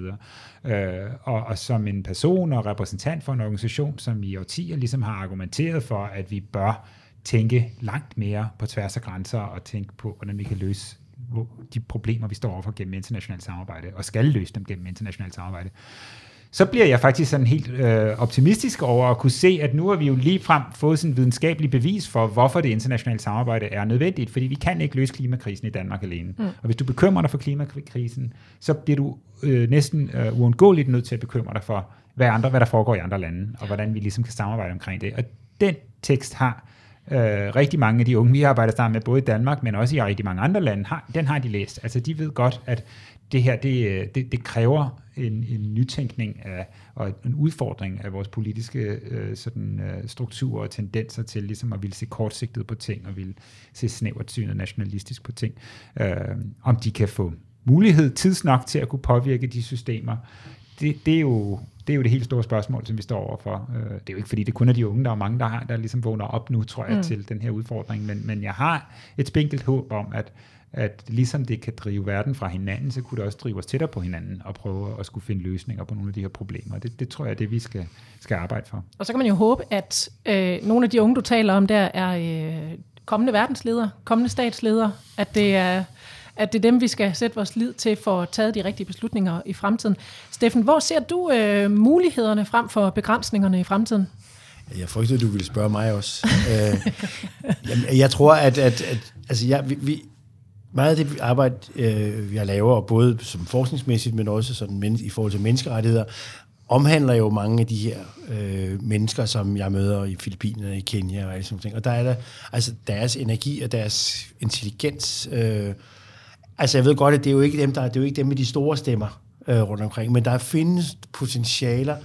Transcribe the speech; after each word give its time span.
Øh, 0.65 1.09
og, 1.23 1.43
og 1.43 1.57
som 1.57 1.87
en 1.87 2.03
person 2.03 2.53
og 2.53 2.65
repræsentant 2.65 3.23
for 3.23 3.33
en 3.33 3.41
organisation, 3.41 3.99
som 3.99 4.23
i 4.23 4.35
årtier 4.35 4.77
ligesom 4.77 5.01
har 5.01 5.13
argumenteret 5.13 5.83
for, 5.83 6.03
at 6.05 6.31
vi 6.31 6.39
bør 6.39 6.89
tænke 7.23 7.73
langt 7.81 8.17
mere 8.17 8.49
på 8.59 8.65
tværs 8.65 8.97
af 8.97 9.03
grænser 9.03 9.39
og 9.39 9.63
tænke 9.63 9.93
på, 9.93 10.15
hvordan 10.17 10.37
vi 10.37 10.43
kan 10.43 10.57
løse 10.57 10.97
de 11.73 11.79
problemer, 11.79 12.27
vi 12.27 12.35
står 12.35 12.51
overfor 12.51 12.73
gennem 12.75 12.93
internationalt 12.93 13.43
samarbejde, 13.43 13.87
og 13.95 14.05
skal 14.05 14.25
løse 14.25 14.53
dem 14.53 14.65
gennem 14.65 14.85
internationalt 14.85 15.35
samarbejde, 15.35 15.69
så 16.55 16.65
bliver 16.65 16.85
jeg 16.85 16.99
faktisk 16.99 17.31
sådan 17.31 17.47
helt 17.47 17.69
øh, 17.69 18.21
optimistisk 18.21 18.83
over 18.83 19.07
at 19.07 19.17
kunne 19.17 19.31
se, 19.31 19.59
at 19.61 19.73
nu 19.73 19.89
har 19.89 19.95
vi 19.95 20.07
jo 20.07 20.15
lige 20.15 20.39
frem 20.39 20.61
fået 20.75 20.99
sådan 20.99 21.17
videnskabelig 21.17 21.71
bevis 21.71 22.07
for, 22.07 22.27
hvorfor 22.27 22.61
det 22.61 22.69
internationale 22.69 23.19
samarbejde 23.19 23.65
er 23.65 23.85
nødvendigt, 23.85 24.29
fordi 24.29 24.45
vi 24.45 24.55
kan 24.55 24.81
ikke 24.81 24.95
løse 24.95 25.13
klimakrisen 25.13 25.67
i 25.67 25.69
Danmark 25.69 26.03
alene. 26.03 26.33
Mm. 26.37 26.45
Og 26.45 26.65
hvis 26.65 26.75
du 26.75 26.85
bekymrer 26.85 27.21
dig 27.21 27.31
for 27.31 27.37
klimakrisen, 27.37 28.33
så 28.59 28.73
bliver 28.73 28.97
du 28.97 29.17
øh, 29.43 29.69
næsten 29.69 30.09
øh, 30.13 30.39
uundgåeligt 30.39 30.87
nødt 30.87 31.05
til 31.05 31.15
at 31.15 31.21
bekymre 31.21 31.53
dig 31.53 31.63
for, 31.63 31.89
hvad, 32.13 32.27
andre, 32.27 32.49
hvad 32.49 32.59
der 32.59 32.65
foregår 32.65 32.95
i 32.95 32.99
andre 32.99 33.19
lande, 33.19 33.47
og 33.59 33.67
hvordan 33.67 33.93
vi 33.93 33.99
ligesom 33.99 34.23
kan 34.23 34.33
samarbejde 34.33 34.71
omkring 34.71 35.01
det. 35.01 35.13
Og 35.17 35.23
den 35.61 35.75
tekst 36.01 36.33
har 36.33 36.67
øh, 37.11 37.55
rigtig 37.55 37.79
mange 37.79 37.99
af 37.99 38.05
de 38.05 38.19
unge, 38.19 38.31
vi 38.31 38.43
arbejder 38.43 38.73
sammen 38.75 38.93
med, 38.93 39.01
både 39.01 39.21
i 39.21 39.23
Danmark, 39.23 39.63
men 39.63 39.75
også 39.75 39.95
i 39.95 40.01
rigtig 40.01 40.25
mange 40.25 40.41
andre 40.41 40.61
lande, 40.61 40.85
har, 40.85 41.09
den 41.15 41.27
har 41.27 41.39
de 41.39 41.47
læst. 41.47 41.79
Altså 41.83 41.99
de 41.99 42.19
ved 42.19 42.31
godt, 42.31 42.61
at 42.65 42.83
det 43.31 43.43
her, 43.43 43.55
det, 43.55 43.87
øh, 43.87 44.07
det, 44.15 44.31
det 44.31 44.43
kræver 44.43 45.01
en, 45.15 45.45
en 45.49 45.73
nytænkning 45.73 46.45
af, 46.45 46.67
og 46.95 47.13
en 47.25 47.35
udfordring 47.35 48.03
af 48.03 48.13
vores 48.13 48.27
politiske 48.27 48.79
øh, 48.79 49.35
sådan, 49.35 49.79
øh, 49.79 50.07
strukturer 50.07 50.63
og 50.63 50.71
tendenser 50.71 51.23
til 51.23 51.43
ligesom 51.43 51.73
at 51.73 51.81
ville 51.81 51.93
se 51.93 52.05
kortsigtet 52.05 52.67
på 52.67 52.75
ting, 52.75 53.07
og 53.07 53.17
ville 53.17 53.33
se 53.73 53.89
snævert 53.89 54.31
synet 54.31 54.57
nationalistisk 54.57 55.23
på 55.23 55.31
ting. 55.31 55.53
Øh, 55.99 56.15
om 56.63 56.75
de 56.75 56.91
kan 56.91 57.07
få 57.07 57.33
mulighed 57.63 58.13
tidsnok 58.13 58.65
til 58.65 58.79
at 58.79 58.89
kunne 58.89 59.01
påvirke 59.01 59.47
de 59.47 59.63
systemer, 59.63 60.17
det, 60.79 61.05
det, 61.05 61.15
er 61.15 61.19
jo, 61.19 61.59
det 61.87 61.93
er 61.93 61.97
jo 61.97 62.01
det 62.01 62.11
helt 62.11 62.25
store 62.25 62.43
spørgsmål, 62.43 62.85
som 62.85 62.97
vi 62.97 63.01
står 63.01 63.27
overfor. 63.27 63.69
Øh, 63.75 63.83
det 63.83 63.91
er 63.91 64.11
jo 64.11 64.17
ikke 64.17 64.29
fordi, 64.29 64.43
det 64.43 64.53
kun 64.53 64.69
er 64.69 64.73
de 64.73 64.87
unge, 64.87 65.03
der 65.03 65.11
er 65.11 65.15
mange, 65.15 65.39
der, 65.39 65.47
har, 65.47 65.63
der 65.63 65.77
ligesom 65.77 66.03
vågner 66.03 66.25
op 66.25 66.49
nu, 66.49 66.63
tror 66.63 66.85
jeg, 66.85 66.95
mm. 66.95 67.03
til 67.03 67.29
den 67.29 67.41
her 67.41 67.49
udfordring, 67.49 68.05
men, 68.05 68.27
men 68.27 68.43
jeg 68.43 68.53
har 68.53 68.93
et 69.17 69.27
spinkelt 69.27 69.63
håb 69.63 69.91
om, 69.91 70.07
at 70.13 70.33
at 70.77 71.03
ligesom 71.07 71.45
det 71.45 71.61
kan 71.61 71.73
drive 71.77 72.05
verden 72.05 72.35
fra 72.35 72.47
hinanden, 72.47 72.91
så 72.91 73.01
kunne 73.01 73.17
det 73.17 73.25
også 73.25 73.37
drive 73.43 73.57
os 73.57 73.65
tættere 73.65 73.87
på 73.87 73.99
hinanden 73.99 74.41
og 74.45 74.55
prøve 74.55 74.99
at 74.99 75.05
skulle 75.05 75.25
finde 75.25 75.43
løsninger 75.43 75.83
på 75.83 75.93
nogle 75.93 76.09
af 76.09 76.13
de 76.13 76.21
her 76.21 76.27
problemer. 76.27 76.77
Det, 76.79 76.99
det 76.99 77.09
tror 77.09 77.25
jeg 77.25 77.31
er 77.31 77.35
det, 77.35 77.51
vi 77.51 77.59
skal, 77.59 77.85
skal 78.19 78.35
arbejde 78.35 78.65
for. 78.69 78.83
Og 78.97 79.05
så 79.05 79.13
kan 79.13 79.17
man 79.17 79.27
jo 79.27 79.33
håbe, 79.33 79.63
at 79.71 80.09
øh, 80.25 80.63
nogle 80.63 80.83
af 80.83 80.89
de 80.89 81.01
unge, 81.01 81.15
du 81.15 81.21
taler 81.21 81.53
om 81.53 81.67
der, 81.67 81.89
er 81.93 82.17
øh, 82.17 82.71
kommende 83.05 83.33
verdensledere, 83.33 83.89
kommende 84.03 84.29
statsledere, 84.29 84.91
at 85.17 85.35
det 85.35 85.55
er 85.55 85.83
at 86.37 86.53
det 86.53 86.59
er 86.59 86.61
dem, 86.71 86.81
vi 86.81 86.87
skal 86.87 87.15
sætte 87.15 87.35
vores 87.35 87.55
lid 87.55 87.73
til 87.73 87.95
for 87.95 88.21
at 88.21 88.29
tage 88.29 88.51
de 88.51 88.63
rigtige 88.63 88.87
beslutninger 88.87 89.41
i 89.45 89.53
fremtiden. 89.53 89.95
Steffen, 90.31 90.61
hvor 90.61 90.79
ser 90.79 90.99
du 90.99 91.31
øh, 91.31 91.71
mulighederne 91.71 92.45
frem 92.45 92.69
for 92.69 92.89
begrænsningerne 92.89 93.59
i 93.59 93.63
fremtiden? 93.63 94.07
Jeg 94.79 94.89
frygtede, 94.89 95.19
du 95.19 95.27
ville 95.27 95.45
spørge 95.45 95.69
mig 95.69 95.93
også. 95.93 96.27
øh, 96.51 96.93
jamen, 97.69 97.97
jeg 97.97 98.11
tror, 98.11 98.33
at, 98.33 98.57
at, 98.57 98.81
at 98.81 99.13
altså, 99.29 99.47
jeg, 99.47 99.69
vi, 99.69 99.77
vi, 99.81 100.03
meget 100.75 100.99
af 100.99 101.05
det 101.05 101.19
arbejde, 101.19 101.55
øh, 101.75 102.35
jeg 102.35 102.45
laver, 102.45 102.81
både 102.81 103.17
som 103.21 103.45
forskningsmæssigt, 103.45 104.15
men 104.15 104.27
også 104.27 104.53
sådan, 104.53 104.79
men, 104.79 104.99
i 104.99 105.09
forhold 105.09 105.31
til 105.31 105.41
menneskerettigheder, 105.41 106.03
omhandler 106.67 107.13
jo 107.13 107.29
mange 107.29 107.61
af 107.61 107.67
de 107.67 107.75
her 107.75 107.99
øh, 108.27 108.83
mennesker, 108.83 109.25
som 109.25 109.57
jeg 109.57 109.71
møder 109.71 110.03
i 110.03 110.15
Filippinerne, 110.19 110.77
i 110.77 110.81
Kenya 110.81 111.25
og 111.25 111.33
alle 111.33 111.43
sådan 111.43 111.59
ting. 111.59 111.75
Og 111.75 111.83
der 111.83 111.91
er 111.91 112.03
der, 112.03 112.15
altså 112.53 112.73
deres 112.87 113.15
energi 113.15 113.61
og 113.61 113.71
deres 113.71 114.27
intelligens. 114.39 115.29
Øh, 115.31 115.73
altså 116.57 116.77
jeg 116.77 116.85
ved 116.85 116.95
godt, 116.95 117.15
at 117.15 117.23
det 117.23 117.29
er 117.29 117.33
jo 117.33 117.41
ikke 117.41 117.61
dem, 117.61 117.73
der, 117.73 117.81
det 117.81 117.95
er 117.95 117.99
jo 117.99 118.05
ikke 118.05 118.15
dem 118.15 118.27
med 118.27 118.35
de 118.35 118.45
store 118.45 118.77
stemmer 118.77 119.21
øh, 119.47 119.61
rundt 119.61 119.83
omkring, 119.83 120.11
men 120.11 120.25
der 120.25 120.37
findes 120.37 120.97
potentialer 121.13 121.97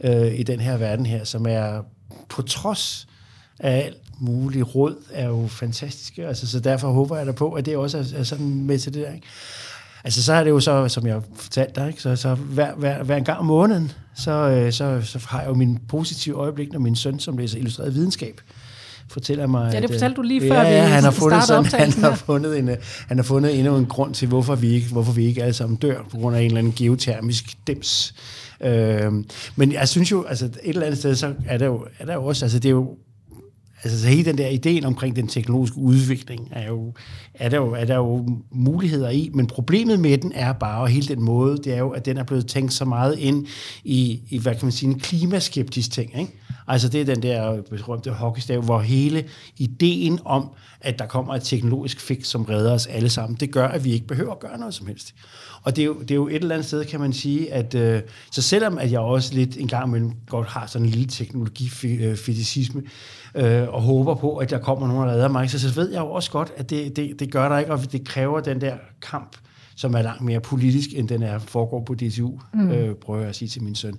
øh, 0.00 0.38
i 0.38 0.42
den 0.42 0.60
her 0.60 0.76
verden 0.76 1.06
her, 1.06 1.24
som 1.24 1.46
er 1.46 1.82
på 2.28 2.42
trods 2.42 3.08
af 3.58 3.84
alt 3.84 4.05
muligt 4.18 4.74
råd, 4.74 4.96
er 5.12 5.26
jo 5.26 5.46
fantastiske. 5.46 6.26
Altså, 6.26 6.46
så 6.46 6.60
derfor 6.60 6.92
håber 6.92 7.16
jeg 7.16 7.26
da 7.26 7.32
på, 7.32 7.52
at 7.52 7.66
det 7.66 7.76
også 7.76 7.98
er, 7.98 8.18
er 8.18 8.22
sådan 8.22 8.64
med 8.64 8.78
til 8.78 8.94
det 8.94 9.06
der. 9.06 9.12
Ikke? 9.14 9.26
Altså, 10.04 10.22
så 10.22 10.32
er 10.32 10.44
det 10.44 10.50
jo 10.50 10.60
så, 10.60 10.88
som 10.88 11.06
jeg 11.06 11.20
fortalte 11.34 11.80
dig, 11.80 11.88
ikke? 11.88 12.02
så, 12.02 12.16
så 12.16 12.34
hver, 12.34 12.74
hver, 12.74 13.02
hver 13.02 13.16
en 13.16 13.24
gang 13.24 13.38
om 13.38 13.46
måneden, 13.46 13.92
så, 14.16 14.30
øh, 14.30 14.72
så, 14.72 15.00
så 15.02 15.26
har 15.28 15.40
jeg 15.40 15.48
jo 15.48 15.54
min 15.54 15.78
positive 15.88 16.36
øjeblik, 16.36 16.72
når 16.72 16.80
min 16.80 16.96
søn, 16.96 17.18
som 17.18 17.38
læser 17.38 17.58
illustreret 17.58 17.94
videnskab, 17.94 18.40
fortæller 19.08 19.46
mig... 19.46 19.72
Ja, 19.72 19.78
det 19.80 19.84
at, 19.84 19.90
fortalte 19.90 20.16
du 20.16 20.22
lige 20.22 20.40
før 20.40 20.62
ja, 20.62 20.84
vi 20.84 20.90
han 20.90 21.04
har 21.04 21.10
fundet 21.22 21.44
sådan, 21.44 21.64
han 21.64 21.92
har 21.92 22.14
fundet, 22.14 22.58
en, 22.58 22.68
øh, 22.68 22.76
han 23.08 23.18
har 23.18 23.24
fundet 23.24 23.58
endnu 23.58 23.76
en 23.76 23.86
grund 23.86 24.14
til, 24.14 24.28
hvorfor 24.28 24.54
vi 24.54 24.68
ikke, 24.68 24.88
hvorfor 24.92 25.12
vi 25.12 25.26
ikke 25.26 25.42
alle 25.42 25.54
sammen 25.54 25.76
dør, 25.76 26.02
på 26.10 26.16
grund 26.16 26.36
af 26.36 26.40
en 26.40 26.46
eller 26.46 26.58
anden 26.58 26.72
geotermisk 26.72 27.44
dims. 27.66 28.14
Øh, 28.60 29.12
men 29.56 29.72
jeg 29.72 29.88
synes 29.88 30.10
jo, 30.10 30.24
altså 30.24 30.44
et 30.44 30.52
eller 30.64 30.86
andet 30.86 30.98
sted, 30.98 31.14
så 31.14 31.34
er 31.46 31.58
der 31.58 31.66
jo, 31.66 31.86
er 31.98 32.04
der 32.04 32.14
jo 32.14 32.24
også, 32.24 32.44
altså 32.44 32.58
det 32.58 32.68
er 32.68 32.72
jo 32.72 32.96
altså 33.86 34.00
så 34.00 34.08
hele 34.08 34.24
den 34.24 34.38
der 34.38 34.48
ideen 34.48 34.84
omkring 34.84 35.16
den 35.16 35.26
teknologiske 35.26 35.78
udvikling, 35.78 36.48
er, 36.52 36.66
jo, 36.66 36.94
er, 37.34 37.48
der 37.48 37.56
jo, 37.56 37.72
er 37.72 37.84
der 37.84 37.96
jo 37.96 38.26
muligheder 38.50 39.10
i, 39.10 39.30
men 39.34 39.46
problemet 39.46 40.00
med 40.00 40.18
den 40.18 40.32
er 40.34 40.52
bare, 40.52 40.80
og 40.80 40.88
hele 40.88 41.08
den 41.08 41.22
måde, 41.22 41.58
det 41.58 41.74
er 41.74 41.78
jo, 41.78 41.90
at 41.90 42.06
den 42.06 42.16
er 42.16 42.24
blevet 42.24 42.46
tænkt 42.46 42.72
så 42.72 42.84
meget 42.84 43.18
ind 43.18 43.46
i, 43.84 44.20
i 44.28 44.38
hvad 44.38 44.54
kan 44.54 44.64
man 44.64 44.72
sige, 44.72 44.90
en 44.90 44.98
klimaskeptisk 44.98 45.90
ting, 45.90 46.20
ikke? 46.20 46.32
Altså 46.68 46.88
det 46.88 47.00
er 47.00 47.04
den 47.04 47.22
der 47.22 47.62
berømte 47.70 48.10
hockeystav, 48.10 48.62
hvor 48.62 48.80
hele 48.80 49.24
ideen 49.58 50.18
om, 50.24 50.48
at 50.80 50.98
der 50.98 51.06
kommer 51.06 51.34
et 51.34 51.42
teknologisk 51.42 52.00
fix, 52.00 52.26
som 52.26 52.44
redder 52.44 52.72
os 52.72 52.86
alle 52.86 53.08
sammen, 53.08 53.36
det 53.40 53.50
gør, 53.50 53.68
at 53.68 53.84
vi 53.84 53.92
ikke 53.92 54.06
behøver 54.06 54.32
at 54.32 54.40
gøre 54.40 54.58
noget 54.58 54.74
som 54.74 54.86
helst. 54.86 55.14
Og 55.66 55.76
det 55.76 55.82
er 55.82 55.86
jo, 55.86 56.00
det 56.00 56.10
er 56.10 56.14
jo 56.14 56.28
et 56.28 56.34
eller 56.34 56.54
andet 56.54 56.66
sted, 56.66 56.84
kan 56.84 57.00
man 57.00 57.12
sige, 57.12 57.52
at 57.52 57.74
øh, 57.74 58.02
så 58.30 58.42
selvom 58.42 58.78
at 58.78 58.92
jeg 58.92 59.00
også 59.00 59.34
lidt 59.34 59.56
en 59.56 59.68
gang 59.68 59.88
imellem 59.88 60.12
godt 60.28 60.48
har 60.48 60.66
sådan 60.66 60.86
en 60.86 60.90
lille 60.90 61.06
teknologifetisisme, 61.06 62.82
øh, 63.34 63.68
og 63.68 63.82
håber 63.82 64.14
på, 64.14 64.36
at 64.36 64.50
der 64.50 64.58
kommer 64.58 64.88
nogen, 64.88 65.08
der 65.08 65.14
redder 65.14 65.28
mig, 65.28 65.50
så, 65.50 65.58
så 65.58 65.74
ved 65.74 65.90
jeg 65.90 66.00
jo 66.00 66.10
også 66.10 66.30
godt, 66.30 66.52
at 66.56 66.70
det, 66.70 66.96
det, 66.96 67.20
det 67.20 67.32
gør 67.32 67.48
der 67.48 67.58
ikke, 67.58 67.72
og 67.72 67.92
det 67.92 68.08
kræver 68.08 68.40
den 68.40 68.60
der 68.60 68.76
kamp, 69.02 69.36
som 69.76 69.94
er 69.94 70.02
langt 70.02 70.22
mere 70.22 70.40
politisk, 70.40 70.90
end 70.94 71.08
den 71.08 71.22
er 71.22 71.38
foregår 71.38 71.84
på 71.84 71.94
DTU, 71.94 72.38
mm. 72.54 72.70
øh, 72.70 72.94
prøver 72.94 73.20
jeg 73.20 73.28
at 73.28 73.36
sige 73.36 73.48
til 73.48 73.62
min 73.62 73.74
søn. 73.74 73.94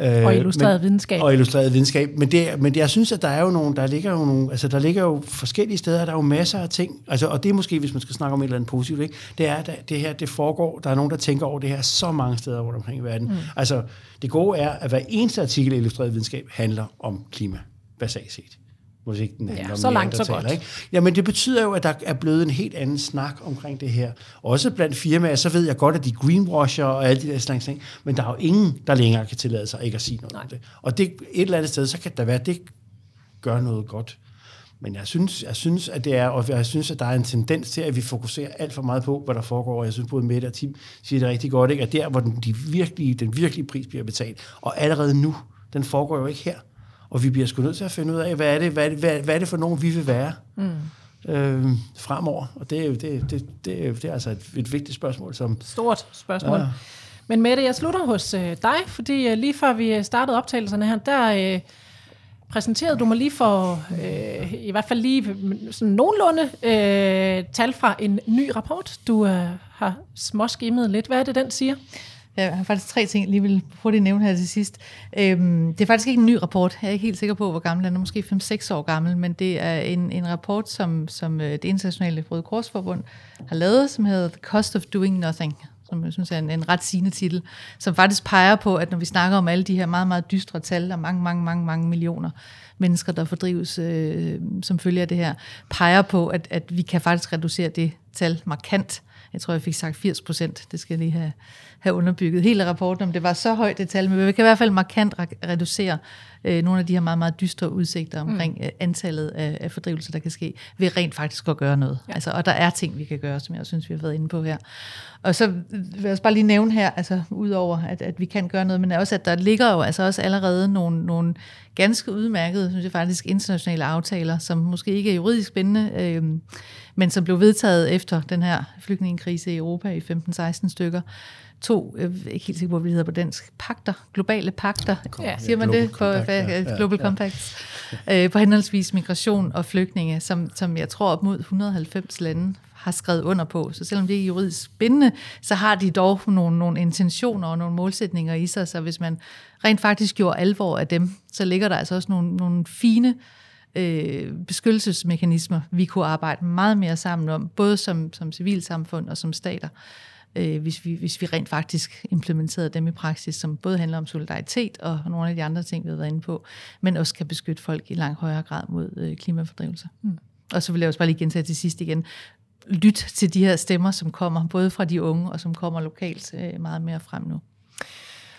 Og 0.00 0.36
illustreret 0.36 0.80
men, 0.80 0.82
videnskab. 0.82 1.22
Og 1.22 1.32
illustreret 1.32 1.72
videnskab. 1.72 2.10
Men, 2.18 2.30
det, 2.30 2.48
men 2.58 2.76
jeg 2.76 2.90
synes, 2.90 3.12
at 3.12 3.22
der 3.22 3.28
er 3.28 3.42
jo 3.42 3.50
nogle, 3.50 3.76
der 3.76 3.86
ligger 3.86 4.10
jo 4.10 4.24
nogle, 4.24 4.50
altså 4.50 4.68
der 4.68 4.78
ligger 4.78 5.02
jo 5.02 5.22
forskellige 5.26 5.78
steder, 5.78 6.04
der 6.04 6.12
er 6.12 6.16
jo 6.16 6.22
masser 6.22 6.58
af 6.58 6.68
ting, 6.68 7.02
altså, 7.08 7.26
og 7.26 7.42
det 7.42 7.48
er 7.48 7.52
måske, 7.52 7.78
hvis 7.78 7.94
man 7.94 8.00
skal 8.00 8.14
snakke 8.14 8.34
om 8.34 8.40
et 8.40 8.44
eller 8.44 8.56
andet 8.56 8.68
positivt, 8.68 9.00
ikke? 9.00 9.14
det 9.38 9.46
er, 9.46 9.54
at 9.54 9.88
det 9.88 10.00
her, 10.00 10.12
det 10.12 10.28
foregår, 10.28 10.78
der 10.78 10.90
er 10.90 10.94
nogen, 10.94 11.10
der 11.10 11.16
tænker 11.16 11.46
over 11.46 11.58
det 11.58 11.70
her 11.70 11.82
så 11.82 12.12
mange 12.12 12.38
steder 12.38 12.60
rundt 12.60 12.76
omkring 12.76 12.98
i 12.98 13.02
verden. 13.02 13.28
Mm. 13.28 13.34
Altså, 13.56 13.82
det 14.22 14.30
gode 14.30 14.58
er, 14.58 14.70
at 14.70 14.90
hver 14.90 15.00
eneste 15.08 15.42
artikel 15.42 15.72
i 15.72 15.76
illustreret 15.76 16.12
videnskab 16.12 16.46
handler 16.50 16.84
om 16.98 17.24
klima, 17.32 17.58
basalt 17.98 18.32
set. 18.32 18.58
Ikke 19.12 19.34
den 19.38 19.48
handler 19.48 19.66
Ja, 19.66 19.72
om 19.72 19.76
så 19.76 19.90
langt, 19.90 20.16
så 20.16 20.24
godt. 20.24 20.50
Ikke? 20.52 20.64
Jamen, 20.92 21.14
det 21.14 21.24
betyder 21.24 21.62
jo, 21.62 21.72
at 21.72 21.82
der 21.82 21.92
er 22.02 22.12
blevet 22.14 22.42
en 22.42 22.50
helt 22.50 22.74
anden 22.74 22.98
snak 22.98 23.40
omkring 23.44 23.80
det 23.80 23.90
her. 23.90 24.12
Også 24.42 24.70
blandt 24.70 24.96
firmaer, 24.96 25.34
så 25.34 25.48
ved 25.48 25.66
jeg 25.66 25.76
godt, 25.76 25.96
at 25.96 26.04
de 26.04 26.12
greenwasher 26.12 26.84
og 26.84 27.08
alle 27.08 27.22
de 27.22 27.28
der 27.28 27.38
slags 27.38 27.64
ting, 27.64 27.82
men 28.04 28.16
der 28.16 28.22
er 28.22 28.28
jo 28.28 28.36
ingen, 28.38 28.78
der 28.86 28.94
længere 28.94 29.26
kan 29.26 29.36
tillade 29.36 29.66
sig 29.66 29.84
ikke 29.84 29.94
at 29.94 30.02
sige 30.02 30.16
noget 30.16 30.32
Nej. 30.32 30.42
om 30.42 30.48
det. 30.48 30.60
Og 30.82 30.98
det, 30.98 31.14
et 31.32 31.42
eller 31.42 31.56
andet 31.58 31.70
sted, 31.70 31.86
så 31.86 31.98
kan 31.98 32.12
der 32.16 32.24
være, 32.24 32.40
at 32.40 32.46
det 32.46 32.60
gør 33.40 33.60
noget 33.60 33.86
godt. 33.86 34.18
Men 34.80 34.94
jeg 34.94 35.06
synes, 35.06 35.42
jeg 35.42 35.56
synes, 35.56 35.88
at 35.88 36.04
det 36.04 36.16
er, 36.16 36.28
og 36.28 36.48
jeg 36.48 36.66
synes, 36.66 36.90
at 36.90 36.98
der 36.98 37.04
er 37.04 37.14
en 37.14 37.24
tendens 37.24 37.70
til, 37.70 37.80
at 37.80 37.96
vi 37.96 38.00
fokuserer 38.00 38.50
alt 38.58 38.72
for 38.72 38.82
meget 38.82 39.02
på, 39.02 39.22
hvad 39.24 39.34
der 39.34 39.42
foregår. 39.42 39.78
Og 39.78 39.84
jeg 39.84 39.92
synes, 39.92 40.08
både 40.10 40.24
Mette 40.24 40.46
og 40.46 40.52
Tim 40.52 40.74
siger 41.02 41.20
det 41.20 41.28
rigtig 41.28 41.50
godt, 41.50 41.70
ikke? 41.70 41.82
at 41.82 41.92
der, 41.92 42.08
hvor 42.08 42.20
den, 42.20 42.36
de 42.44 42.56
virkelige, 42.56 43.14
den 43.14 43.36
virkelige 43.36 43.66
pris 43.66 43.86
bliver 43.86 44.04
betalt, 44.04 44.38
og 44.60 44.80
allerede 44.80 45.20
nu, 45.20 45.36
den 45.72 45.84
foregår 45.84 46.18
jo 46.18 46.26
ikke 46.26 46.40
her. 46.44 46.58
Og 47.14 47.22
vi 47.22 47.30
bliver 47.30 47.46
sgu 47.46 47.62
nødt 47.62 47.76
til 47.76 47.84
at 47.84 47.90
finde 47.90 48.14
ud 48.14 48.18
af, 48.18 48.36
hvad 48.36 48.54
er 48.54 48.58
det, 48.58 48.72
hvad 48.72 48.84
er 48.84 48.88
det, 48.88 48.98
hvad, 48.98 49.20
hvad 49.20 49.34
er 49.34 49.38
det 49.38 49.48
for 49.48 49.56
nogen, 49.56 49.82
vi 49.82 49.90
vil 49.90 50.06
være 50.06 50.32
mm. 50.56 51.32
øh, 51.32 51.64
fremover. 51.96 52.46
Og 52.56 52.70
det 52.70 52.86
er 52.86 52.88
det, 52.88 53.30
det, 53.30 53.46
det, 53.64 53.86
er, 53.86 53.92
det 53.92 54.04
er 54.04 54.12
altså 54.12 54.30
et, 54.30 54.50
et 54.56 54.72
vigtigt 54.72 54.94
spørgsmål, 54.94 55.34
som 55.34 55.58
Stort 55.60 56.06
spørgsmål. 56.12 56.58
Ja. 56.58 56.64
Ja. 56.64 56.68
Men 57.26 57.42
Mette, 57.42 57.62
jeg 57.62 57.74
slutter 57.74 58.06
hos 58.06 58.34
øh, 58.34 58.56
dig, 58.62 58.74
fordi 58.86 59.28
øh, 59.28 59.38
lige 59.38 59.54
før 59.54 59.72
vi 59.72 60.02
startede 60.02 60.38
optagelserne 60.38 60.86
her, 60.86 60.98
der 60.98 61.54
øh, 61.54 61.60
præsenterede 62.48 62.98
du 62.98 63.04
mig 63.04 63.16
lige 63.16 63.30
for, 63.30 63.84
øh, 64.02 64.54
i 64.54 64.70
hvert 64.70 64.84
fald 64.88 65.00
lige 65.00 65.36
sådan 65.70 65.94
nogenlunde, 65.94 66.42
øh, 66.62 67.44
tal 67.52 67.72
fra 67.72 67.96
en 67.98 68.20
ny 68.26 68.50
rapport, 68.56 68.98
du 69.06 69.26
øh, 69.26 69.46
har 69.70 69.94
småskimmet 70.14 70.90
lidt. 70.90 71.06
Hvad 71.06 71.18
er 71.18 71.24
det, 71.24 71.34
den 71.34 71.50
siger? 71.50 71.74
Jeg 72.36 72.56
har 72.56 72.64
faktisk 72.64 72.88
tre 72.88 73.06
ting, 73.06 73.24
jeg 73.24 73.30
lige 73.30 73.42
vil 73.42 73.62
hurtigt 73.82 74.02
nævne 74.02 74.24
her 74.24 74.36
til 74.36 74.48
sidst. 74.48 74.78
Øhm, 75.18 75.74
det 75.74 75.80
er 75.80 75.86
faktisk 75.86 76.08
ikke 76.08 76.20
en 76.20 76.26
ny 76.26 76.34
rapport. 76.42 76.78
Jeg 76.82 76.88
er 76.88 76.92
ikke 76.92 77.02
helt 77.02 77.18
sikker 77.18 77.34
på, 77.34 77.50
hvor 77.50 77.60
gammel 77.60 77.86
den 77.86 77.94
er. 77.94 77.98
Måske 77.98 78.24
5-6 78.32 78.74
år 78.74 78.82
gammel, 78.82 79.16
men 79.16 79.32
det 79.32 79.62
er 79.62 79.78
en, 79.78 80.12
en 80.12 80.28
rapport, 80.28 80.70
som, 80.70 81.08
som 81.08 81.40
øh, 81.40 81.52
det 81.52 81.64
internationale 81.64 82.24
Røde 82.30 82.42
Korsforbund 82.42 83.02
har 83.48 83.56
lavet, 83.56 83.90
som 83.90 84.04
hedder 84.04 84.28
The 84.28 84.40
Cost 84.42 84.76
of 84.76 84.82
Doing 84.82 85.18
Nothing 85.18 85.56
som 85.88 86.04
jeg 86.04 86.12
synes 86.12 86.32
er 86.32 86.38
en, 86.38 86.50
en 86.50 86.68
ret 86.68 86.84
sigende 86.84 87.10
titel, 87.10 87.42
som 87.78 87.94
faktisk 87.94 88.24
peger 88.24 88.56
på, 88.56 88.76
at 88.76 88.90
når 88.90 88.98
vi 88.98 89.04
snakker 89.04 89.38
om 89.38 89.48
alle 89.48 89.64
de 89.64 89.76
her 89.76 89.86
meget, 89.86 90.08
meget 90.08 90.30
dystre 90.30 90.60
tal, 90.60 90.92
og 90.92 90.98
mange, 90.98 91.22
mange, 91.22 91.42
mange, 91.42 91.64
mange 91.64 91.88
millioner 91.88 92.30
mennesker, 92.78 93.12
der 93.12 93.24
fordrives 93.24 93.78
øh, 93.78 94.40
som 94.62 94.78
følge 94.78 95.00
af 95.00 95.08
det 95.08 95.16
her, 95.16 95.34
peger 95.70 96.02
på, 96.02 96.26
at, 96.26 96.48
at 96.50 96.76
vi 96.76 96.82
kan 96.82 97.00
faktisk 97.00 97.32
reducere 97.32 97.68
det 97.68 97.92
tal 98.12 98.42
markant. 98.44 99.02
Jeg 99.32 99.40
tror, 99.40 99.54
jeg 99.54 99.62
fik 99.62 99.74
sagt 99.74 99.96
80 99.96 100.20
procent. 100.20 100.66
Det 100.72 100.80
skal 100.80 100.94
jeg 100.94 100.98
lige 100.98 101.12
have, 101.12 101.32
have 101.84 101.94
underbygget. 101.94 102.42
Hele 102.42 102.66
rapporten, 102.66 103.02
om 103.02 103.12
det 103.12 103.22
var 103.22 103.32
så 103.32 103.54
højt 103.54 103.78
det 103.78 103.88
tal, 103.88 104.10
men 104.10 104.26
vi 104.26 104.32
kan 104.32 104.42
i 104.42 104.46
hvert 104.46 104.58
fald 104.58 104.70
markant 104.70 105.14
re- 105.20 105.48
reducere 105.48 105.98
øh, 106.44 106.64
nogle 106.64 106.80
af 106.80 106.86
de 106.86 106.92
her 106.92 107.00
meget, 107.00 107.18
meget 107.18 107.40
dystre 107.40 107.72
udsigter 107.72 108.20
omkring 108.20 108.58
mm. 108.60 108.68
antallet 108.80 109.28
af, 109.28 109.58
af 109.60 109.72
fordrivelser, 109.72 110.12
der 110.12 110.18
kan 110.18 110.30
ske, 110.30 110.54
ved 110.78 110.96
rent 110.96 111.14
faktisk 111.14 111.48
at 111.48 111.56
gøre 111.56 111.76
noget. 111.76 111.98
Ja. 112.08 112.12
Altså, 112.14 112.30
og 112.30 112.46
der 112.46 112.52
er 112.52 112.70
ting, 112.70 112.98
vi 112.98 113.04
kan 113.04 113.18
gøre, 113.18 113.40
som 113.40 113.54
jeg 113.54 113.66
synes, 113.66 113.88
vi 113.88 113.94
har 113.94 114.02
været 114.02 114.14
inde 114.14 114.28
på 114.28 114.42
her. 114.42 114.56
Og 115.22 115.34
så 115.34 115.46
vil 115.70 116.02
jeg 116.02 116.10
også 116.10 116.22
bare 116.22 116.32
lige 116.32 116.42
nævne 116.42 116.72
her, 116.72 116.90
altså 116.90 117.22
udover 117.30 117.78
at, 117.78 118.02
at 118.02 118.20
vi 118.20 118.24
kan 118.24 118.48
gøre 118.48 118.64
noget, 118.64 118.80
men 118.80 118.92
også 118.92 119.14
at 119.14 119.24
der 119.24 119.36
ligger 119.36 119.72
jo 119.72 119.80
altså 119.80 120.02
også 120.02 120.22
allerede 120.22 120.68
nogle, 120.68 121.06
nogle 121.06 121.34
ganske 121.74 122.12
udmærkede, 122.12 122.70
synes 122.70 122.84
jeg 122.84 122.92
faktisk, 122.92 123.26
internationale 123.26 123.84
aftaler, 123.84 124.38
som 124.38 124.58
måske 124.58 124.90
ikke 124.90 125.10
er 125.10 125.14
juridisk 125.14 125.48
spændende, 125.48 125.90
øh, 125.96 126.22
men 126.94 127.10
som 127.10 127.24
blev 127.24 127.40
vedtaget 127.40 127.92
efter 127.92 128.20
den 128.20 128.42
her 128.42 128.62
flygtningekrise 128.80 129.52
i 129.52 129.56
Europa 129.56 129.90
i 129.90 129.98
15-16 129.98 130.68
stykker. 130.68 131.00
To, 131.64 131.94
jeg 131.98 132.04
er 132.04 132.30
ikke 132.30 132.46
helt 132.46 132.58
sikker 132.58 132.70
på, 132.70 132.78
hvad 132.78 132.84
det 132.84 132.92
hedder 132.92 133.04
på 133.04 133.10
dansk, 133.10 133.52
pakter, 133.58 133.92
globale 134.14 134.50
pakter, 134.50 134.96
Ja, 135.20 135.38
siger 135.38 135.56
man 135.56 135.68
Global 135.68 135.82
det? 135.82 135.90
På 135.90 135.96
Compact, 135.96 136.24
hvad, 136.24 136.48
ja, 136.48 136.62
ja, 136.62 136.76
Global 136.76 136.98
ja. 136.98 137.04
Compacts, 137.04 137.56
øh, 138.10 138.30
på 138.30 138.38
henholdsvis 138.38 138.94
migration 138.94 139.52
og 139.54 139.64
flygtninge, 139.64 140.20
som, 140.20 140.50
som 140.54 140.76
jeg 140.76 140.88
tror 140.88 141.10
op 141.10 141.22
mod 141.22 141.38
190 141.38 142.20
lande 142.20 142.54
har 142.72 142.90
skrevet 142.90 143.22
under 143.22 143.44
på. 143.44 143.70
Så 143.72 143.84
selvom 143.84 144.06
det 144.06 144.14
ikke 144.14 144.24
er 144.24 144.26
juridisk 144.26 144.62
spændende, 144.62 145.12
så 145.42 145.54
har 145.54 145.74
de 145.74 145.90
dog 145.90 146.20
nogle, 146.26 146.58
nogle 146.58 146.80
intentioner 146.80 147.48
og 147.48 147.58
nogle 147.58 147.74
målsætninger 147.74 148.34
i 148.34 148.46
sig, 148.46 148.68
så 148.68 148.80
hvis 148.80 149.00
man 149.00 149.18
rent 149.64 149.80
faktisk 149.80 150.14
gjorde 150.14 150.38
alvor 150.38 150.78
af 150.78 150.88
dem, 150.88 151.10
så 151.32 151.44
ligger 151.44 151.68
der 151.68 151.76
altså 151.76 151.94
også 151.94 152.12
nogle, 152.12 152.36
nogle 152.36 152.64
fine 152.66 153.14
øh, 153.74 154.32
beskyttelsesmekanismer, 154.32 155.60
vi 155.70 155.84
kunne 155.84 156.06
arbejde 156.06 156.44
meget 156.44 156.78
mere 156.78 156.96
sammen 156.96 157.28
om, 157.28 157.48
både 157.56 157.76
som, 157.76 158.12
som 158.12 158.32
civilsamfund 158.32 159.08
og 159.08 159.18
som 159.18 159.32
stater, 159.32 159.68
øh, 159.68 160.13
hvis, 160.34 160.84
vi, 160.84 160.94
hvis 160.94 161.20
vi 161.20 161.26
rent 161.26 161.48
faktisk 161.48 162.06
implementerede 162.10 162.68
dem 162.68 162.86
i 162.86 162.90
praksis, 162.90 163.34
som 163.34 163.56
både 163.56 163.78
handler 163.78 163.98
om 163.98 164.06
solidaritet 164.06 164.78
og 164.78 165.00
nogle 165.06 165.28
af 165.28 165.34
de 165.34 165.44
andre 165.44 165.62
ting, 165.62 165.84
vi 165.84 165.90
har 165.90 165.96
været 165.96 166.08
inde 166.08 166.20
på, 166.20 166.44
men 166.80 166.96
også 166.96 167.14
kan 167.14 167.26
beskytte 167.26 167.62
folk 167.62 167.90
i 167.90 167.94
langt 167.94 168.20
højere 168.20 168.42
grad 168.42 168.62
mod 168.68 168.90
øh, 168.96 169.16
klimafordrivelse. 169.16 169.88
Mm. 170.02 170.18
Og 170.54 170.62
så 170.62 170.72
vil 170.72 170.80
jeg 170.80 170.88
også 170.88 170.98
bare 170.98 171.08
lige 171.08 171.18
gentage 171.18 171.42
til 171.42 171.56
sidst 171.56 171.80
igen, 171.80 172.04
lyt 172.66 173.06
til 173.14 173.34
de 173.34 173.44
her 173.44 173.56
stemmer, 173.56 173.90
som 173.90 174.10
kommer, 174.10 174.48
både 174.48 174.70
fra 174.70 174.84
de 174.84 175.02
unge 175.02 175.32
og 175.32 175.40
som 175.40 175.54
kommer 175.54 175.80
lokalt 175.80 176.34
øh, 176.34 176.60
meget 176.60 176.82
mere 176.82 177.00
frem 177.00 177.22
nu. 177.22 177.40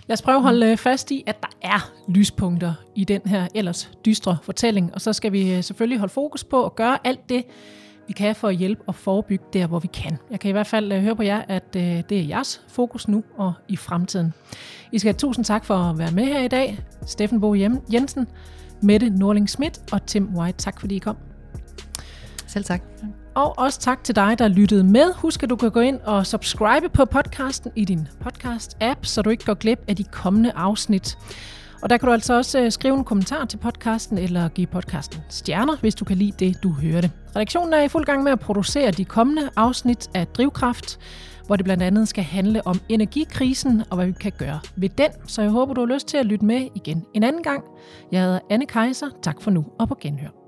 Lad 0.08 0.14
os 0.14 0.22
prøve 0.22 0.36
at 0.36 0.43
holde 0.43 0.72
øh, 0.72 0.78
fast 0.78 1.12
i, 1.12 1.24
at 1.28 1.41
der 1.41 1.50
er 1.62 1.93
lyspunkter 2.08 2.74
i 2.96 3.04
den 3.04 3.22
her 3.26 3.48
ellers 3.56 3.91
dystre 4.06 4.38
fortælling, 4.43 4.93
og 4.93 5.02
så 5.02 5.14
skal 5.14 5.32
vi 5.32 5.54
øh, 5.54 5.64
selvfølgelig 5.64 6.00
holde 6.00 6.14
fokus 6.14 6.43
på 6.43 6.66
at 6.66 6.76
gøre 6.76 7.08
alt 7.08 7.30
det, 7.30 7.43
vi 8.08 8.14
kan 8.14 8.36
for 8.36 8.47
at 8.47 8.56
hjælpe 8.56 8.84
og 8.88 8.95
forebygge 8.95 9.45
der, 9.53 9.68
hvor 9.68 9.80
vi 9.80 9.88
kan. 9.88 10.18
Jeg 10.32 10.39
kan 10.39 10.49
i 10.49 10.51
hvert 10.51 10.68
fald 10.68 10.91
øh, 10.91 11.01
høre 11.01 11.16
på 11.16 11.24
jer, 11.24 11.41
at 11.47 11.76
øh, 11.76 11.82
det 11.82 12.12
er 12.12 12.22
jeres 12.22 12.62
fokus 12.68 13.08
nu 13.08 13.24
og 13.38 13.53
i 13.68 13.76
fremtiden. 13.76 14.34
I 14.91 14.99
skal 14.99 15.14
have 15.14 15.18
tusind 15.18 15.45
tak 15.45 15.66
for 15.66 15.76
at 15.76 15.97
være 15.97 16.12
med 16.12 16.26
her 16.26 16.39
i 16.39 16.47
dag. 16.47 16.80
Steffen 17.06 17.41
Bo 17.41 17.53
Jensen, 17.93 18.28
Mette 18.82 19.10
Norling 19.10 19.49
Schmidt 19.49 19.80
og 19.91 20.06
Tim 20.06 20.36
White. 20.36 20.58
Tak 20.58 20.80
fordi 20.80 20.95
I 20.95 20.99
kom. 20.99 21.18
Selv 22.47 22.64
tak. 22.64 22.82
Og 23.36 23.60
også 23.60 23.80
tak 23.80 24.03
til 24.03 24.16
dig, 24.16 24.39
der 24.39 24.47
lyttede 24.47 24.84
med. 24.84 25.14
Husk, 25.14 25.43
at 25.43 25.49
du 25.49 25.56
kan 25.56 25.72
gå 25.72 25.80
ind 25.80 25.99
og 25.99 26.28
subscribe 26.28 26.89
på 26.89 27.06
podcasten 27.06 27.72
i 27.76 27.86
din 27.86 28.08
podcast-app, 28.26 28.99
så 29.01 29.22
du 29.22 29.30
ikke 29.30 29.45
går 29.45 29.53
glip 29.53 29.80
af 29.88 29.95
de 29.95 30.03
kommende 30.03 30.51
afsnit. 30.56 31.18
Og 31.82 31.89
der 31.89 31.97
kan 31.97 32.07
du 32.07 32.13
altså 32.13 32.34
også 32.34 32.59
øh, 32.59 32.71
skrive 32.71 32.97
en 32.97 33.03
kommentar 33.03 33.45
til 33.45 33.57
podcasten, 33.57 34.17
eller 34.17 34.49
give 34.49 34.67
podcasten 34.67 35.21
stjerner, 35.30 35.76
hvis 35.82 35.95
du 35.95 36.05
kan 36.05 36.17
lide 36.17 36.45
det, 36.45 36.63
du 36.63 36.69
hørte. 36.69 37.11
Redaktionen 37.36 37.73
er 37.73 37.82
i 37.82 37.88
fuld 37.88 38.05
gang 38.05 38.23
med 38.23 38.32
at 38.32 38.39
producere 38.39 38.91
de 38.91 39.05
kommende 39.05 39.49
afsnit 39.55 40.09
af 40.13 40.28
Drivkraft, 40.28 40.99
hvor 41.47 41.55
det 41.55 41.63
blandt 41.65 41.84
andet 41.84 42.07
skal 42.07 42.23
handle 42.23 42.67
om 42.67 42.80
energikrisen 42.89 43.84
og 43.89 43.95
hvad 43.95 44.05
vi 44.05 44.13
kan 44.21 44.32
gøre 44.38 44.59
ved 44.76 44.89
den. 44.89 45.11
Så 45.28 45.41
jeg 45.41 45.51
håber, 45.51 45.73
du 45.73 45.82
har 45.86 45.93
lyst 45.93 46.07
til 46.07 46.17
at 46.17 46.26
lytte 46.26 46.45
med 46.45 46.67
igen 46.76 47.05
en 47.13 47.23
anden 47.23 47.43
gang. 47.43 47.63
Jeg 48.11 48.21
hedder 48.21 48.39
Anne 48.49 48.65
Kejser. 48.65 49.07
Tak 49.21 49.41
for 49.41 49.51
nu 49.51 49.65
og 49.80 49.88
på 49.88 49.97
genhør. 50.01 50.45